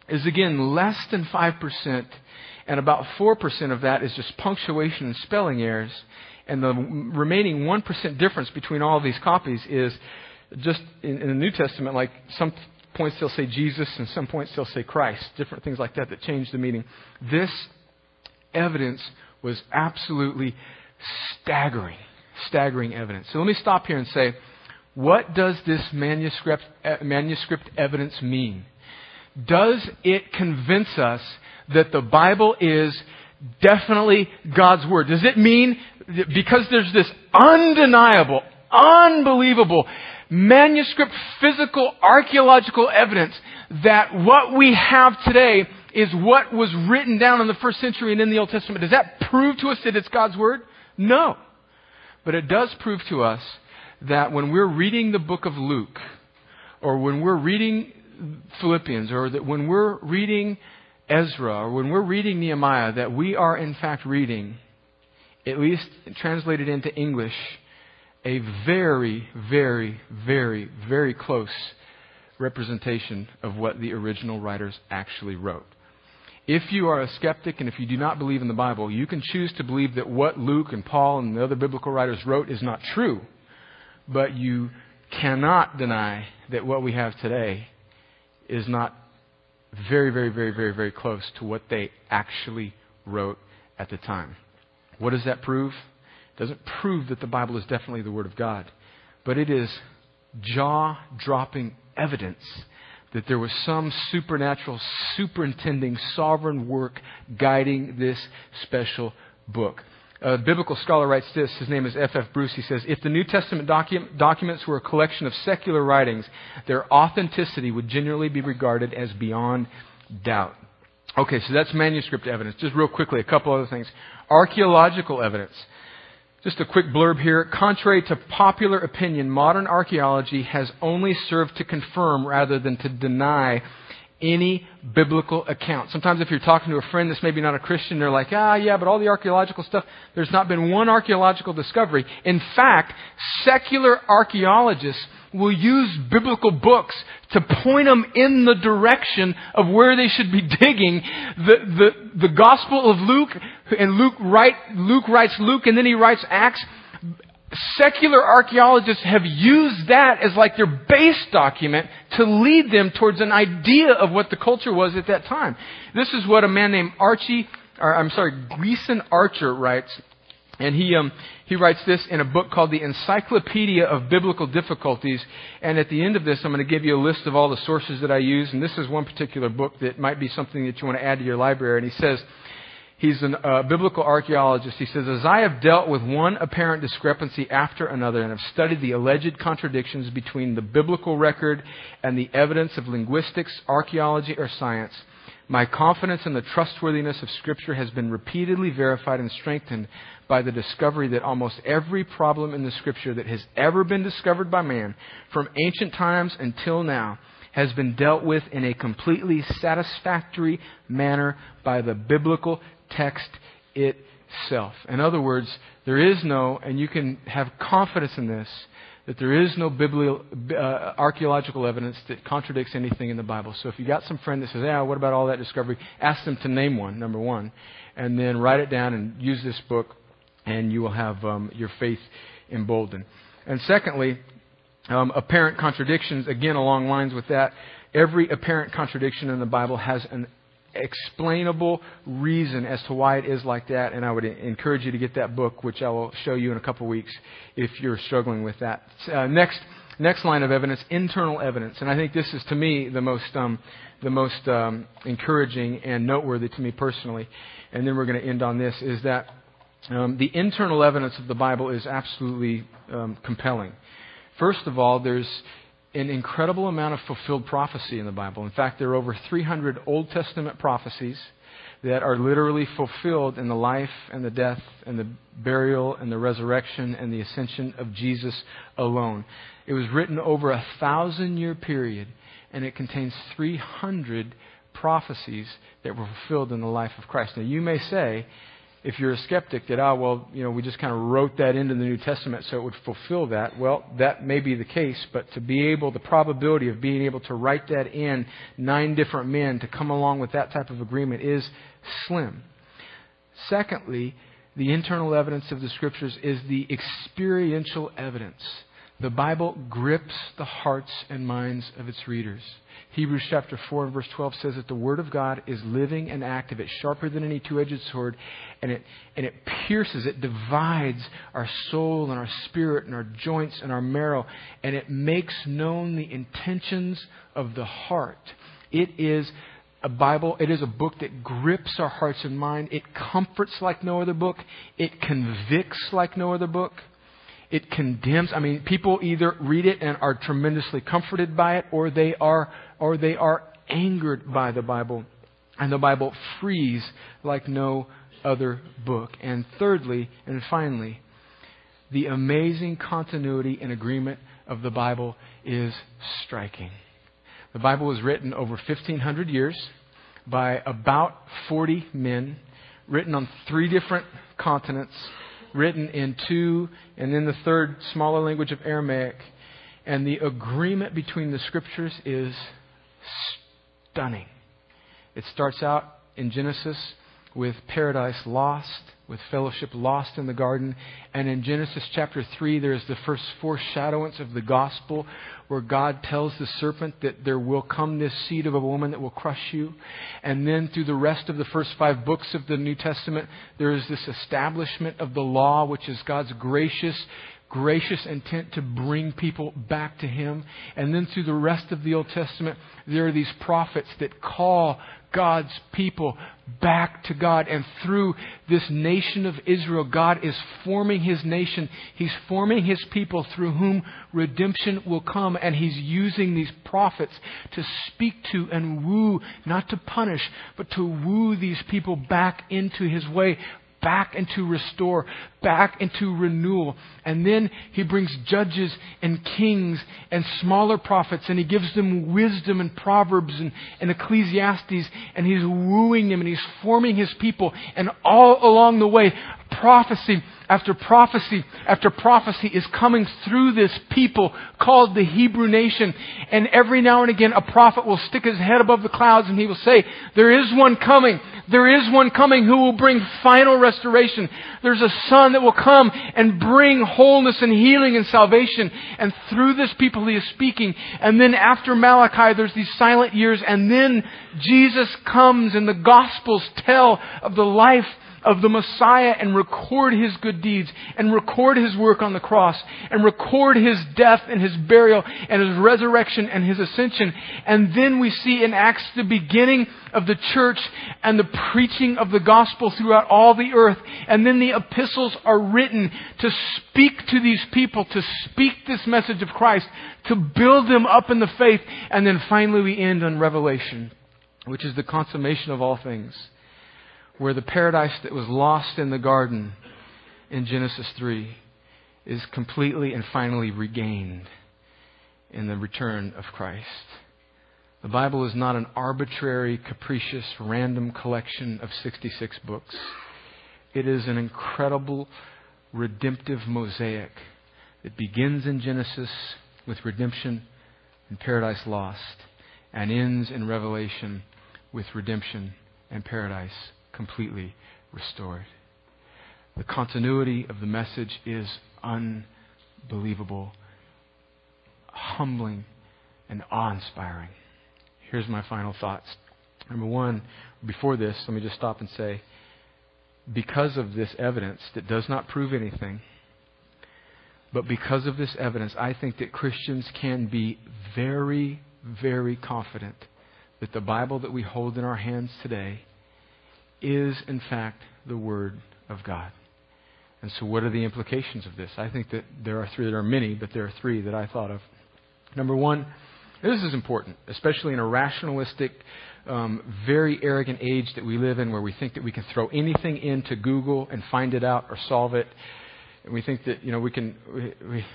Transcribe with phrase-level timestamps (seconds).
[0.09, 2.07] is again less than 5%,
[2.68, 5.90] and about 4% of that is just punctuation and spelling errors.
[6.46, 9.92] And the remaining 1% difference between all of these copies is
[10.58, 12.52] just in, in the New Testament, like some
[12.94, 16.20] points they'll say Jesus and some points they'll say Christ, different things like that that
[16.20, 16.84] change the meaning.
[17.30, 17.50] This
[18.52, 19.00] evidence
[19.42, 20.54] was absolutely
[21.42, 21.98] staggering,
[22.48, 23.28] staggering evidence.
[23.32, 24.34] So let me stop here and say,
[24.94, 28.64] what does this manuscript, uh, manuscript evidence mean?
[29.46, 31.20] Does it convince us
[31.74, 32.94] that the Bible is
[33.60, 35.08] definitely God's Word?
[35.08, 35.78] Does it mean,
[36.34, 39.86] because there's this undeniable, unbelievable
[40.30, 43.34] manuscript, physical, archaeological evidence
[43.82, 48.20] that what we have today is what was written down in the first century and
[48.20, 48.82] in the Old Testament.
[48.82, 50.60] Does that prove to us that it's God's Word?
[50.96, 51.36] No.
[52.24, 53.40] But it does prove to us
[54.02, 55.98] that when we're reading the book of Luke,
[56.80, 57.92] or when we're reading
[58.60, 60.58] Philippians, or that when we're reading
[61.09, 64.56] Ezra, or when we're reading Nehemiah, that we are in fact reading,
[65.46, 67.34] at least translated into English,
[68.24, 71.48] a very, very, very, very close
[72.38, 75.66] representation of what the original writers actually wrote.
[76.46, 79.06] If you are a skeptic and if you do not believe in the Bible, you
[79.06, 82.50] can choose to believe that what Luke and Paul and the other biblical writers wrote
[82.50, 83.20] is not true.
[84.09, 84.70] But you
[85.11, 87.68] cannot deny that what we have today
[88.48, 88.94] is not
[89.88, 92.74] very, very, very, very, very close to what they actually
[93.06, 93.38] wrote
[93.78, 94.36] at the time.
[94.98, 95.72] What does that prove?
[95.72, 98.70] It doesn't prove that the Bible is definitely the Word of God,
[99.24, 99.70] but it is
[100.40, 102.42] jaw dropping evidence
[103.12, 104.80] that there was some supernatural,
[105.16, 107.00] superintending, sovereign work
[107.36, 108.18] guiding this
[108.62, 109.12] special
[109.46, 109.82] book.
[110.20, 111.50] A biblical scholar writes this.
[111.58, 112.10] His name is F.
[112.14, 112.26] F.
[112.32, 112.52] Bruce.
[112.54, 116.24] He says, If the New Testament docu- documents were a collection of secular writings,
[116.66, 119.68] their authenticity would generally be regarded as beyond
[120.24, 120.54] doubt.
[121.16, 122.56] Okay, so that's manuscript evidence.
[122.58, 123.86] Just real quickly, a couple other things.
[124.28, 125.52] Archaeological evidence.
[126.42, 127.44] Just a quick blurb here.
[127.44, 133.62] Contrary to popular opinion, modern archaeology has only served to confirm rather than to deny
[134.20, 135.90] any biblical account.
[135.90, 138.54] Sometimes if you're talking to a friend that's maybe not a Christian, they're like, ah,
[138.54, 142.04] yeah, but all the archaeological stuff, there's not been one archaeological discovery.
[142.24, 142.92] In fact,
[143.44, 146.94] secular archaeologists will use biblical books
[147.32, 151.02] to point them in the direction of where they should be digging.
[151.36, 153.30] The, the, the Gospel of Luke,
[153.78, 156.64] and Luke, write, Luke writes Luke and then he writes Acts.
[157.76, 163.32] Secular archaeologists have used that as like their base document to lead them towards an
[163.32, 165.57] idea of what the culture was at that time.
[165.94, 167.49] This is what a man named Archie,
[167.80, 169.90] or I'm sorry, Gleason Archer writes
[170.59, 171.12] and he, um,
[171.46, 175.24] he writes this in a book called The Encyclopedia of Biblical Difficulties.
[175.62, 177.49] And at the end of this, I'm going to give you a list of all
[177.49, 178.53] the sources that I use.
[178.53, 181.20] And this is one particular book that might be something that you want to add
[181.20, 181.82] to your library.
[181.82, 182.20] And he says,
[182.99, 184.76] he's a uh, biblical archaeologist.
[184.76, 188.80] He says, As I have dealt with one apparent discrepancy after another and have studied
[188.80, 191.62] the alleged contradictions between the biblical record
[192.03, 194.92] and the evidence of linguistics, archaeology, or science,
[195.51, 199.88] my confidence in the trustworthiness of Scripture has been repeatedly verified and strengthened
[200.28, 204.51] by the discovery that almost every problem in the Scripture that has ever been discovered
[204.51, 204.94] by man,
[205.32, 207.18] from ancient times until now,
[207.53, 212.61] has been dealt with in a completely satisfactory manner by the biblical
[212.91, 213.28] text
[213.74, 214.74] itself.
[214.89, 215.49] In other words,
[215.86, 218.49] there is no, and you can have confidence in this,
[219.07, 223.55] that there is no biblical, uh, archaeological evidence that contradicts anything in the Bible.
[223.62, 226.24] So if you got some friend that says, "Yeah, what about all that discovery?" Ask
[226.26, 227.51] them to name one, number one,
[227.97, 229.97] and then write it down and use this book
[230.49, 231.99] and you will have um, your faith
[232.51, 233.05] emboldened.
[233.47, 234.18] And secondly,
[234.89, 237.53] um, apparent contradictions, again, along lines with that.
[237.95, 240.26] Every apparent contradiction in the Bible has an
[240.78, 244.98] explainable reason as to why it is like that, and I would encourage you to
[244.98, 247.12] get that book, which I will show you in a couple weeks
[247.56, 248.82] if you're struggling with that.
[249.12, 249.58] Uh, next,
[249.98, 253.34] next line of evidence, internal evidence, and I think this is to me the most
[253.34, 253.58] um,
[254.02, 257.28] the most um, encouraging and noteworthy to me personally.
[257.72, 259.26] And then we're going to end on this: is that
[259.90, 263.72] um, the internal evidence of the Bible is absolutely um, compelling.
[264.38, 265.28] First of all, there's
[265.95, 268.45] an incredible amount of fulfilled prophecy in the Bible.
[268.45, 271.18] In fact, there are over 300 Old Testament prophecies
[271.82, 275.07] that are literally fulfilled in the life and the death and the
[275.39, 278.43] burial and the resurrection and the ascension of Jesus
[278.76, 279.24] alone.
[279.66, 282.09] It was written over a thousand year period,
[282.53, 284.34] and it contains 300
[284.74, 285.47] prophecies
[285.84, 287.36] that were fulfilled in the life of Christ.
[287.36, 288.26] Now, you may say,
[288.89, 291.55] if you're a skeptic that, ah, well, you know, we just kind of wrote that
[291.55, 293.59] into the New Testament so it would fulfill that.
[293.59, 297.20] Well, that may be the case, but to be able, the probability of being able
[297.20, 298.24] to write that in
[298.57, 301.47] nine different men to come along with that type of agreement is
[302.07, 302.43] slim.
[303.51, 304.14] Secondly,
[304.57, 308.43] the internal evidence of the Scriptures is the experiential evidence.
[309.01, 312.42] The Bible grips the hearts and minds of its readers.
[312.92, 316.24] Hebrews chapter 4 and verse 12 says that the Word of God is living and
[316.24, 316.59] active.
[316.59, 318.16] It's sharper than any two edged sword,
[318.61, 318.82] and it,
[319.16, 321.01] and it pierces, it divides
[321.32, 324.26] our soul and our spirit and our joints and our marrow,
[324.64, 327.01] and it makes known the intentions
[327.36, 328.18] of the heart.
[328.72, 329.30] It is
[329.80, 332.70] a Bible, it is a book that grips our hearts and mind.
[332.72, 334.38] It comforts like no other book,
[334.76, 336.72] it convicts like no other book.
[337.51, 338.30] It condemns.
[338.34, 342.53] I mean, people either read it and are tremendously comforted by it, or they are
[342.78, 345.05] or they are angered by the Bible.
[345.59, 346.84] And the Bible frees
[347.24, 347.86] like no
[348.24, 349.11] other book.
[349.20, 351.01] And thirdly, and finally,
[351.90, 355.74] the amazing continuity and agreement of the Bible is
[356.24, 356.70] striking.
[357.53, 359.57] The Bible was written over 1,500 years
[360.26, 361.16] by about
[361.49, 362.36] 40 men,
[362.86, 364.92] written on three different continents,
[365.55, 369.16] written in two, and then the third smaller language of Aramaic.
[369.86, 372.34] And the agreement between the scriptures is
[373.92, 374.26] stunning.
[375.14, 375.84] It starts out
[376.16, 376.76] in Genesis
[377.34, 380.76] with paradise lost, with fellowship lost in the garden.
[381.14, 385.06] And in Genesis chapter 3, there's the first foreshadowings of the gospel
[385.48, 389.00] where God tells the serpent that there will come this seed of a woman that
[389.00, 389.74] will crush you.
[390.22, 393.72] And then through the rest of the first five books of the New Testament, there
[393.72, 396.96] is this establishment of the law, which is God's gracious
[397.48, 400.44] gracious intent to bring people back to Him.
[400.76, 404.78] And then through the rest of the Old Testament, there are these prophets that call
[405.12, 406.16] God's people
[406.61, 407.48] back to God.
[407.48, 408.14] And through
[408.48, 411.68] this nation of Israel, God is forming His nation.
[411.94, 413.82] He's forming His people through whom
[414.12, 415.38] redemption will come.
[415.40, 417.12] And He's using these prophets
[417.52, 420.22] to speak to and woo, not to punish,
[420.56, 423.38] but to woo these people back into His way
[423.80, 425.06] back into restore,
[425.42, 426.76] back into renewal.
[427.04, 432.60] And then he brings judges and kings and smaller prophets and he gives them wisdom
[432.60, 437.52] and proverbs and, and Ecclesiastes and he's wooing them and he's forming his people.
[437.76, 439.12] And all along the way,
[439.50, 445.94] prophecy after prophecy after prophecy is coming through this people called the Hebrew nation.
[446.30, 449.38] And every now and again, a prophet will stick his head above the clouds and
[449.38, 449.84] he will say,
[450.16, 451.20] There is one coming.
[451.51, 454.28] There is one coming who will bring final restoration.
[454.62, 458.70] There's a son that will come and bring wholeness and healing and salvation.
[458.99, 460.74] And through this people he is speaking.
[461.01, 463.42] And then after Malachi, there's these silent years.
[463.46, 464.05] And then
[464.40, 467.86] Jesus comes and the Gospels tell of the life
[468.22, 472.56] of the Messiah and record his good deeds and record his work on the cross
[472.90, 477.12] and record his death and his burial and his resurrection and his ascension.
[477.46, 480.58] And then we see in Acts the beginning of the church
[481.02, 483.78] and the preaching of the gospel throughout all the earth.
[484.06, 485.90] And then the epistles are written
[486.20, 489.66] to speak to these people, to speak this message of Christ,
[490.06, 491.60] to build them up in the faith.
[491.90, 493.92] And then finally we end on Revelation,
[494.46, 496.14] which is the consummation of all things
[497.18, 499.52] where the paradise that was lost in the garden
[500.30, 501.36] in Genesis 3
[502.06, 504.28] is completely and finally regained
[505.30, 506.66] in the return of Christ.
[507.82, 512.74] The Bible is not an arbitrary, capricious, random collection of 66 books.
[513.74, 515.08] It is an incredible
[515.72, 517.10] redemptive mosaic
[517.82, 519.10] that begins in Genesis
[519.66, 520.42] with redemption
[521.08, 521.98] and paradise lost
[522.72, 524.22] and ends in Revelation
[524.72, 525.54] with redemption
[525.90, 527.55] and paradise completely
[527.92, 528.44] restored.
[529.57, 531.49] The continuity of the message is
[531.80, 533.53] unbelievable,
[534.88, 535.64] humbling,
[536.28, 537.28] and awe inspiring.
[538.11, 539.07] Here's my final thoughts.
[539.70, 540.22] Number one,
[540.66, 542.20] before this, let me just stop and say,
[543.32, 546.01] because of this evidence that does not prove anything,
[547.53, 550.59] but because of this evidence, I think that Christians can be
[550.96, 552.96] very, very confident
[553.61, 555.82] that the Bible that we hold in our hands today
[556.80, 559.32] is, in fact, the Word of God.
[560.20, 561.70] And so, what are the implications of this?
[561.76, 562.86] I think that there are three.
[562.86, 564.60] There are many, but there are three that I thought of.
[565.36, 565.86] Number one,
[566.42, 568.72] this is important, especially in a rationalistic,
[569.26, 572.48] um, very arrogant age that we live in, where we think that we can throw
[572.48, 575.28] anything into Google and find it out or solve it.
[576.04, 577.16] And we think that you know we can.
[577.32, 577.86] We, we,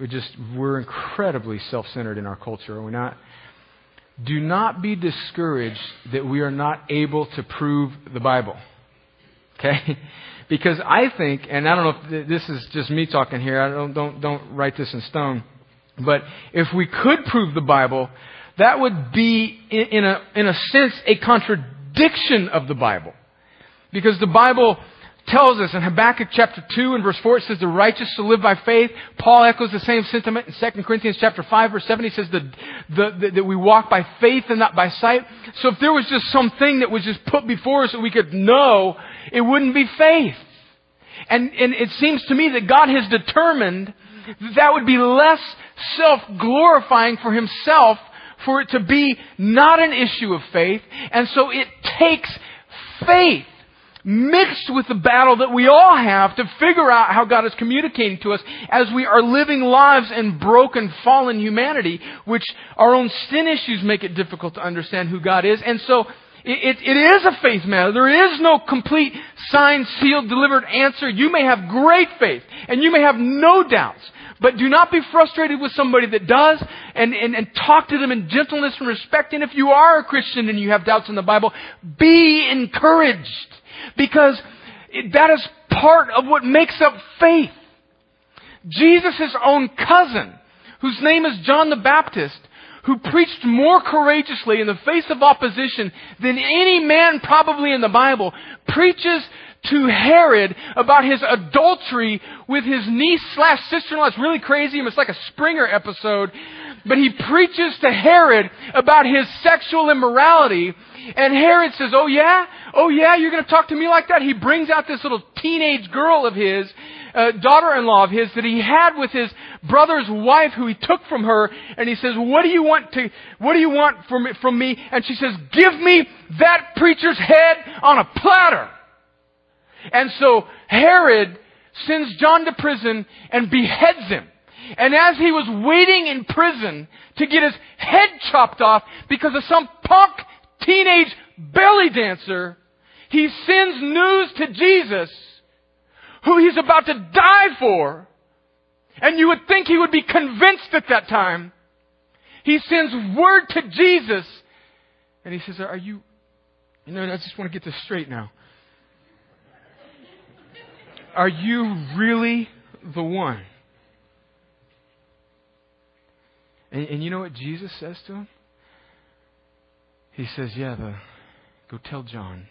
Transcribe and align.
we 0.00 0.06
just 0.06 0.30
we're 0.54 0.78
incredibly 0.78 1.58
self-centered 1.70 2.18
in 2.18 2.26
our 2.26 2.36
culture, 2.36 2.76
are 2.76 2.82
we 2.82 2.92
not? 2.92 3.16
Do 4.24 4.40
not 4.40 4.82
be 4.82 4.96
discouraged 4.96 5.80
that 6.12 6.26
we 6.26 6.40
are 6.40 6.50
not 6.50 6.82
able 6.90 7.26
to 7.36 7.42
prove 7.42 7.92
the 8.12 8.20
Bible. 8.20 8.56
Okay? 9.58 9.98
Because 10.48 10.80
I 10.82 11.12
think, 11.14 11.42
and 11.50 11.68
I 11.68 11.74
don't 11.74 11.84
know 11.84 12.18
if 12.20 12.28
this 12.28 12.48
is 12.48 12.66
just 12.72 12.88
me 12.88 13.04
talking 13.04 13.40
here, 13.40 13.60
I 13.60 13.68
don't, 13.68 13.92
don't, 13.92 14.20
don't 14.20 14.54
write 14.54 14.78
this 14.78 14.92
in 14.94 15.02
stone, 15.02 15.44
but 16.02 16.22
if 16.54 16.68
we 16.74 16.86
could 16.86 17.26
prove 17.26 17.54
the 17.54 17.60
Bible, 17.60 18.08
that 18.56 18.80
would 18.80 19.12
be, 19.12 19.58
in 19.70 20.04
a, 20.04 20.22
in 20.34 20.48
a 20.48 20.54
sense, 20.72 20.94
a 21.04 21.16
contradiction 21.16 22.48
of 22.48 22.66
the 22.66 22.74
Bible. 22.74 23.12
Because 23.92 24.18
the 24.20 24.26
Bible 24.26 24.78
tells 25.28 25.58
us 25.60 25.70
in 25.74 25.82
Habakkuk 25.82 26.28
chapter 26.32 26.64
2 26.74 26.94
and 26.94 27.04
verse 27.04 27.18
4, 27.22 27.38
it 27.38 27.44
says 27.44 27.58
the 27.60 27.66
righteous 27.66 28.08
shall 28.14 28.28
live 28.28 28.42
by 28.42 28.54
faith. 28.64 28.90
Paul 29.18 29.44
echoes 29.44 29.70
the 29.70 29.80
same 29.80 30.02
sentiment 30.04 30.48
in 30.48 30.72
2 30.72 30.82
Corinthians 30.82 31.16
chapter 31.20 31.42
5 31.42 31.72
verse 31.72 31.84
7. 31.86 32.04
He 32.04 32.10
says 32.10 32.28
the, 32.30 33.30
that 33.34 33.44
we 33.44 33.56
walk 33.56 33.90
by 33.90 34.06
faith 34.20 34.44
and 34.48 34.58
not 34.58 34.74
by 34.74 34.88
sight. 34.88 35.22
So 35.60 35.68
if 35.68 35.78
there 35.80 35.92
was 35.92 36.06
just 36.08 36.26
something 36.26 36.80
that 36.80 36.90
was 36.90 37.04
just 37.04 37.24
put 37.26 37.46
before 37.46 37.84
us 37.84 37.92
that 37.92 38.00
we 38.00 38.10
could 38.10 38.32
know, 38.32 38.96
it 39.32 39.40
wouldn't 39.40 39.74
be 39.74 39.86
faith. 39.96 40.36
And, 41.28 41.50
and 41.52 41.74
it 41.74 41.90
seems 41.98 42.24
to 42.26 42.34
me 42.34 42.50
that 42.50 42.66
God 42.66 42.88
has 42.88 43.08
determined 43.08 43.92
that, 44.40 44.54
that 44.56 44.72
would 44.72 44.86
be 44.86 44.98
less 44.98 45.40
self-glorifying 45.96 47.18
for 47.22 47.32
himself 47.32 47.98
for 48.44 48.60
it 48.60 48.68
to 48.70 48.80
be 48.80 49.18
not 49.36 49.80
an 49.80 49.92
issue 49.92 50.32
of 50.32 50.40
faith. 50.52 50.82
And 51.10 51.28
so 51.28 51.50
it 51.50 51.66
takes 51.98 52.30
faith 53.04 53.44
mixed 54.08 54.72
with 54.72 54.88
the 54.88 54.94
battle 54.94 55.36
that 55.36 55.52
we 55.52 55.68
all 55.68 55.94
have 55.94 56.34
to 56.34 56.50
figure 56.58 56.90
out 56.90 57.12
how 57.12 57.26
God 57.26 57.44
is 57.44 57.52
communicating 57.58 58.18
to 58.20 58.32
us 58.32 58.40
as 58.70 58.86
we 58.94 59.04
are 59.04 59.20
living 59.20 59.60
lives 59.60 60.10
in 60.10 60.38
broken, 60.38 60.90
fallen 61.04 61.38
humanity, 61.38 62.00
which 62.24 62.44
our 62.78 62.94
own 62.94 63.10
sin 63.28 63.46
issues 63.46 63.82
make 63.82 64.02
it 64.02 64.14
difficult 64.14 64.54
to 64.54 64.64
understand 64.64 65.10
who 65.10 65.20
God 65.20 65.44
is. 65.44 65.60
And 65.64 65.78
so 65.82 66.06
it, 66.42 66.78
it, 66.78 66.78
it 66.80 66.96
is 66.96 67.24
a 67.26 67.38
faith 67.42 67.66
matter. 67.66 67.92
There 67.92 68.32
is 68.32 68.40
no 68.40 68.58
complete 68.58 69.12
signed, 69.48 69.86
sealed, 70.00 70.30
delivered 70.30 70.64
answer. 70.64 71.10
You 71.10 71.30
may 71.30 71.42
have 71.42 71.68
great 71.68 72.08
faith 72.18 72.42
and 72.66 72.82
you 72.82 72.90
may 72.90 73.02
have 73.02 73.16
no 73.16 73.62
doubts. 73.62 74.00
But 74.40 74.56
do 74.56 74.70
not 74.70 74.90
be 74.90 75.00
frustrated 75.12 75.60
with 75.60 75.72
somebody 75.72 76.06
that 76.06 76.26
does 76.26 76.64
and, 76.94 77.12
and, 77.12 77.34
and 77.34 77.48
talk 77.54 77.88
to 77.88 77.98
them 77.98 78.10
in 78.10 78.30
gentleness 78.30 78.74
and 78.78 78.88
respect. 78.88 79.34
And 79.34 79.42
if 79.42 79.54
you 79.54 79.68
are 79.68 79.98
a 79.98 80.04
Christian 80.04 80.48
and 80.48 80.58
you 80.58 80.70
have 80.70 80.86
doubts 80.86 81.10
in 81.10 81.14
the 81.14 81.22
Bible, 81.22 81.52
be 81.98 82.48
encouraged. 82.48 83.57
Because 83.96 84.40
that 85.12 85.30
is 85.30 85.46
part 85.70 86.10
of 86.10 86.26
what 86.26 86.44
makes 86.44 86.80
up 86.80 86.94
faith. 87.20 87.50
Jesus' 88.68 89.34
own 89.44 89.68
cousin, 89.68 90.34
whose 90.80 90.98
name 91.02 91.24
is 91.24 91.38
John 91.44 91.70
the 91.70 91.76
Baptist, 91.76 92.38
who 92.84 92.98
preached 92.98 93.44
more 93.44 93.80
courageously 93.82 94.60
in 94.60 94.66
the 94.66 94.78
face 94.84 95.04
of 95.10 95.22
opposition 95.22 95.92
than 96.22 96.38
any 96.38 96.80
man 96.80 97.20
probably 97.20 97.72
in 97.72 97.80
the 97.80 97.88
Bible, 97.88 98.32
preaches 98.68 99.22
to 99.70 99.86
Herod 99.86 100.54
about 100.76 101.04
his 101.04 101.22
adultery 101.26 102.22
with 102.48 102.64
his 102.64 102.86
niece 102.88 103.20
slash 103.34 103.60
sister-in-law. 103.68 104.06
It's 104.06 104.18
really 104.18 104.38
crazy. 104.38 104.78
It's 104.78 104.96
like 104.96 105.08
a 105.08 105.16
Springer 105.28 105.66
episode. 105.66 106.30
But 106.88 106.98
he 106.98 107.10
preaches 107.10 107.78
to 107.80 107.90
Herod 107.90 108.50
about 108.74 109.06
his 109.06 109.26
sexual 109.42 109.90
immorality. 109.90 110.74
And 111.16 111.34
Herod 111.34 111.72
says, 111.74 111.90
Oh 111.94 112.06
yeah? 112.06 112.46
Oh 112.74 112.88
yeah, 112.88 113.16
you're 113.16 113.30
gonna 113.30 113.44
talk 113.44 113.68
to 113.68 113.76
me 113.76 113.88
like 113.88 114.08
that? 114.08 114.22
He 114.22 114.32
brings 114.32 114.70
out 114.70 114.86
this 114.86 115.02
little 115.02 115.22
teenage 115.36 115.90
girl 115.90 116.26
of 116.26 116.34
his, 116.34 116.72
uh, 117.14 117.32
daughter-in-law 117.32 118.04
of 118.04 118.10
his 118.10 118.28
that 118.34 118.44
he 118.44 118.60
had 118.60 118.96
with 118.96 119.10
his 119.10 119.30
brother's 119.68 120.06
wife 120.08 120.52
who 120.52 120.66
he 120.66 120.74
took 120.74 121.00
from 121.08 121.24
her. 121.24 121.50
And 121.76 121.88
he 121.88 121.94
says, 121.96 122.14
What 122.16 122.42
do 122.42 122.48
you 122.48 122.62
want 122.62 122.92
to, 122.92 123.10
what 123.38 123.54
do 123.54 123.58
you 123.58 123.70
want 123.70 124.06
from, 124.08 124.26
from 124.40 124.58
me? 124.58 124.76
And 124.90 125.04
she 125.04 125.14
says, 125.14 125.34
Give 125.52 125.74
me 125.74 126.06
that 126.38 126.74
preacher's 126.76 127.18
head 127.18 127.56
on 127.82 127.98
a 127.98 128.04
platter. 128.04 128.70
And 129.92 130.10
so 130.18 130.44
Herod 130.66 131.38
sends 131.86 132.16
John 132.16 132.44
to 132.44 132.52
prison 132.58 133.06
and 133.30 133.50
beheads 133.50 134.08
him. 134.08 134.26
And 134.76 134.94
as 134.94 135.16
he 135.16 135.32
was 135.32 135.48
waiting 135.64 136.06
in 136.06 136.24
prison 136.24 136.88
to 137.16 137.26
get 137.26 137.42
his 137.42 137.54
head 137.76 138.08
chopped 138.30 138.60
off 138.60 138.82
because 139.08 139.34
of 139.34 139.44
some 139.44 139.68
punk 139.84 140.12
teenage 140.62 141.14
belly 141.38 141.90
dancer, 141.90 142.58
he 143.10 143.28
sends 143.46 143.80
news 143.80 144.32
to 144.36 144.52
Jesus 144.52 145.10
who 146.24 146.38
he's 146.38 146.56
about 146.56 146.86
to 146.86 146.94
die 147.12 147.56
for. 147.58 148.06
And 149.00 149.18
you 149.18 149.28
would 149.28 149.46
think 149.46 149.68
he 149.68 149.78
would 149.78 149.92
be 149.92 150.02
convinced 150.02 150.68
at 150.72 150.84
that 150.88 151.08
time. 151.08 151.52
He 152.44 152.58
sends 152.58 153.16
word 153.16 153.44
to 153.50 153.62
Jesus 153.68 154.26
and 155.24 155.32
he 155.32 155.40
says, 155.40 155.60
Are 155.60 155.76
you, 155.76 156.02
you 156.84 156.92
know, 156.92 157.04
I 157.04 157.16
just 157.16 157.38
want 157.38 157.52
to 157.52 157.58
get 157.58 157.64
this 157.64 157.80
straight 157.84 158.08
now. 158.08 158.30
Are 161.14 161.28
you 161.28 161.84
really 161.96 162.48
the 162.94 163.02
one? 163.02 163.42
And, 166.70 166.86
and 166.88 167.02
you 167.02 167.10
know 167.10 167.20
what 167.20 167.34
Jesus 167.34 167.70
says 167.78 167.96
to 168.06 168.14
him? 168.14 168.28
He 170.12 170.26
says, 170.36 170.50
Yeah, 170.56 170.74
the, 170.74 170.94
go 171.70 171.78
tell 171.84 172.02
John. 172.02 172.46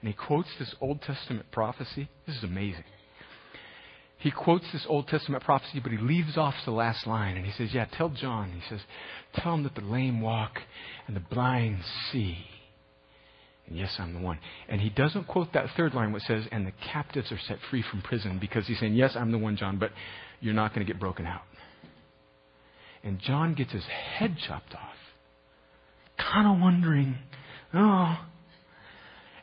And 0.00 0.08
he 0.08 0.14
quotes 0.14 0.48
this 0.58 0.74
Old 0.80 1.02
Testament 1.02 1.46
prophecy. 1.50 2.08
This 2.26 2.36
is 2.36 2.44
amazing. 2.44 2.84
He 4.18 4.30
quotes 4.30 4.64
this 4.72 4.86
Old 4.88 5.08
Testament 5.08 5.44
prophecy, 5.44 5.80
but 5.80 5.92
he 5.92 5.98
leaves 5.98 6.36
off 6.36 6.54
the 6.64 6.70
last 6.70 7.06
line. 7.06 7.36
And 7.36 7.44
he 7.44 7.52
says, 7.52 7.70
Yeah, 7.72 7.86
tell 7.86 8.10
John. 8.10 8.50
He 8.52 8.62
says, 8.68 8.80
Tell 9.36 9.54
him 9.54 9.62
that 9.64 9.74
the 9.74 9.82
lame 9.82 10.20
walk 10.20 10.58
and 11.06 11.16
the 11.16 11.20
blind 11.20 11.78
see. 12.10 12.38
And 13.66 13.76
yes, 13.76 13.94
I'm 13.98 14.14
the 14.14 14.20
one. 14.20 14.38
And 14.68 14.80
he 14.80 14.90
doesn't 14.90 15.26
quote 15.26 15.52
that 15.52 15.66
third 15.76 15.92
line 15.92 16.12
which 16.12 16.22
says, 16.24 16.44
and 16.52 16.66
the 16.66 16.72
captives 16.92 17.32
are 17.32 17.38
set 17.48 17.58
free 17.70 17.82
from 17.90 18.00
prison 18.00 18.38
because 18.38 18.66
he's 18.66 18.78
saying, 18.78 18.94
yes, 18.94 19.16
I'm 19.16 19.32
the 19.32 19.38
one, 19.38 19.56
John, 19.56 19.78
but 19.78 19.90
you're 20.40 20.54
not 20.54 20.72
going 20.74 20.86
to 20.86 20.92
get 20.92 21.00
broken 21.00 21.26
out. 21.26 21.42
And 23.02 23.20
John 23.20 23.54
gets 23.54 23.72
his 23.72 23.84
head 23.84 24.36
chopped 24.46 24.74
off. 24.74 24.96
Kind 26.18 26.48
of 26.48 26.60
wondering, 26.60 27.16
oh. 27.74 28.18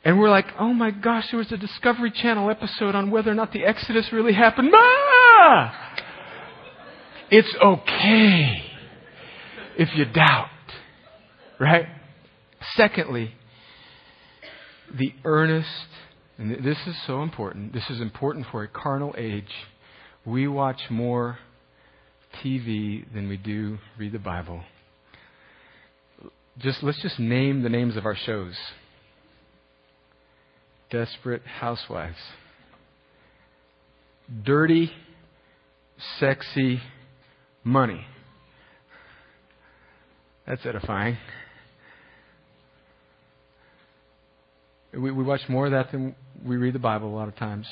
And 0.03 0.19
we're 0.19 0.29
like, 0.29 0.47
oh 0.59 0.73
my 0.73 0.91
gosh, 0.91 1.25
there 1.31 1.37
was 1.37 1.51
a 1.51 1.57
Discovery 1.57 2.11
Channel 2.11 2.49
episode 2.49 2.95
on 2.95 3.09
whether 3.09 3.31
or 3.31 3.35
not 3.35 3.53
the 3.53 3.63
Exodus 3.63 4.09
really 4.11 4.33
happened. 4.33 4.69
Ah! 4.73 5.95
It's 7.31 7.55
okay 7.63 8.63
if 9.77 9.89
you 9.95 10.05
doubt. 10.05 10.49
Right? 11.59 11.85
Secondly, 12.75 13.33
the 14.93 15.13
earnest, 15.23 15.67
and 16.37 16.51
this 16.63 16.77
is 16.85 16.95
so 17.07 17.21
important, 17.23 17.73
this 17.73 17.89
is 17.89 18.01
important 18.01 18.45
for 18.51 18.63
a 18.63 18.67
carnal 18.67 19.15
age. 19.17 19.51
We 20.25 20.47
watch 20.47 20.81
more 20.89 21.37
TV 22.43 23.05
than 23.13 23.27
we 23.27 23.37
do 23.37 23.77
read 23.97 24.11
the 24.11 24.19
Bible. 24.19 24.61
Just 26.59 26.83
let's 26.83 27.01
just 27.01 27.19
name 27.19 27.63
the 27.63 27.69
names 27.69 27.97
of 27.97 28.05
our 28.05 28.15
shows. 28.15 28.55
Desperate 30.91 31.41
Housewives. 31.59 32.17
Dirty, 34.43 34.91
sexy 36.19 36.79
money. 37.63 38.05
That's 40.45 40.65
edifying. 40.65 41.17
We, 44.93 45.11
we 45.11 45.23
watch 45.23 45.41
more 45.49 45.65
of 45.65 45.71
that 45.71 45.91
than 45.91 46.15
we 46.45 46.57
read 46.57 46.75
the 46.75 46.79
Bible 46.79 47.09
a 47.09 47.15
lot 47.15 47.27
of 47.27 47.35
times. 47.35 47.67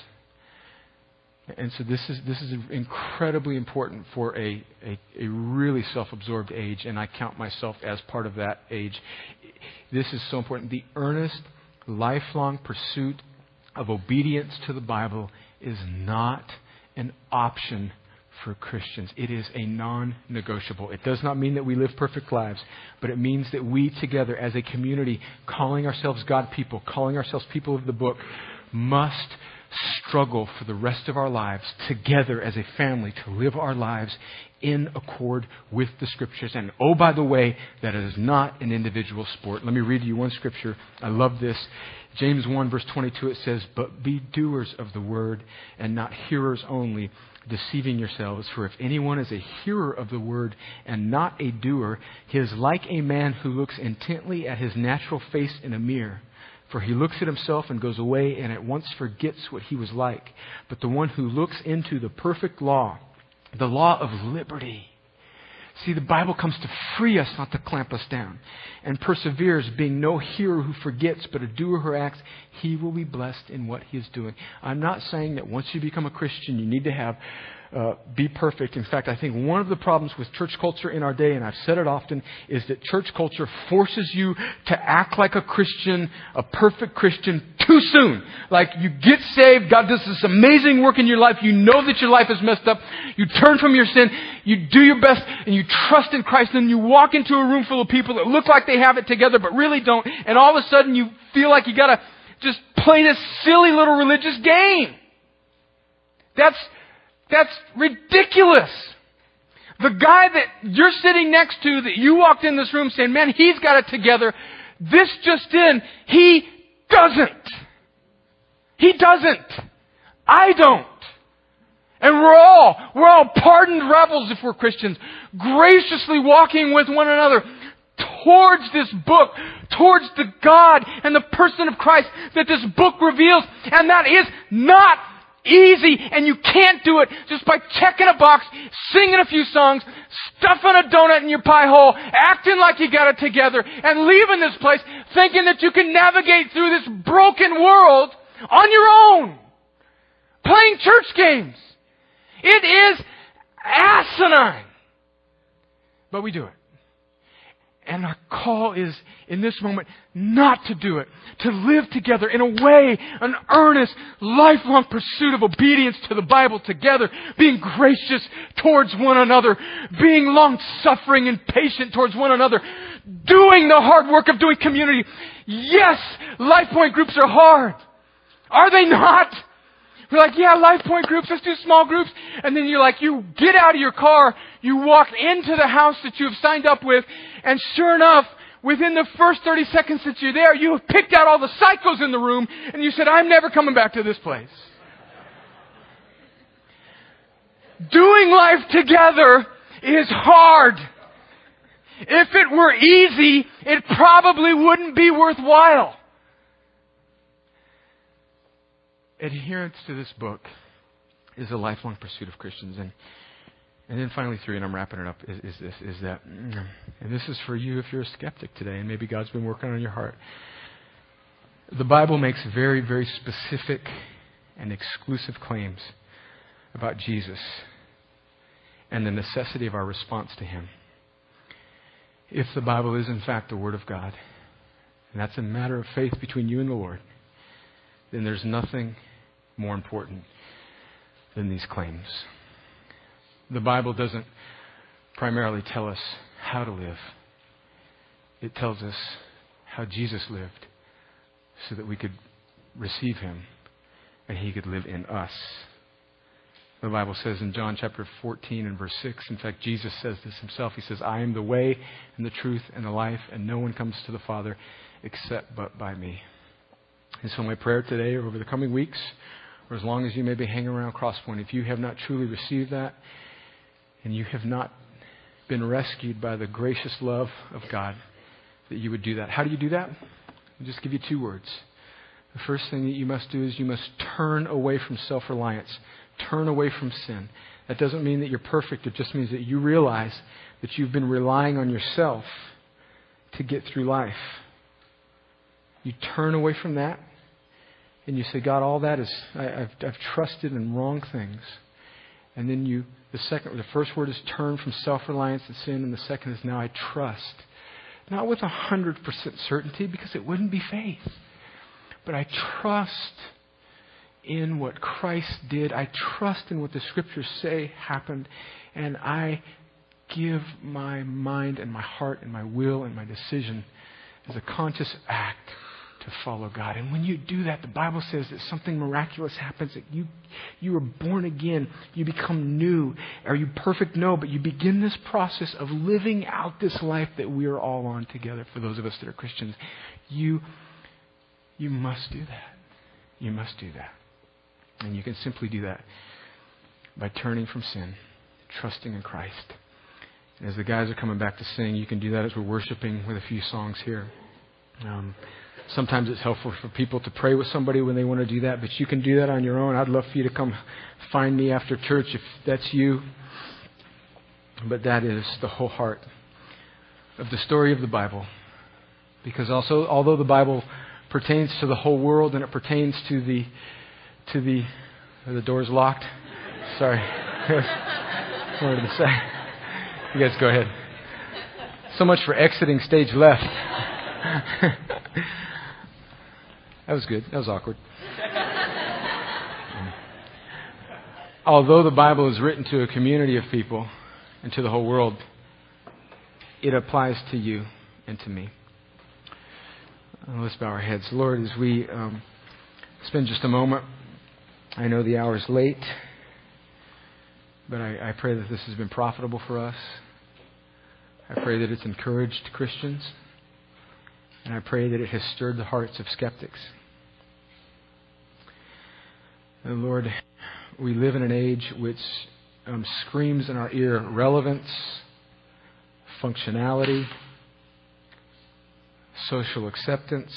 And 1.58 1.72
so 1.78 1.84
this 1.84 2.02
is, 2.10 2.20
this 2.26 2.42
is 2.42 2.54
incredibly 2.70 3.56
important 3.56 4.06
for 4.14 4.38
a, 4.38 4.64
a, 4.84 5.00
a 5.20 5.28
really 5.28 5.84
self 5.94 6.12
absorbed 6.12 6.52
age, 6.52 6.86
and 6.86 7.00
I 7.00 7.08
count 7.08 7.38
myself 7.38 7.76
as 7.84 8.00
part 8.02 8.26
of 8.26 8.36
that 8.36 8.62
age. 8.70 9.00
this 9.92 10.12
is 10.14 10.22
so 10.30 10.38
important. 10.38 10.72
The 10.72 10.84
earnest, 10.96 11.42
lifelong 11.88 12.58
pursuit 12.58 13.22
of 13.76 13.90
obedience 13.90 14.54
to 14.68 14.74
the 14.74 14.82
Bible 14.82 15.32
is 15.62 15.78
not 15.88 16.44
an 16.96 17.14
option 17.32 17.92
for 18.44 18.56
Christians. 18.56 19.12
It 19.16 19.30
is 19.30 19.46
a 19.54 19.66
non 19.66 20.16
negotiable. 20.30 20.92
It 20.92 21.04
does 21.04 21.22
not 21.24 21.38
mean 21.38 21.56
that 21.56 21.66
we 21.66 21.76
live 21.76 21.92
perfect 21.98 22.32
lives, 22.32 22.60
but 23.00 23.10
it 23.10 23.18
means 23.18 23.48
that 23.52 23.64
we 23.64 23.90
together 23.90 24.36
as 24.36 24.56
a 24.56 24.62
community, 24.62 25.20
calling 25.46 25.86
ourselves 25.86 26.24
God 26.24 26.50
people, 26.52 26.82
calling 26.86 27.18
ourselves 27.18 27.46
people 27.52 27.76
of 27.76 27.86
the 27.86 27.94
book, 27.94 28.18
must 28.72 29.30
struggle 30.08 30.50
for 30.58 30.66
the 30.66 30.74
rest 30.74 31.08
of 31.08 31.18
our 31.18 31.30
lives 31.30 31.64
together 31.88 32.42
as 32.42 32.58
a 32.58 32.66
family 32.78 33.14
to 33.26 33.32
live 33.32 33.56
our 33.56 33.74
lives 33.74 34.16
in 34.62 34.90
accord 34.96 35.48
with 35.72 35.90
the 36.00 36.08
scriptures. 36.08 36.52
And 36.54 36.72
oh, 36.80 36.96
by 36.96 37.14
the 37.14 37.24
way, 37.24 37.58
that 37.82 37.96
is 37.96 38.14
not 38.18 38.62
an 38.62 38.72
individual 38.72 39.26
sport. 39.40 39.66
Let 39.66 39.74
me 39.74 39.82
read 39.82 40.04
you 40.04 40.16
one 40.16 40.32
scripture. 40.32 40.78
I 41.02 41.10
love 41.10 41.40
this. 41.40 41.58
James 42.18 42.46
1, 42.46 42.70
verse 42.70 42.86
22, 42.94 43.30
it 43.30 43.38
says, 43.46 43.62
But 43.76 44.04
be 44.04 44.20
doers 44.20 44.76
of 44.78 44.88
the 44.94 45.00
word 45.00 45.44
and 45.80 45.96
not 45.96 46.14
hearers 46.14 46.64
only, 46.68 47.10
deceiving 47.50 47.98
yourselves. 47.98 48.48
For 48.54 48.66
if 48.66 48.74
anyone 48.80 49.18
is 49.18 49.32
a 49.32 49.44
hearer 49.64 49.92
of 49.92 50.10
the 50.10 50.20
word 50.20 50.56
and 50.86 51.10
not 51.10 51.42
a 51.42 51.52
doer, 51.52 52.00
he 52.28 52.38
is 52.38 52.52
like 52.54 52.84
a 52.90 53.02
man 53.02 53.34
who 53.34 53.50
looks 53.50 53.78
intently 53.80 54.48
at 54.48 54.58
his 54.58 54.76
natural 54.76 55.22
face 55.32 55.54
in 55.64 55.74
a 55.74 55.80
mirror. 55.80 56.22
For 56.72 56.80
he 56.80 56.94
looks 56.94 57.18
at 57.22 57.28
himself 57.28 57.66
and 57.70 57.82
goes 57.82 58.00
away 58.00 58.40
and 58.40 58.52
at 58.52 58.64
once 58.64 58.86
forgets 58.98 59.52
what 59.52 59.64
he 59.64 59.76
was 59.76 59.92
like. 59.92 60.30
But 60.70 60.82
the 60.82 60.88
one 60.88 61.10
who 61.10 61.30
looks 61.30 61.58
into 61.66 62.00
the 62.00 62.10
perfect 62.10 62.62
law, 62.62 63.00
the 63.58 63.66
law 63.66 64.00
of 64.00 64.10
liberty, 64.26 64.92
See, 65.86 65.94
the 65.94 66.02
Bible 66.02 66.36
comes 66.36 66.56
to 66.62 66.70
free 66.98 67.18
us, 67.18 67.30
not 67.38 67.52
to 67.54 67.58
clamp 67.58 67.92
us 67.94 68.06
down. 68.10 68.40
And 68.84 69.00
perseveres, 69.00 69.70
being 69.78 70.00
no 70.00 70.20
hearer 70.20 70.62
who 70.62 70.74
forgets, 70.74 71.28
but 71.32 71.42
a 71.42 71.48
doer 71.48 71.80
who 71.80 71.96
acts, 71.96 72.20
he 72.60 72.76
will 72.76 72.92
be 72.92 73.04
blessed 73.04 73.50
in 73.50 73.68
what 73.68 73.84
he 73.84 73.98
is 73.98 74.08
doing. 74.14 74.36
I'm 74.62 74.80
not 74.80 75.02
saying 75.02 75.36
that 75.36 75.48
once 75.48 75.68
you 75.74 75.82
become 75.82 76.06
a 76.06 76.12
Christian, 76.12 76.60
you 76.60 76.66
need 76.66 76.84
to 76.84 76.92
have 76.92 77.18
uh, 77.76 77.94
be 78.16 78.28
perfect. 78.28 78.76
In 78.76 78.84
fact, 78.84 79.08
I 79.08 79.16
think 79.16 79.48
one 79.48 79.62
of 79.62 79.70
the 79.70 79.78
problems 79.78 80.12
with 80.20 80.30
church 80.34 80.58
culture 80.60 80.90
in 80.90 81.04
our 81.04 81.14
day, 81.14 81.36
and 81.36 81.44
I've 81.44 81.56
said 81.66 81.78
it 81.78 81.88
often, 81.88 82.22
is 82.50 82.66
that 82.68 82.82
church 82.84 83.14
culture 83.16 83.48
forces 83.70 84.12
you 84.14 84.36
to 84.66 84.78
act 84.78 85.18
like 85.18 85.36
a 85.36 85.42
Christian, 85.42 86.12
a 86.36 86.44
perfect 86.44 86.96
Christian, 86.96 87.42
too 87.66 87.80
soon. 87.80 88.24
Like 88.50 88.72
you 88.80 88.90
get 88.90 89.22
saved, 89.36 89.70
God 89.70 89.88
does 89.88 90.04
this 90.06 90.22
amazing 90.24 90.84
work 90.84 91.00
in 91.00 91.08
your 91.08 91.18
life, 91.18 91.38
you 91.42 91.54
know 91.54 91.86
that 91.86 92.02
your 92.02 92.10
life 92.10 92.28
is 92.30 92.42
messed 92.42 92.68
up, 92.68 92.80
you 93.16 93.26
turn 93.26 93.58
from 93.58 93.74
your 93.74 93.86
sin, 93.86 94.10
you 94.44 94.68
do 94.68 94.82
your 94.82 95.00
best, 95.00 95.22
and 95.46 95.56
you 95.56 95.64
trust 95.88 96.14
in 96.14 96.24
Christ, 96.24 96.52
and 96.54 96.70
you 96.70 96.78
walk 96.78 97.14
into 97.14 97.36
a 97.36 97.46
room 97.46 97.64
full 97.64 97.82
of 97.82 97.88
people 97.88 98.16
that 98.16 98.28
look 98.28 98.48
like 98.48 98.68
they 98.68 98.80
have 98.80 98.98
it 98.98 99.08
together 99.08 99.40
but 99.40 99.54
really 99.54 99.80
don't, 99.80 100.06
and 100.26 100.38
all 100.38 100.58
of 100.58 100.62
a 100.62 100.68
sudden 100.68 100.94
you 100.94 101.08
feel 101.34 101.50
like 101.50 101.68
you 101.68 101.76
gotta 101.76 102.02
just 102.42 102.60
play 102.76 103.04
this 103.04 103.18
silly 103.44 103.72
little 103.72 103.96
religious 103.96 104.38
game. 104.44 104.96
That's 106.36 106.58
that's 107.32 107.54
ridiculous. 107.76 108.70
The 109.82 109.90
guy 109.90 110.28
that 110.30 110.46
you're 110.64 110.92
sitting 111.02 111.32
next 111.32 111.64
to 111.64 111.82
that 111.82 111.98
you 111.98 112.16
walked 112.16 112.44
in 112.44 112.56
this 112.56 112.74
room 112.74 112.92
saying, 112.96 113.12
man, 113.12 113.34
he's 113.36 113.58
got 113.60 113.78
it 113.78 113.90
together. 113.90 114.34
This 114.80 115.10
just 115.24 115.52
in, 115.54 115.82
he 116.06 116.44
doesn't. 116.90 117.50
He 118.78 118.94
doesn't. 118.94 119.70
I 120.28 120.54
don't. 120.54 120.88
And 122.02 122.16
we're 122.16 122.36
all, 122.36 122.76
we're 122.96 123.08
all 123.08 123.30
pardoned 123.36 123.90
rebels 123.90 124.32
if 124.32 124.40
we're 124.44 124.54
Christians, 124.54 124.98
graciously 125.38 126.20
walking 126.20 126.74
with 126.74 126.88
one 126.90 127.08
another 127.08 127.44
towards 128.24 128.64
this 128.74 128.92
book, 129.06 129.32
towards 129.78 130.06
the 130.18 130.26
God 130.44 130.84
and 131.04 131.16
the 131.16 131.22
person 131.22 131.68
of 131.68 131.76
Christ 131.78 132.08
that 132.34 132.48
this 132.48 132.64
book 132.76 132.96
reveals. 133.02 133.44
And 133.66 133.90
that 133.90 134.08
is 134.08 134.26
not 134.50 134.98
easy 135.46 135.98
and 136.00 136.26
you 136.26 136.36
can't 136.36 136.84
do 136.84 137.00
it 137.00 137.10
just 137.28 137.46
by 137.46 137.58
checking 137.80 138.08
a 138.08 138.18
box, 138.18 138.46
singing 138.92 139.20
a 139.20 139.26
few 139.26 139.44
songs, 139.46 139.84
stuffing 140.38 140.76
a 140.76 140.90
donut 140.94 141.22
in 141.24 141.30
your 141.30 141.42
pie 141.42 141.68
hole, 141.68 141.96
acting 141.96 142.58
like 142.58 142.80
you 142.80 142.92
got 142.92 143.08
it 143.08 143.20
together, 143.20 143.64
and 143.66 144.08
leaving 144.08 144.40
this 144.40 144.58
place 144.62 144.82
thinking 145.14 145.46
that 145.46 145.62
you 145.62 145.72
can 145.72 145.94
navigate 145.94 146.52
through 146.52 146.70
this 146.80 146.88
broken 147.06 147.62
world 147.62 148.12
on 148.50 148.72
your 148.72 148.88
own. 148.88 149.38
Playing 150.44 150.78
church 150.80 151.06
games. 151.16 151.56
It 152.44 152.66
is 152.66 153.06
asinine. 153.64 154.66
But 156.12 156.24
we 156.24 156.32
do 156.32 156.46
it. 156.46 156.54
And 157.88 158.06
our 158.06 158.16
call 158.30 158.74
is, 158.74 158.96
in 159.28 159.42
this 159.42 159.60
moment, 159.62 159.88
not 160.14 160.64
to 160.66 160.76
do 160.76 161.00
it. 161.00 161.08
To 161.40 161.50
live 161.50 161.90
together 161.90 162.30
in 162.30 162.40
a 162.40 162.46
way, 162.46 162.98
an 163.22 163.34
earnest, 163.50 163.94
lifelong 164.22 164.86
pursuit 164.86 165.34
of 165.34 165.42
obedience 165.42 165.98
to 166.08 166.16
the 166.16 166.22
Bible 166.22 166.60
together, 166.60 167.10
being 167.40 167.60
gracious 167.60 168.28
towards 168.58 168.94
one 168.96 169.18
another, 169.18 169.58
being 170.00 170.28
long 170.28 170.60
suffering 170.84 171.28
and 171.28 171.46
patient 171.48 171.92
towards 171.92 172.16
one 172.16 172.32
another, 172.32 172.62
doing 173.26 173.68
the 173.68 173.82
hard 173.82 174.08
work 174.08 174.28
of 174.28 174.40
doing 174.40 174.58
community. 174.62 175.04
Yes, 175.48 176.00
life 176.38 176.68
point 176.72 176.94
groups 176.94 177.18
are 177.18 177.28
hard. 177.30 177.74
Are 178.52 178.70
they 178.70 178.86
not? 178.86 179.34
We're 180.12 180.18
like, 180.18 180.38
yeah, 180.38 180.56
life 180.56 180.82
point 180.86 181.06
groups, 181.06 181.28
let's 181.30 181.44
do 181.44 181.56
small 181.64 181.86
groups. 181.86 182.10
And 182.44 182.56
then 182.56 182.66
you're 182.66 182.80
like, 182.80 183.02
you 183.02 183.24
get 183.38 183.56
out 183.56 183.76
of 183.76 183.80
your 183.82 183.94
car, 183.94 184.36
you 184.62 184.78
walk 184.78 185.08
into 185.18 185.56
the 185.56 185.68
house 185.68 185.96
that 186.04 186.20
you 186.20 186.28
have 186.28 186.38
signed 186.42 186.66
up 186.66 186.84
with, 186.84 187.06
and 187.44 187.60
sure 187.76 187.96
enough, 187.96 188.26
within 188.62 188.94
the 188.94 189.08
first 189.18 189.42
30 189.44 189.66
seconds 189.66 190.02
that 190.06 190.22
you're 190.22 190.34
there, 190.34 190.54
you 190.54 190.74
have 190.74 190.88
picked 190.88 191.14
out 191.14 191.28
all 191.28 191.40
the 191.40 191.48
psychos 191.48 192.04
in 192.04 192.12
the 192.12 192.20
room, 192.20 192.48
and 192.74 192.84
you 192.84 192.92
said, 192.92 193.08
I'm 193.08 193.30
never 193.30 193.50
coming 193.50 193.74
back 193.74 193.94
to 193.94 194.04
this 194.04 194.18
place. 194.20 194.50
Doing 197.92 198.30
life 198.30 198.60
together 198.70 199.48
is 199.82 200.08
hard. 200.10 200.76
If 202.02 202.28
it 202.34 202.52
were 202.52 202.74
easy, 202.74 203.48
it 203.66 203.84
probably 203.96 204.54
wouldn't 204.54 204.96
be 204.96 205.10
worthwhile. 205.10 205.96
Adherence 209.22 209.76
to 209.88 209.96
this 209.96 210.12
book 210.20 210.42
is 211.38 211.52
a 211.52 211.58
lifelong 211.58 211.96
pursuit 211.96 212.28
of 212.28 212.38
Christians. 212.38 212.78
And, 212.78 212.92
and 213.88 214.00
then 214.00 214.12
finally, 214.16 214.40
three, 214.44 214.56
and 214.56 214.66
I'm 214.66 214.74
wrapping 214.74 215.00
it 215.00 215.08
up, 215.08 215.18
is, 215.28 215.38
is 215.44 215.56
this, 215.62 215.76
is 215.82 216.02
that, 216.02 216.24
and 216.26 217.14
this 217.14 217.28
is 217.30 217.38
for 217.46 217.56
you 217.56 217.80
if 217.80 217.86
you're 217.92 218.02
a 218.02 218.06
skeptic 218.06 218.54
today, 218.56 218.80
and 218.80 218.88
maybe 218.88 219.08
God's 219.08 219.30
been 219.30 219.46
working 219.46 219.70
on 219.70 219.80
your 219.80 219.92
heart. 219.92 220.16
The 221.78 221.84
Bible 221.84 222.18
makes 222.18 222.40
very, 222.54 222.82
very 222.82 223.06
specific 223.06 223.82
and 224.58 224.74
exclusive 224.74 225.36
claims 225.40 225.80
about 226.74 226.98
Jesus 226.98 227.40
and 228.90 229.06
the 229.06 229.12
necessity 229.12 229.68
of 229.68 229.74
our 229.74 229.86
response 229.86 230.32
to 230.38 230.44
Him. 230.44 230.68
If 232.30 232.48
the 232.56 232.62
Bible 232.62 232.96
is, 232.96 233.08
in 233.08 233.22
fact, 233.22 233.50
the 233.50 233.58
Word 233.58 233.74
of 233.74 233.86
God, 233.86 234.14
and 235.12 235.22
that's 235.22 235.38
a 235.38 235.42
matter 235.42 235.78
of 235.80 235.86
faith 235.96 236.14
between 236.20 236.50
you 236.50 236.60
and 236.60 236.70
the 236.70 236.74
Lord, 236.74 237.00
then 238.12 238.24
there's 238.24 238.44
nothing 238.44 238.96
more 239.58 239.76
important 239.76 240.24
than 241.36 241.50
these 241.50 241.66
claims. 241.70 242.06
The 243.50 243.60
Bible 243.60 243.94
doesn't 243.94 244.26
primarily 245.16 245.62
tell 245.62 245.88
us 245.88 246.00
how 246.42 246.64
to 246.64 246.72
live, 246.72 246.98
it 248.42 248.56
tells 248.56 248.82
us 248.82 248.96
how 249.66 249.86
Jesus 249.86 250.24
lived 250.30 250.68
so 251.70 251.76
that 251.76 251.88
we 251.88 251.96
could 251.96 252.12
receive 252.76 253.18
him 253.18 253.44
and 254.28 254.38
he 254.38 254.52
could 254.52 254.66
live 254.66 254.86
in 254.86 255.06
us. 255.06 255.32
The 256.82 256.90
Bible 256.90 257.16
says 257.24 257.42
in 257.42 257.54
John 257.54 257.78
chapter 257.80 258.08
14 258.24 258.66
and 258.66 258.78
verse 258.78 258.94
6, 259.04 259.30
in 259.30 259.38
fact, 259.38 259.62
Jesus 259.62 259.94
says 260.02 260.18
this 260.26 260.34
himself. 260.40 260.74
He 260.76 260.82
says, 260.82 261.00
I 261.00 261.20
am 261.20 261.34
the 261.34 261.42
way 261.42 261.78
and 262.18 262.26
the 262.26 262.32
truth 262.32 262.64
and 262.76 262.84
the 262.84 262.90
life, 262.90 263.20
and 263.32 263.46
no 263.46 263.60
one 263.60 263.74
comes 263.74 263.94
to 264.08 264.12
the 264.12 264.20
Father 264.20 264.58
except 265.04 265.56
but 265.56 265.78
by 265.78 265.94
me. 265.94 266.22
And 267.22 267.30
so, 267.32 267.44
my 267.44 267.54
prayer 267.54 267.84
today, 267.84 268.16
or 268.16 268.26
over 268.26 268.40
the 268.40 268.46
coming 268.46 268.74
weeks, 268.74 268.98
or 269.72 269.78
as 269.78 269.84
long 269.84 270.06
as 270.06 270.14
you 270.18 270.24
may 270.24 270.34
be 270.34 270.46
hanging 270.46 270.68
around 270.68 270.92
Crosspoint, 270.92 271.42
if 271.42 271.54
you 271.54 271.64
have 271.64 271.80
not 271.80 271.96
truly 272.06 272.26
received 272.26 272.72
that 272.72 272.94
and 274.04 274.14
you 274.14 274.26
have 274.26 274.44
not 274.44 274.74
been 275.48 275.66
rescued 275.66 276.20
by 276.20 276.36
the 276.36 276.46
gracious 276.46 276.94
love 277.00 277.30
of 277.54 277.62
God, 277.72 277.96
that 278.70 278.78
you 278.80 278.92
would 278.92 279.02
do 279.02 279.16
that. 279.16 279.30
How 279.30 279.46
do 279.46 279.50
you 279.50 279.56
do 279.56 279.70
that? 279.70 279.90
I'll 279.90 280.66
just 280.66 280.82
give 280.82 280.92
you 280.92 281.00
two 281.08 281.22
words. 281.22 281.46
The 282.34 282.40
first 282.46 282.66
thing 282.70 282.84
that 282.84 282.96
you 282.96 283.06
must 283.06 283.32
do 283.32 283.46
is 283.46 283.58
you 283.58 283.66
must 283.66 283.90
turn 284.18 284.46
away 284.46 284.78
from 284.78 284.98
self 285.08 285.24
reliance, 285.30 285.70
turn 286.30 286.50
away 286.50 286.70
from 286.70 286.92
sin. 287.08 287.30
That 287.70 287.78
doesn't 287.78 288.04
mean 288.04 288.20
that 288.20 288.30
you're 288.30 288.40
perfect, 288.40 288.86
it 288.88 288.94
just 288.96 289.16
means 289.16 289.32
that 289.32 289.42
you 289.42 289.60
realize 289.60 290.14
that 290.62 290.78
you've 290.78 290.92
been 290.92 291.08
relying 291.08 291.58
on 291.58 291.70
yourself 291.70 292.26
to 293.38 293.44
get 293.44 293.64
through 293.64 293.86
life. 293.86 294.14
You 295.84 295.94
turn 296.16 296.36
away 296.36 296.56
from 296.62 296.76
that 296.76 297.00
and 298.08 298.18
you 298.18 298.24
say, 298.32 298.40
God, 298.40 298.64
all 298.64 298.80
that 298.80 299.00
is, 299.00 299.12
I, 299.36 299.44
have 299.44 299.72
I've 299.82 299.98
trusted 300.16 300.54
in 300.54 300.74
wrong 300.74 301.02
things. 301.12 301.42
And 302.36 302.50
then 302.50 302.66
you, 302.66 302.86
the 303.12 303.20
second, 303.20 303.58
the 303.58 303.66
first 303.74 303.96
word 303.96 304.10
is 304.10 304.20
turn 304.38 304.58
from 304.58 304.72
self 304.84 305.02
reliance 305.08 305.44
and 305.48 305.56
sin, 305.58 305.84
and 305.84 305.94
the 305.94 305.98
second 305.98 306.32
is 306.34 306.40
now 306.44 306.60
I 306.60 306.72
trust 306.94 307.36
Not 308.10 308.28
with 308.28 308.40
a 308.42 308.48
100% 308.48 308.98
certainty 309.48 309.88
because 309.88 310.16
it 310.16 310.26
wouldn't 310.26 310.52
be 310.52 310.62
faith. 310.72 311.12
But 312.06 312.16
I 312.16 312.26
trust 312.62 313.14
in 314.24 314.60
what 314.60 314.82
Christ 314.82 315.50
did. 315.50 315.72
I 315.72 315.90
trust 316.18 316.46
in 316.50 316.62
what 316.62 316.74
the 316.74 316.82
scriptures 316.90 317.28
say 317.42 317.72
happened. 317.78 318.28
And 318.74 318.98
I 318.98 319.44
give 320.16 320.42
my 320.62 321.04
mind 321.04 321.60
and 321.60 321.72
my 321.72 321.82
heart 321.82 322.22
and 322.22 322.32
my 322.32 322.44
will 322.44 322.84
and 322.84 322.96
my 322.96 323.06
decision 323.06 323.64
as 324.28 324.36
a 324.36 324.42
conscious 324.42 324.96
act 325.08 325.50
to 326.02 326.12
follow 326.26 326.50
God. 326.50 326.78
And 326.78 326.92
when 326.92 327.04
you 327.04 327.18
do 327.18 327.44
that, 327.44 327.62
the 327.62 327.68
Bible 327.68 328.02
says 328.12 328.26
that 328.32 328.40
something 328.50 328.78
miraculous 328.78 329.34
happens, 329.38 329.74
that 329.76 329.84
you, 329.92 330.08
you 330.60 330.76
are 330.76 330.82
born 330.82 331.26
again, 331.26 331.68
you 331.94 332.06
become 332.06 332.58
new. 332.58 332.96
Are 333.26 333.36
you 333.36 333.48
perfect? 333.56 333.96
No, 333.96 334.18
but 334.18 334.30
you 334.30 334.40
begin 334.40 334.82
this 334.82 334.98
process 335.10 335.56
of 335.60 335.70
living 335.70 336.26
out 336.26 336.60
this 336.60 336.82
life 336.82 337.10
that 337.18 337.30
we 337.30 337.46
are 337.46 337.60
all 337.60 337.86
on 337.86 338.06
together 338.06 338.46
for 338.54 338.60
those 338.60 338.80
of 338.80 338.86
us 338.86 338.94
that 339.00 339.08
are 339.08 339.14
Christians. 339.14 339.56
You, 340.10 340.42
you 341.58 341.70
must 341.70 342.12
do 342.12 342.20
that. 342.26 342.58
You 343.20 343.32
must 343.32 343.60
do 343.60 343.72
that. 343.74 343.92
And 344.80 344.96
you 344.96 345.04
can 345.04 345.16
simply 345.24 345.48
do 345.48 345.62
that 345.62 345.82
by 346.98 347.10
turning 347.10 347.46
from 347.46 347.62
sin, 347.62 347.94
trusting 348.60 348.94
in 348.94 349.02
Christ. 349.04 349.54
And 350.40 350.50
as 350.50 350.56
the 350.56 350.64
guys 350.64 350.90
are 350.90 350.96
coming 350.96 351.20
back 351.20 351.38
to 351.38 351.44
sing, 351.56 351.76
you 351.76 351.86
can 351.86 352.00
do 352.00 352.12
that 352.12 352.26
as 352.26 352.36
we're 352.36 352.42
worshiping 352.42 353.06
with 353.08 353.16
a 353.16 353.22
few 353.30 353.42
songs 353.42 353.78
here. 353.86 354.08
Um, 354.84 355.14
sometimes 355.76 356.10
it's 356.10 356.22
helpful 356.22 356.54
for 356.62 356.70
people 356.70 357.00
to 357.00 357.12
pray 357.12 357.34
with 357.34 357.48
somebody 357.48 357.82
when 357.82 357.96
they 357.96 358.04
want 358.04 358.20
to 358.20 358.26
do 358.26 358.42
that, 358.42 358.62
but 358.62 358.80
you 358.80 358.86
can 358.86 359.02
do 359.02 359.18
that 359.18 359.30
on 359.30 359.44
your 359.44 359.58
own. 359.58 359.76
I'd 359.76 359.90
love 359.90 360.06
for 360.12 360.18
you 360.18 360.24
to 360.24 360.30
come 360.30 360.56
find 361.12 361.36
me 361.36 361.52
after 361.52 361.78
church 361.78 362.08
if 362.14 362.22
that's 362.46 362.74
you. 362.74 363.02
But 364.68 364.84
that 364.84 365.04
is 365.04 365.26
the 365.42 365.48
whole 365.48 365.70
heart 365.70 366.00
of 367.18 367.30
the 367.30 367.38
story 367.38 367.74
of 367.74 367.82
the 367.82 367.88
Bible. 367.88 368.26
Because 369.24 369.50
also, 369.50 369.88
although 369.88 370.18
the 370.18 370.24
Bible 370.24 370.64
pertains 371.10 371.52
to 371.60 371.68
the 371.68 371.76
whole 371.76 372.00
world 372.00 372.36
and 372.36 372.44
it 372.44 372.52
pertains 372.52 372.96
to 373.10 373.24
the 373.24 373.46
to 374.34 374.42
the 374.42 374.64
the 375.28 375.42
door's 375.42 375.70
locked. 375.70 376.04
Sorry. 376.80 376.98
did 377.48 377.60
I 377.60 378.98
say? 378.98 380.20
You 380.20 380.28
guys 380.28 380.36
go 380.40 380.48
ahead. 380.48 380.68
So 381.98 382.06
much 382.06 382.24
for 382.26 382.34
exiting 382.34 382.80
stage 382.80 383.14
left. 383.14 383.44
that 386.88 386.94
was 386.94 387.06
good. 387.06 387.24
That 387.32 387.38
was 387.38 387.48
awkward. 387.48 387.78
Although 391.46 391.84
the 391.84 391.92
Bible 391.92 392.32
is 392.32 392.40
written 392.40 392.64
to 392.66 392.84
a 392.84 392.88
community 392.88 393.36
of 393.38 393.44
people 393.52 393.88
and 394.44 394.52
to 394.54 394.62
the 394.62 394.70
whole 394.70 394.86
world, 394.86 395.16
it 396.62 396.74
applies 396.74 397.16
to 397.32 397.38
you 397.38 397.66
and 398.06 398.20
to 398.20 398.30
me. 398.30 398.50
Uh, 400.28 400.42
let's 400.42 400.56
bow 400.58 400.68
our 400.68 400.82
heads. 400.82 401.04
Lord, 401.12 401.42
as 401.42 401.50
we 401.60 401.90
um, 401.90 402.22
spend 403.08 403.28
just 403.28 403.44
a 403.44 403.48
moment, 403.48 403.84
I 404.78 404.88
know 404.88 405.02
the 405.02 405.18
hour 405.18 405.36
is 405.36 405.46
late. 405.50 405.84
But 407.68 407.82
I, 407.82 408.10
I 408.10 408.12
pray 408.12 408.36
that 408.36 408.50
this 408.50 408.62
has 408.68 408.76
been 408.76 408.90
profitable 408.90 409.42
for 409.48 409.58
us. 409.58 409.76
I 411.30 411.42
pray 411.42 411.58
that 411.60 411.72
it's 411.72 411.86
encouraged 411.86 412.50
Christians. 412.54 413.02
And 414.46 414.54
I 414.54 414.60
pray 414.60 414.90
that 414.90 415.00
it 415.00 415.10
has 415.10 415.22
stirred 415.36 415.58
the 415.58 415.64
hearts 415.64 416.00
of 416.00 416.08
skeptics. 416.10 416.60
And 419.64 419.84
Lord, 419.84 420.12
we 420.80 420.94
live 420.94 421.16
in 421.16 421.22
an 421.22 421.32
age 421.32 421.74
which 421.78 421.98
um, 422.66 422.86
screams 423.06 423.50
in 423.50 423.58
our 423.58 423.72
ear 423.72 424.00
relevance, 424.10 424.68
functionality, 426.22 427.06
social 429.30 429.68
acceptance, 429.68 430.32